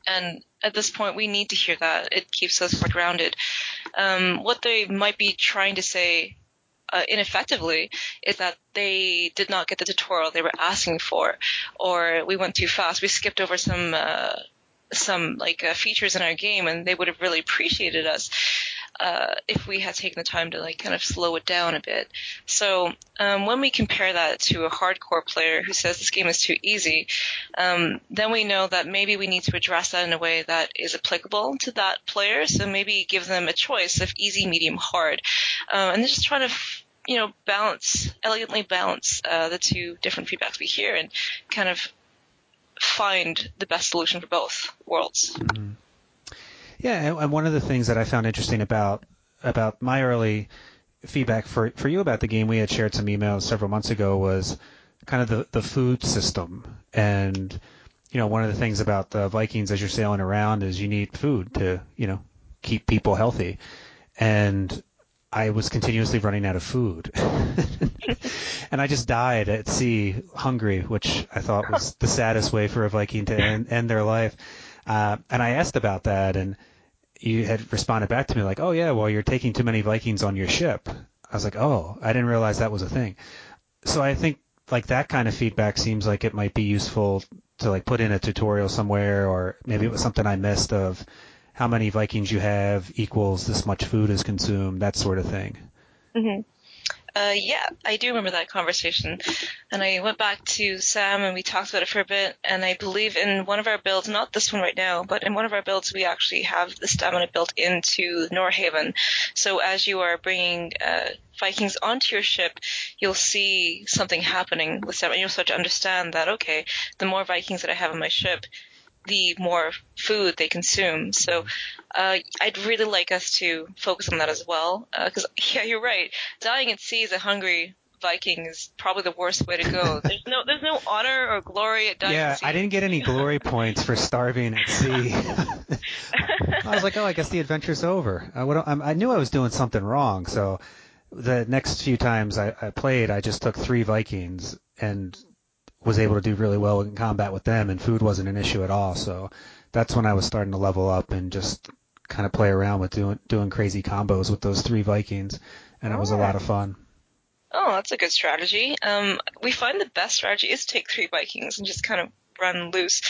And 0.06 0.42
at 0.62 0.74
this 0.74 0.90
point, 0.90 1.14
we 1.14 1.28
need 1.28 1.50
to 1.50 1.56
hear 1.56 1.76
that. 1.78 2.08
It 2.12 2.32
keeps 2.32 2.60
us 2.62 2.74
grounded. 2.74 3.36
Um, 3.96 4.42
what 4.42 4.62
they 4.62 4.86
might 4.86 5.18
be 5.18 5.32
trying 5.32 5.76
to 5.76 5.82
say 5.82 6.36
uh, 6.92 7.02
ineffectively 7.08 7.90
is 8.22 8.36
that 8.36 8.56
they 8.74 9.30
did 9.36 9.50
not 9.50 9.68
get 9.68 9.78
the 9.78 9.84
tutorial 9.84 10.30
they 10.30 10.42
were 10.42 10.50
asking 10.58 10.98
for, 10.98 11.36
or 11.78 12.24
we 12.24 12.36
went 12.36 12.54
too 12.54 12.66
fast. 12.66 13.02
We 13.02 13.08
skipped 13.08 13.40
over 13.40 13.56
some 13.56 13.94
uh, 13.94 14.32
some 14.92 15.36
like 15.36 15.62
uh, 15.62 15.74
features 15.74 16.16
in 16.16 16.22
our 16.22 16.34
game, 16.34 16.66
and 16.66 16.86
they 16.86 16.94
would 16.94 17.08
have 17.08 17.20
really 17.20 17.38
appreciated 17.38 18.06
us 18.06 18.30
uh, 18.98 19.34
if 19.48 19.66
we 19.66 19.80
had 19.80 19.94
taken 19.94 20.20
the 20.20 20.24
time 20.24 20.50
to 20.50 20.60
like 20.60 20.78
kind 20.78 20.94
of 20.94 21.04
slow 21.04 21.36
it 21.36 21.46
down 21.46 21.74
a 21.74 21.80
bit. 21.80 22.08
So 22.46 22.92
um, 23.18 23.46
when 23.46 23.60
we 23.60 23.70
compare 23.70 24.12
that 24.12 24.40
to 24.40 24.64
a 24.64 24.70
hardcore 24.70 25.24
player 25.24 25.62
who 25.62 25.72
says 25.72 25.98
this 25.98 26.10
game 26.10 26.26
is 26.26 26.42
too 26.42 26.56
easy, 26.62 27.06
um, 27.56 28.00
then 28.10 28.32
we 28.32 28.44
know 28.44 28.66
that 28.66 28.86
maybe 28.86 29.16
we 29.16 29.26
need 29.26 29.44
to 29.44 29.56
address 29.56 29.92
that 29.92 30.06
in 30.06 30.12
a 30.12 30.18
way 30.18 30.42
that 30.42 30.70
is 30.74 30.94
applicable 30.94 31.56
to 31.60 31.72
that 31.72 31.98
player. 32.06 32.46
So 32.46 32.66
maybe 32.66 33.06
give 33.08 33.26
them 33.26 33.48
a 33.48 33.52
choice 33.52 34.00
of 34.00 34.12
easy, 34.16 34.46
medium, 34.46 34.76
hard, 34.76 35.22
uh, 35.72 35.92
and 35.94 36.06
just 36.06 36.24
trying 36.24 36.48
to 36.48 36.54
you 37.06 37.16
know 37.16 37.32
balance 37.46 38.12
elegantly 38.22 38.62
balance 38.62 39.22
uh, 39.28 39.48
the 39.48 39.58
two 39.58 39.96
different 40.02 40.28
feedbacks 40.28 40.58
we 40.60 40.66
hear 40.66 40.94
and 40.94 41.10
kind 41.50 41.68
of 41.68 41.88
find 42.80 43.50
the 43.58 43.66
best 43.66 43.90
solution 43.90 44.20
for 44.20 44.26
both 44.26 44.72
worlds. 44.86 45.34
Mm-hmm. 45.34 45.72
Yeah, 46.82 47.18
and 47.20 47.30
one 47.30 47.46
of 47.46 47.52
the 47.52 47.60
things 47.60 47.88
that 47.88 47.98
I 47.98 48.04
found 48.04 48.26
interesting 48.26 48.60
about 48.60 49.04
about 49.42 49.80
my 49.82 50.02
early 50.02 50.48
feedback 51.04 51.46
for 51.46 51.70
for 51.76 51.88
you 51.88 52.00
about 52.00 52.20
the 52.20 52.26
game, 52.26 52.46
we 52.46 52.58
had 52.58 52.70
shared 52.70 52.94
some 52.94 53.06
emails 53.06 53.42
several 53.42 53.70
months 53.70 53.90
ago, 53.90 54.16
was 54.16 54.56
kind 55.06 55.22
of 55.22 55.28
the 55.28 55.46
the 55.52 55.62
food 55.62 56.02
system, 56.02 56.64
and 56.94 57.58
you 58.10 58.18
know 58.18 58.26
one 58.26 58.44
of 58.44 58.50
the 58.50 58.58
things 58.58 58.80
about 58.80 59.10
the 59.10 59.28
Vikings 59.28 59.70
as 59.70 59.80
you're 59.80 59.90
sailing 59.90 60.20
around 60.20 60.62
is 60.62 60.80
you 60.80 60.88
need 60.88 61.16
food 61.16 61.52
to 61.54 61.82
you 61.96 62.06
know 62.06 62.20
keep 62.62 62.86
people 62.86 63.14
healthy, 63.14 63.58
and 64.18 64.82
I 65.32 65.50
was 65.50 65.68
continuously 65.68 66.18
running 66.18 66.46
out 66.46 66.56
of 66.56 66.62
food. 66.62 67.10
and 68.72 68.80
I 68.80 68.86
just 68.86 69.06
died 69.06 69.48
at 69.48 69.68
sea 69.68 70.22
hungry, 70.34 70.80
which 70.80 71.26
I 71.32 71.40
thought 71.40 71.70
was 71.70 71.94
the 71.96 72.08
saddest 72.08 72.52
way 72.52 72.68
for 72.68 72.84
a 72.84 72.90
Viking 72.90 73.26
to 73.26 73.36
end, 73.36 73.68
end 73.70 73.88
their 73.88 74.02
life. 74.02 74.36
Uh, 74.86 75.18
and 75.30 75.40
I 75.40 75.50
asked 75.50 75.76
about 75.76 76.04
that, 76.04 76.34
and 76.34 76.56
you 77.20 77.44
had 77.44 77.72
responded 77.72 78.08
back 78.08 78.28
to 78.28 78.36
me 78.36 78.42
like, 78.42 78.60
"Oh 78.60 78.72
yeah, 78.72 78.90
well 78.92 79.08
you're 79.08 79.22
taking 79.22 79.52
too 79.52 79.64
many 79.64 79.82
Vikings 79.82 80.22
on 80.22 80.36
your 80.36 80.48
ship." 80.48 80.88
I 80.88 81.36
was 81.36 81.44
like, 81.44 81.56
"Oh, 81.56 81.98
I 82.02 82.12
didn't 82.12 82.28
realize 82.28 82.58
that 82.58 82.72
was 82.72 82.82
a 82.82 82.88
thing." 82.88 83.16
So 83.84 84.02
I 84.02 84.14
think 84.14 84.38
like 84.70 84.86
that 84.86 85.08
kind 85.08 85.28
of 85.28 85.34
feedback 85.34 85.78
seems 85.78 86.06
like 86.06 86.24
it 86.24 86.34
might 86.34 86.54
be 86.54 86.62
useful 86.62 87.22
to 87.58 87.70
like 87.70 87.84
put 87.84 88.00
in 88.00 88.12
a 88.12 88.18
tutorial 88.18 88.68
somewhere, 88.68 89.28
or 89.28 89.56
maybe 89.66 89.86
it 89.86 89.92
was 89.92 90.02
something 90.02 90.26
I 90.26 90.36
missed 90.36 90.72
of 90.72 91.04
how 91.52 91.68
many 91.68 91.90
Vikings 91.90 92.32
you 92.32 92.40
have 92.40 92.90
equals 92.94 93.46
this 93.46 93.66
much 93.66 93.84
food 93.84 94.10
is 94.10 94.22
consumed, 94.22 94.82
that 94.82 94.96
sort 94.96 95.18
of 95.18 95.26
thing. 95.26 95.56
Mm-hmm. 96.16 96.40
Uh, 97.14 97.32
yeah, 97.34 97.66
I 97.84 97.96
do 97.96 98.08
remember 98.08 98.30
that 98.30 98.48
conversation. 98.48 99.18
And 99.72 99.82
I 99.82 100.00
went 100.00 100.18
back 100.18 100.44
to 100.44 100.78
Sam 100.78 101.22
and 101.22 101.34
we 101.34 101.42
talked 101.42 101.70
about 101.70 101.82
it 101.82 101.88
for 101.88 102.00
a 102.00 102.04
bit. 102.04 102.36
And 102.44 102.64
I 102.64 102.76
believe 102.78 103.16
in 103.16 103.44
one 103.46 103.58
of 103.58 103.66
our 103.66 103.78
builds, 103.78 104.08
not 104.08 104.32
this 104.32 104.52
one 104.52 104.62
right 104.62 104.76
now, 104.76 105.02
but 105.02 105.24
in 105.24 105.34
one 105.34 105.44
of 105.44 105.52
our 105.52 105.62
builds, 105.62 105.92
we 105.92 106.04
actually 106.04 106.42
have 106.42 106.76
the 106.76 106.88
stamina 106.88 107.28
built 107.32 107.52
into 107.56 108.28
Norhaven. 108.30 108.94
So 109.34 109.58
as 109.58 109.86
you 109.86 110.00
are 110.00 110.18
bringing 110.18 110.72
uh, 110.84 111.08
Vikings 111.38 111.76
onto 111.82 112.14
your 112.14 112.22
ship, 112.22 112.58
you'll 112.98 113.14
see 113.14 113.84
something 113.86 114.20
happening 114.20 114.80
with 114.86 114.96
stamina. 114.96 115.20
You'll 115.20 115.28
start 115.30 115.48
to 115.48 115.54
understand 115.54 116.14
that, 116.14 116.28
okay, 116.28 116.64
the 116.98 117.06
more 117.06 117.24
Vikings 117.24 117.62
that 117.62 117.70
I 117.70 117.74
have 117.74 117.90
on 117.92 117.98
my 117.98 118.08
ship, 118.08 118.44
the 119.06 119.34
more 119.38 119.72
food 119.96 120.34
they 120.36 120.48
consume. 120.48 121.12
So 121.12 121.44
uh, 121.94 122.18
I'd 122.40 122.58
really 122.58 122.84
like 122.84 123.12
us 123.12 123.38
to 123.38 123.68
focus 123.76 124.08
on 124.10 124.18
that 124.18 124.28
as 124.28 124.44
well. 124.46 124.88
Because 124.92 125.24
uh, 125.24 125.28
yeah, 125.54 125.62
you're 125.64 125.82
right. 125.82 126.10
Dying 126.40 126.70
at 126.70 126.80
sea 126.80 127.04
as 127.04 127.12
a 127.12 127.18
hungry 127.18 127.74
Viking 128.00 128.46
is 128.46 128.70
probably 128.78 129.02
the 129.02 129.14
worst 129.16 129.46
way 129.46 129.58
to 129.58 129.70
go. 129.70 130.00
There's 130.04 130.22
no 130.26 130.42
there's 130.46 130.62
no 130.62 130.80
honor 130.86 131.28
or 131.30 131.40
glory 131.40 131.88
at 131.88 131.98
dying 131.98 132.14
yeah, 132.14 132.30
at 132.30 132.38
sea. 132.38 132.46
Yeah, 132.46 132.48
I 132.48 132.52
didn't 132.52 132.70
get 132.70 132.82
any 132.82 133.00
glory 133.00 133.38
points 133.40 133.82
for 133.82 133.96
starving 133.96 134.54
at 134.54 134.68
sea. 134.68 135.12
I 135.12 136.74
was 136.74 136.82
like, 136.82 136.96
oh, 136.96 137.04
I 137.04 137.12
guess 137.12 137.28
the 137.28 137.40
adventure's 137.40 137.84
over. 137.84 138.30
I, 138.34 138.42
I, 138.90 138.94
knew 138.94 139.10
I 139.10 139.18
was 139.18 139.30
doing 139.30 139.50
something 139.50 139.82
wrong, 139.82 140.26
so 140.26 140.60
the 141.12 141.44
next 141.46 141.82
few 141.82 141.96
times 141.96 142.38
I, 142.38 142.54
I 142.60 142.70
played, 142.70 143.10
I 143.10 143.20
just 143.20 143.42
took 143.42 143.56
three 143.56 143.82
Vikings 143.82 144.58
and 144.80 145.18
was 145.84 145.98
able 145.98 146.16
to 146.16 146.20
do 146.20 146.34
really 146.34 146.58
well 146.58 146.82
in 146.82 146.94
combat 146.94 147.32
with 147.32 147.44
them, 147.44 147.70
and 147.70 147.80
food 147.80 148.02
wasn't 148.02 148.28
an 148.28 148.36
issue 148.36 148.62
at 148.64 148.70
all. 148.70 148.94
So 148.94 149.30
that's 149.72 149.96
when 149.96 150.06
I 150.06 150.14
was 150.14 150.26
starting 150.26 150.52
to 150.52 150.58
level 150.58 150.88
up 150.88 151.12
and 151.12 151.32
just 151.32 151.68
kind 152.08 152.26
of 152.26 152.32
play 152.32 152.48
around 152.48 152.80
with 152.80 152.90
doing 152.90 153.18
doing 153.28 153.50
crazy 153.50 153.82
combos 153.82 154.30
with 154.30 154.40
those 154.40 154.62
three 154.62 154.82
Vikings, 154.82 155.38
and 155.80 155.92
it 155.92 155.98
was 155.98 156.10
a 156.10 156.16
lot 156.16 156.36
of 156.36 156.42
fun. 156.42 156.76
Oh, 157.52 157.72
that's 157.72 157.92
a 157.92 157.96
good 157.96 158.12
strategy. 158.12 158.76
Um, 158.82 159.18
we 159.42 159.50
find 159.50 159.80
the 159.80 159.90
best 159.94 160.16
strategy 160.16 160.48
is 160.48 160.66
to 160.66 160.72
take 160.72 160.90
three 160.90 161.08
Vikings 161.08 161.58
and 161.58 161.66
just 161.66 161.82
kind 161.82 162.00
of 162.00 162.08
run 162.40 162.70
loose. 162.70 163.02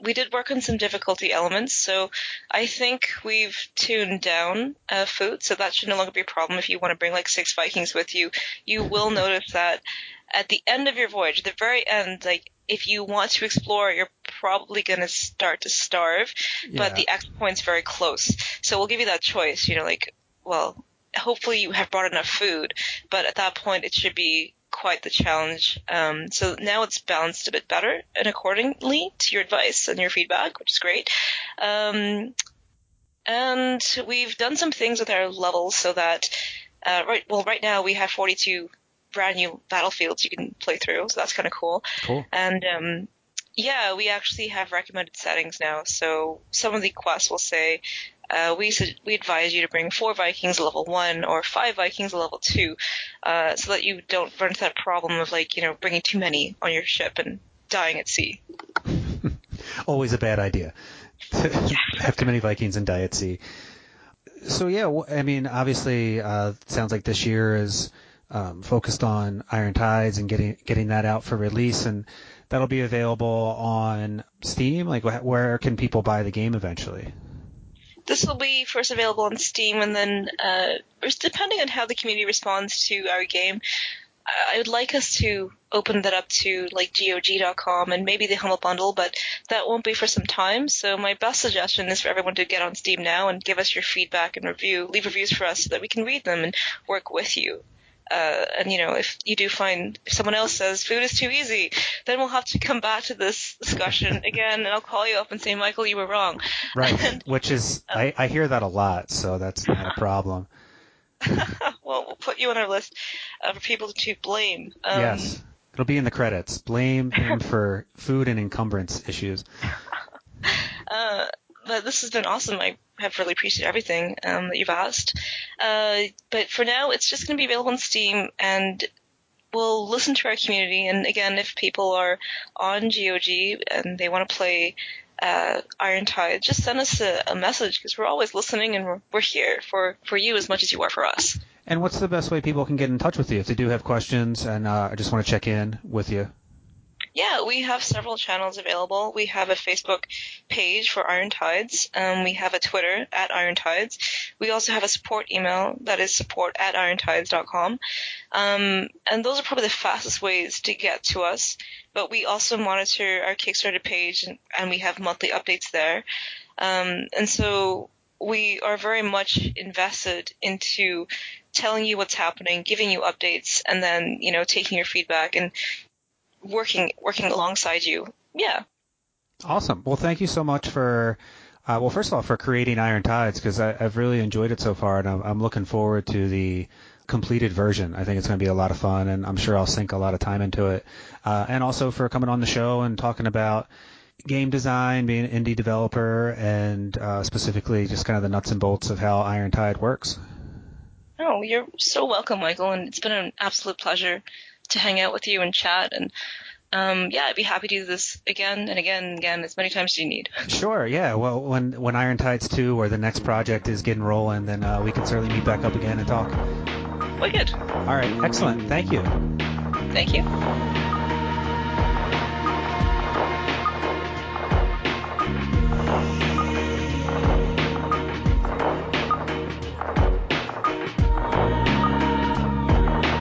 We 0.00 0.12
did 0.12 0.32
work 0.32 0.50
on 0.50 0.60
some 0.60 0.76
difficulty 0.76 1.32
elements, 1.32 1.72
so 1.72 2.10
I 2.50 2.66
think 2.66 3.08
we've 3.24 3.56
tuned 3.74 4.20
down 4.20 4.76
uh, 4.88 5.06
food, 5.06 5.42
so 5.42 5.54
that 5.54 5.74
should 5.74 5.88
no 5.88 5.96
longer 5.96 6.12
be 6.12 6.20
a 6.20 6.24
problem 6.24 6.58
if 6.58 6.68
you 6.68 6.78
want 6.78 6.92
to 6.92 6.98
bring 6.98 7.12
like 7.12 7.28
six 7.28 7.54
Vikings 7.54 7.94
with 7.94 8.14
you. 8.14 8.30
You 8.64 8.84
will 8.84 9.10
notice 9.10 9.52
that 9.52 9.80
at 10.32 10.48
the 10.48 10.62
end 10.66 10.88
of 10.88 10.96
your 10.96 11.08
voyage, 11.08 11.42
the 11.42 11.52
very 11.58 11.86
end, 11.86 12.24
like 12.24 12.50
if 12.68 12.86
you 12.86 13.04
want 13.04 13.30
to 13.32 13.44
explore, 13.44 13.90
you're 13.90 14.10
probably 14.40 14.82
going 14.82 15.00
to 15.00 15.08
start 15.08 15.62
to 15.62 15.68
starve, 15.68 16.32
yeah. 16.68 16.78
but 16.78 16.96
the 16.96 17.08
exit 17.08 17.38
point's 17.38 17.62
very 17.62 17.82
close. 17.82 18.36
So 18.62 18.78
we'll 18.78 18.86
give 18.86 19.00
you 19.00 19.06
that 19.06 19.22
choice. 19.22 19.68
You 19.68 19.76
know, 19.76 19.84
like, 19.84 20.14
well, 20.44 20.84
hopefully 21.16 21.60
you 21.60 21.72
have 21.72 21.90
brought 21.90 22.10
enough 22.10 22.28
food, 22.28 22.74
but 23.10 23.26
at 23.26 23.36
that 23.36 23.54
point 23.54 23.84
it 23.84 23.94
should 23.94 24.14
be 24.14 24.54
quite 24.70 25.02
the 25.02 25.10
challenge. 25.10 25.80
Um, 25.88 26.30
so 26.30 26.56
now 26.60 26.82
it's 26.82 26.98
balanced 26.98 27.48
a 27.48 27.52
bit 27.52 27.66
better 27.66 28.02
and 28.14 28.26
accordingly 28.26 29.12
to 29.18 29.34
your 29.34 29.42
advice 29.42 29.88
and 29.88 29.98
your 29.98 30.10
feedback, 30.10 30.58
which 30.58 30.72
is 30.72 30.78
great. 30.78 31.10
Um, 31.60 32.34
and 33.26 33.80
we've 34.06 34.36
done 34.36 34.56
some 34.56 34.72
things 34.72 35.00
with 35.00 35.10
our 35.10 35.28
levels 35.28 35.74
so 35.74 35.92
that 35.92 36.30
uh, 36.84 37.02
right 37.06 37.24
well 37.28 37.42
right 37.42 37.62
now 37.62 37.82
we 37.82 37.94
have 37.94 38.10
42 38.10 38.70
brand 39.18 39.34
new 39.34 39.60
battlefields 39.68 40.22
you 40.22 40.30
can 40.30 40.54
play 40.60 40.76
through, 40.76 41.08
so 41.08 41.18
that's 41.18 41.32
kind 41.32 41.44
of 41.44 41.52
cool. 41.52 41.82
Cool. 42.04 42.24
And 42.32 42.64
um, 42.64 43.08
yeah, 43.56 43.94
we 43.94 44.10
actually 44.10 44.48
have 44.48 44.70
recommended 44.70 45.16
settings 45.16 45.58
now. 45.60 45.82
So 45.84 46.40
some 46.52 46.76
of 46.76 46.82
the 46.82 46.90
quests 46.90 47.28
will 47.28 47.38
say 47.38 47.80
uh, 48.30 48.54
we 48.56 48.72
we 49.04 49.14
advise 49.14 49.52
you 49.52 49.62
to 49.62 49.68
bring 49.68 49.90
four 49.90 50.14
Vikings 50.14 50.60
level 50.60 50.84
one 50.84 51.24
or 51.24 51.42
five 51.42 51.74
Vikings 51.74 52.14
level 52.14 52.38
two, 52.40 52.76
uh, 53.24 53.56
so 53.56 53.72
that 53.72 53.82
you 53.82 54.02
don't 54.06 54.32
run 54.40 54.50
into 54.50 54.60
that 54.60 54.76
problem 54.76 55.18
of 55.18 55.32
like 55.32 55.56
you 55.56 55.62
know 55.62 55.74
bringing 55.80 56.00
too 56.00 56.20
many 56.20 56.54
on 56.62 56.72
your 56.72 56.84
ship 56.84 57.18
and 57.18 57.40
dying 57.68 57.98
at 57.98 58.06
sea. 58.06 58.40
Always 59.86 60.12
a 60.12 60.18
bad 60.18 60.38
idea. 60.38 60.74
have 61.32 62.16
too 62.16 62.24
many 62.24 62.38
Vikings 62.38 62.76
and 62.76 62.86
die 62.86 63.02
at 63.02 63.14
sea. 63.14 63.40
So 64.46 64.68
yeah, 64.68 64.88
I 65.10 65.22
mean, 65.22 65.48
obviously, 65.48 66.20
uh, 66.20 66.52
sounds 66.66 66.92
like 66.92 67.02
this 67.02 67.26
year 67.26 67.56
is 67.56 67.90
um, 68.30 68.62
focused 68.62 69.04
on 69.04 69.44
Iron 69.50 69.74
Tides 69.74 70.18
and 70.18 70.28
getting 70.28 70.56
getting 70.64 70.88
that 70.88 71.04
out 71.04 71.24
for 71.24 71.36
release, 71.36 71.86
and 71.86 72.04
that'll 72.48 72.66
be 72.66 72.82
available 72.82 73.56
on 73.58 74.24
Steam. 74.42 74.86
Like, 74.86 75.04
where 75.04 75.58
can 75.58 75.76
people 75.76 76.02
buy 76.02 76.22
the 76.22 76.30
game 76.30 76.54
eventually? 76.54 77.12
this 78.08 78.24
will 78.24 78.36
be 78.36 78.64
first 78.64 78.90
available 78.90 79.24
on 79.24 79.36
Steam, 79.36 79.82
and 79.82 79.94
then 79.94 80.28
uh, 80.42 80.72
depending 81.20 81.60
on 81.60 81.68
how 81.68 81.84
the 81.84 81.94
community 81.94 82.24
responds 82.24 82.86
to 82.86 83.06
our 83.08 83.24
game, 83.24 83.60
I 84.26 84.56
would 84.56 84.68
like 84.68 84.94
us 84.94 85.14
to 85.16 85.52
open 85.72 86.02
that 86.02 86.14
up 86.14 86.28
to 86.28 86.68
like 86.72 86.94
GOG.com 86.94 87.92
and 87.92 88.04
maybe 88.04 88.26
the 88.26 88.34
Humble 88.34 88.56
Bundle, 88.56 88.92
but 88.92 89.14
that 89.48 89.66
won't 89.66 89.84
be 89.84 89.94
for 89.94 90.06
some 90.06 90.24
time. 90.24 90.68
So 90.68 90.96
my 90.96 91.14
best 91.14 91.40
suggestion 91.40 91.88
is 91.88 92.00
for 92.00 92.08
everyone 92.08 92.34
to 92.36 92.44
get 92.44 92.62
on 92.62 92.74
Steam 92.74 93.02
now 93.02 93.28
and 93.28 93.44
give 93.44 93.58
us 93.58 93.74
your 93.74 93.82
feedback 93.82 94.36
and 94.36 94.46
review, 94.46 94.86
leave 94.86 95.06
reviews 95.06 95.32
for 95.32 95.44
us 95.44 95.64
so 95.64 95.68
that 95.70 95.80
we 95.80 95.88
can 95.88 96.04
read 96.04 96.24
them 96.24 96.44
and 96.44 96.54
work 96.86 97.10
with 97.10 97.36
you. 97.36 97.62
Uh, 98.10 98.44
and 98.58 98.72
you 98.72 98.78
know, 98.78 98.94
if 98.94 99.18
you 99.24 99.36
do 99.36 99.48
find 99.48 99.98
if 100.06 100.12
someone 100.12 100.34
else 100.34 100.52
says 100.52 100.82
food 100.82 101.02
is 101.02 101.12
too 101.12 101.28
easy, 101.28 101.72
then 102.06 102.18
we'll 102.18 102.28
have 102.28 102.44
to 102.46 102.58
come 102.58 102.80
back 102.80 103.04
to 103.04 103.14
this 103.14 103.56
discussion 103.60 104.16
again, 104.24 104.60
and 104.60 104.68
I'll 104.68 104.80
call 104.80 105.06
you 105.06 105.16
up 105.16 105.32
and 105.32 105.40
say, 105.40 105.54
Michael, 105.54 105.86
you 105.86 105.96
were 105.96 106.06
wrong. 106.06 106.40
Right, 106.74 107.04
and, 107.04 107.22
which 107.24 107.50
is 107.50 107.84
I, 107.88 108.14
I 108.16 108.26
hear 108.28 108.46
that 108.48 108.62
a 108.62 108.66
lot, 108.66 109.10
so 109.10 109.38
that's 109.38 109.66
not 109.68 109.96
a 109.96 110.00
problem. 110.00 110.46
well, 111.82 112.04
we'll 112.06 112.16
put 112.16 112.38
you 112.38 112.50
on 112.50 112.56
our 112.56 112.68
list 112.68 112.94
uh, 113.44 113.52
for 113.52 113.60
people 113.60 113.88
to 113.88 114.14
blame. 114.22 114.72
Um, 114.84 115.00
yes, 115.00 115.42
it'll 115.72 115.84
be 115.84 115.96
in 115.96 116.04
the 116.04 116.10
credits. 116.10 116.58
Blame 116.58 117.10
him 117.10 117.40
for 117.40 117.86
food 117.96 118.28
and 118.28 118.38
encumbrance 118.38 119.08
issues. 119.08 119.44
Uh, 120.90 121.26
this 121.68 122.02
has 122.02 122.10
been 122.10 122.26
awesome. 122.26 122.60
I 122.60 122.76
have 122.98 123.18
really 123.18 123.32
appreciated 123.32 123.68
everything 123.68 124.16
um, 124.24 124.48
that 124.48 124.58
you've 124.58 124.68
asked. 124.68 125.18
Uh, 125.60 126.02
but 126.30 126.48
for 126.48 126.64
now, 126.64 126.90
it's 126.90 127.08
just 127.08 127.26
going 127.26 127.36
to 127.36 127.40
be 127.40 127.44
available 127.44 127.70
on 127.70 127.78
Steam, 127.78 128.28
and 128.38 128.82
we'll 129.52 129.88
listen 129.88 130.14
to 130.14 130.28
our 130.28 130.36
community. 130.36 130.86
And 130.86 131.06
again, 131.06 131.38
if 131.38 131.54
people 131.56 131.92
are 131.92 132.18
on 132.56 132.88
GOG 132.88 133.62
and 133.70 133.98
they 133.98 134.08
want 134.08 134.28
to 134.28 134.34
play 134.34 134.74
uh, 135.20 135.60
Iron 135.80 136.04
Tide, 136.04 136.42
just 136.42 136.62
send 136.62 136.78
us 136.78 137.00
a, 137.00 137.22
a 137.28 137.34
message 137.34 137.78
because 137.78 137.98
we're 137.98 138.06
always 138.06 138.34
listening 138.34 138.76
and 138.76 138.84
we're, 138.84 139.00
we're 139.12 139.20
here 139.20 139.60
for, 139.68 139.96
for 140.04 140.16
you 140.16 140.36
as 140.36 140.48
much 140.48 140.62
as 140.62 140.72
you 140.72 140.82
are 140.82 140.90
for 140.90 141.06
us. 141.06 141.38
And 141.66 141.82
what's 141.82 142.00
the 142.00 142.08
best 142.08 142.30
way 142.30 142.40
people 142.40 142.64
can 142.64 142.76
get 142.76 142.88
in 142.88 142.98
touch 142.98 143.18
with 143.18 143.30
you 143.30 143.40
if 143.40 143.46
they 143.46 143.54
do 143.54 143.68
have 143.68 143.84
questions 143.84 144.46
and 144.46 144.66
uh, 144.66 144.88
I 144.92 144.94
just 144.94 145.12
want 145.12 145.24
to 145.24 145.30
check 145.30 145.46
in 145.46 145.78
with 145.82 146.10
you? 146.10 146.30
Yeah, 147.18 147.42
we 147.42 147.62
have 147.62 147.82
several 147.82 148.16
channels 148.16 148.58
available. 148.58 149.12
We 149.12 149.26
have 149.26 149.50
a 149.50 149.54
Facebook 149.54 150.04
page 150.48 150.90
for 150.90 151.10
Iron 151.10 151.30
Tides. 151.30 151.90
Um, 151.92 152.22
we 152.22 152.34
have 152.34 152.54
a 152.54 152.60
Twitter 152.60 153.08
at 153.12 153.34
Iron 153.34 153.56
Tides. 153.56 153.98
We 154.38 154.52
also 154.52 154.70
have 154.70 154.84
a 154.84 154.88
support 154.88 155.28
email 155.28 155.76
that 155.80 155.98
is 155.98 156.14
support 156.14 156.54
at 156.60 156.76
irontides.com. 156.76 157.80
Um, 158.30 158.88
and 159.10 159.24
those 159.24 159.40
are 159.40 159.42
probably 159.42 159.64
the 159.64 159.70
fastest 159.70 160.22
ways 160.22 160.60
to 160.60 160.74
get 160.74 161.02
to 161.10 161.22
us. 161.22 161.58
But 161.92 162.08
we 162.08 162.24
also 162.24 162.56
monitor 162.56 163.24
our 163.26 163.34
Kickstarter 163.34 163.82
page 163.82 164.22
and, 164.22 164.38
and 164.56 164.70
we 164.70 164.78
have 164.78 165.00
monthly 165.00 165.30
updates 165.30 165.72
there. 165.72 166.04
Um, 166.56 167.08
and 167.18 167.28
so 167.28 167.90
we 168.20 168.60
are 168.60 168.76
very 168.76 169.02
much 169.02 169.38
invested 169.56 170.32
into 170.40 171.08
telling 171.52 171.84
you 171.84 171.96
what's 171.96 172.14
happening, 172.14 172.62
giving 172.62 172.92
you 172.92 173.00
updates, 173.00 173.60
and 173.66 173.82
then, 173.82 174.18
you 174.20 174.30
know, 174.30 174.44
taking 174.44 174.76
your 174.78 174.84
feedback 174.84 175.34
and 175.34 175.50
working 176.42 176.92
working 177.00 177.26
alongside 177.26 177.84
you. 177.84 178.12
Yeah. 178.34 178.64
Awesome. 179.44 179.82
Well, 179.84 179.96
thank 179.96 180.20
you 180.20 180.26
so 180.26 180.44
much 180.44 180.68
for. 180.68 181.18
Uh, 181.66 181.78
well, 181.80 181.90
first 181.90 182.08
of 182.08 182.14
all, 182.14 182.22
for 182.22 182.38
creating 182.38 182.78
Iron 182.78 183.02
Tides 183.02 183.38
because 183.38 183.60
I've 183.60 183.98
really 183.98 184.20
enjoyed 184.20 184.52
it 184.52 184.60
so 184.60 184.74
far, 184.74 185.00
and 185.00 185.08
I'm, 185.08 185.22
I'm 185.22 185.42
looking 185.42 185.66
forward 185.66 186.06
to 186.06 186.28
the 186.28 186.66
completed 187.06 187.52
version. 187.52 187.94
I 187.94 188.04
think 188.04 188.18
it's 188.18 188.26
going 188.26 188.38
to 188.38 188.42
be 188.42 188.48
a 188.48 188.54
lot 188.54 188.70
of 188.70 188.78
fun, 188.78 189.08
and 189.08 189.26
I'm 189.26 189.36
sure 189.36 189.56
I'll 189.56 189.66
sink 189.66 189.92
a 189.92 189.98
lot 189.98 190.14
of 190.14 190.20
time 190.20 190.40
into 190.40 190.68
it. 190.68 190.86
Uh, 191.26 191.44
and 191.46 191.62
also 191.62 191.90
for 191.90 192.08
coming 192.08 192.30
on 192.30 192.40
the 192.40 192.46
show 192.46 192.80
and 192.80 192.96
talking 192.96 193.26
about 193.26 193.68
game 194.26 194.50
design, 194.50 195.06
being 195.06 195.26
an 195.26 195.44
indie 195.44 195.56
developer, 195.56 196.30
and 196.38 196.96
uh, 196.96 197.22
specifically 197.22 197.86
just 197.86 198.04
kind 198.06 198.16
of 198.16 198.22
the 198.22 198.28
nuts 198.28 198.50
and 198.50 198.60
bolts 198.60 198.90
of 198.90 198.98
how 198.98 199.20
Iron 199.20 199.50
Tide 199.50 199.76
works. 199.78 200.18
Oh, 201.18 201.42
you're 201.42 201.66
so 201.78 202.06
welcome, 202.06 202.40
Michael, 202.40 202.72
and 202.72 202.88
it's 202.88 203.00
been 203.00 203.12
an 203.12 203.32
absolute 203.38 203.78
pleasure 203.78 204.22
to 204.70 204.78
hang 204.78 205.00
out 205.00 205.12
with 205.12 205.26
you 205.26 205.42
and 205.42 205.52
chat. 205.54 205.92
And 205.92 206.12
um, 206.72 207.10
yeah, 207.10 207.24
I'd 207.24 207.36
be 207.36 207.42
happy 207.42 207.68
to 207.68 207.80
do 207.80 207.84
this 207.84 208.20
again 208.26 208.68
and 208.68 208.78
again 208.78 209.04
and 209.04 209.18
again 209.18 209.44
as 209.44 209.56
many 209.56 209.70
times 209.70 209.92
as 209.92 209.98
you 209.98 210.08
need. 210.08 210.28
Sure. 210.48 210.86
Yeah. 210.86 211.14
Well, 211.14 211.40
when 211.40 211.80
when 211.80 211.96
Iron 211.96 212.16
Tides 212.16 212.48
two 212.48 212.78
or 212.78 212.88
the 212.88 212.98
next 212.98 213.24
project 213.24 213.68
is 213.68 213.82
getting 213.82 214.02
rolling, 214.02 214.46
then 214.46 214.62
uh, 214.62 214.82
we 214.82 214.92
can 214.92 215.06
certainly 215.06 215.34
meet 215.34 215.44
back 215.44 215.64
up 215.64 215.74
again 215.74 215.98
and 215.98 216.06
talk. 216.06 216.30
Wicked. 217.20 217.52
All 217.52 217.96
right. 217.96 218.24
Excellent. 218.24 218.68
Thank 218.68 218.92
you. 218.92 219.02
Thank 219.92 220.14
you. 220.14 220.77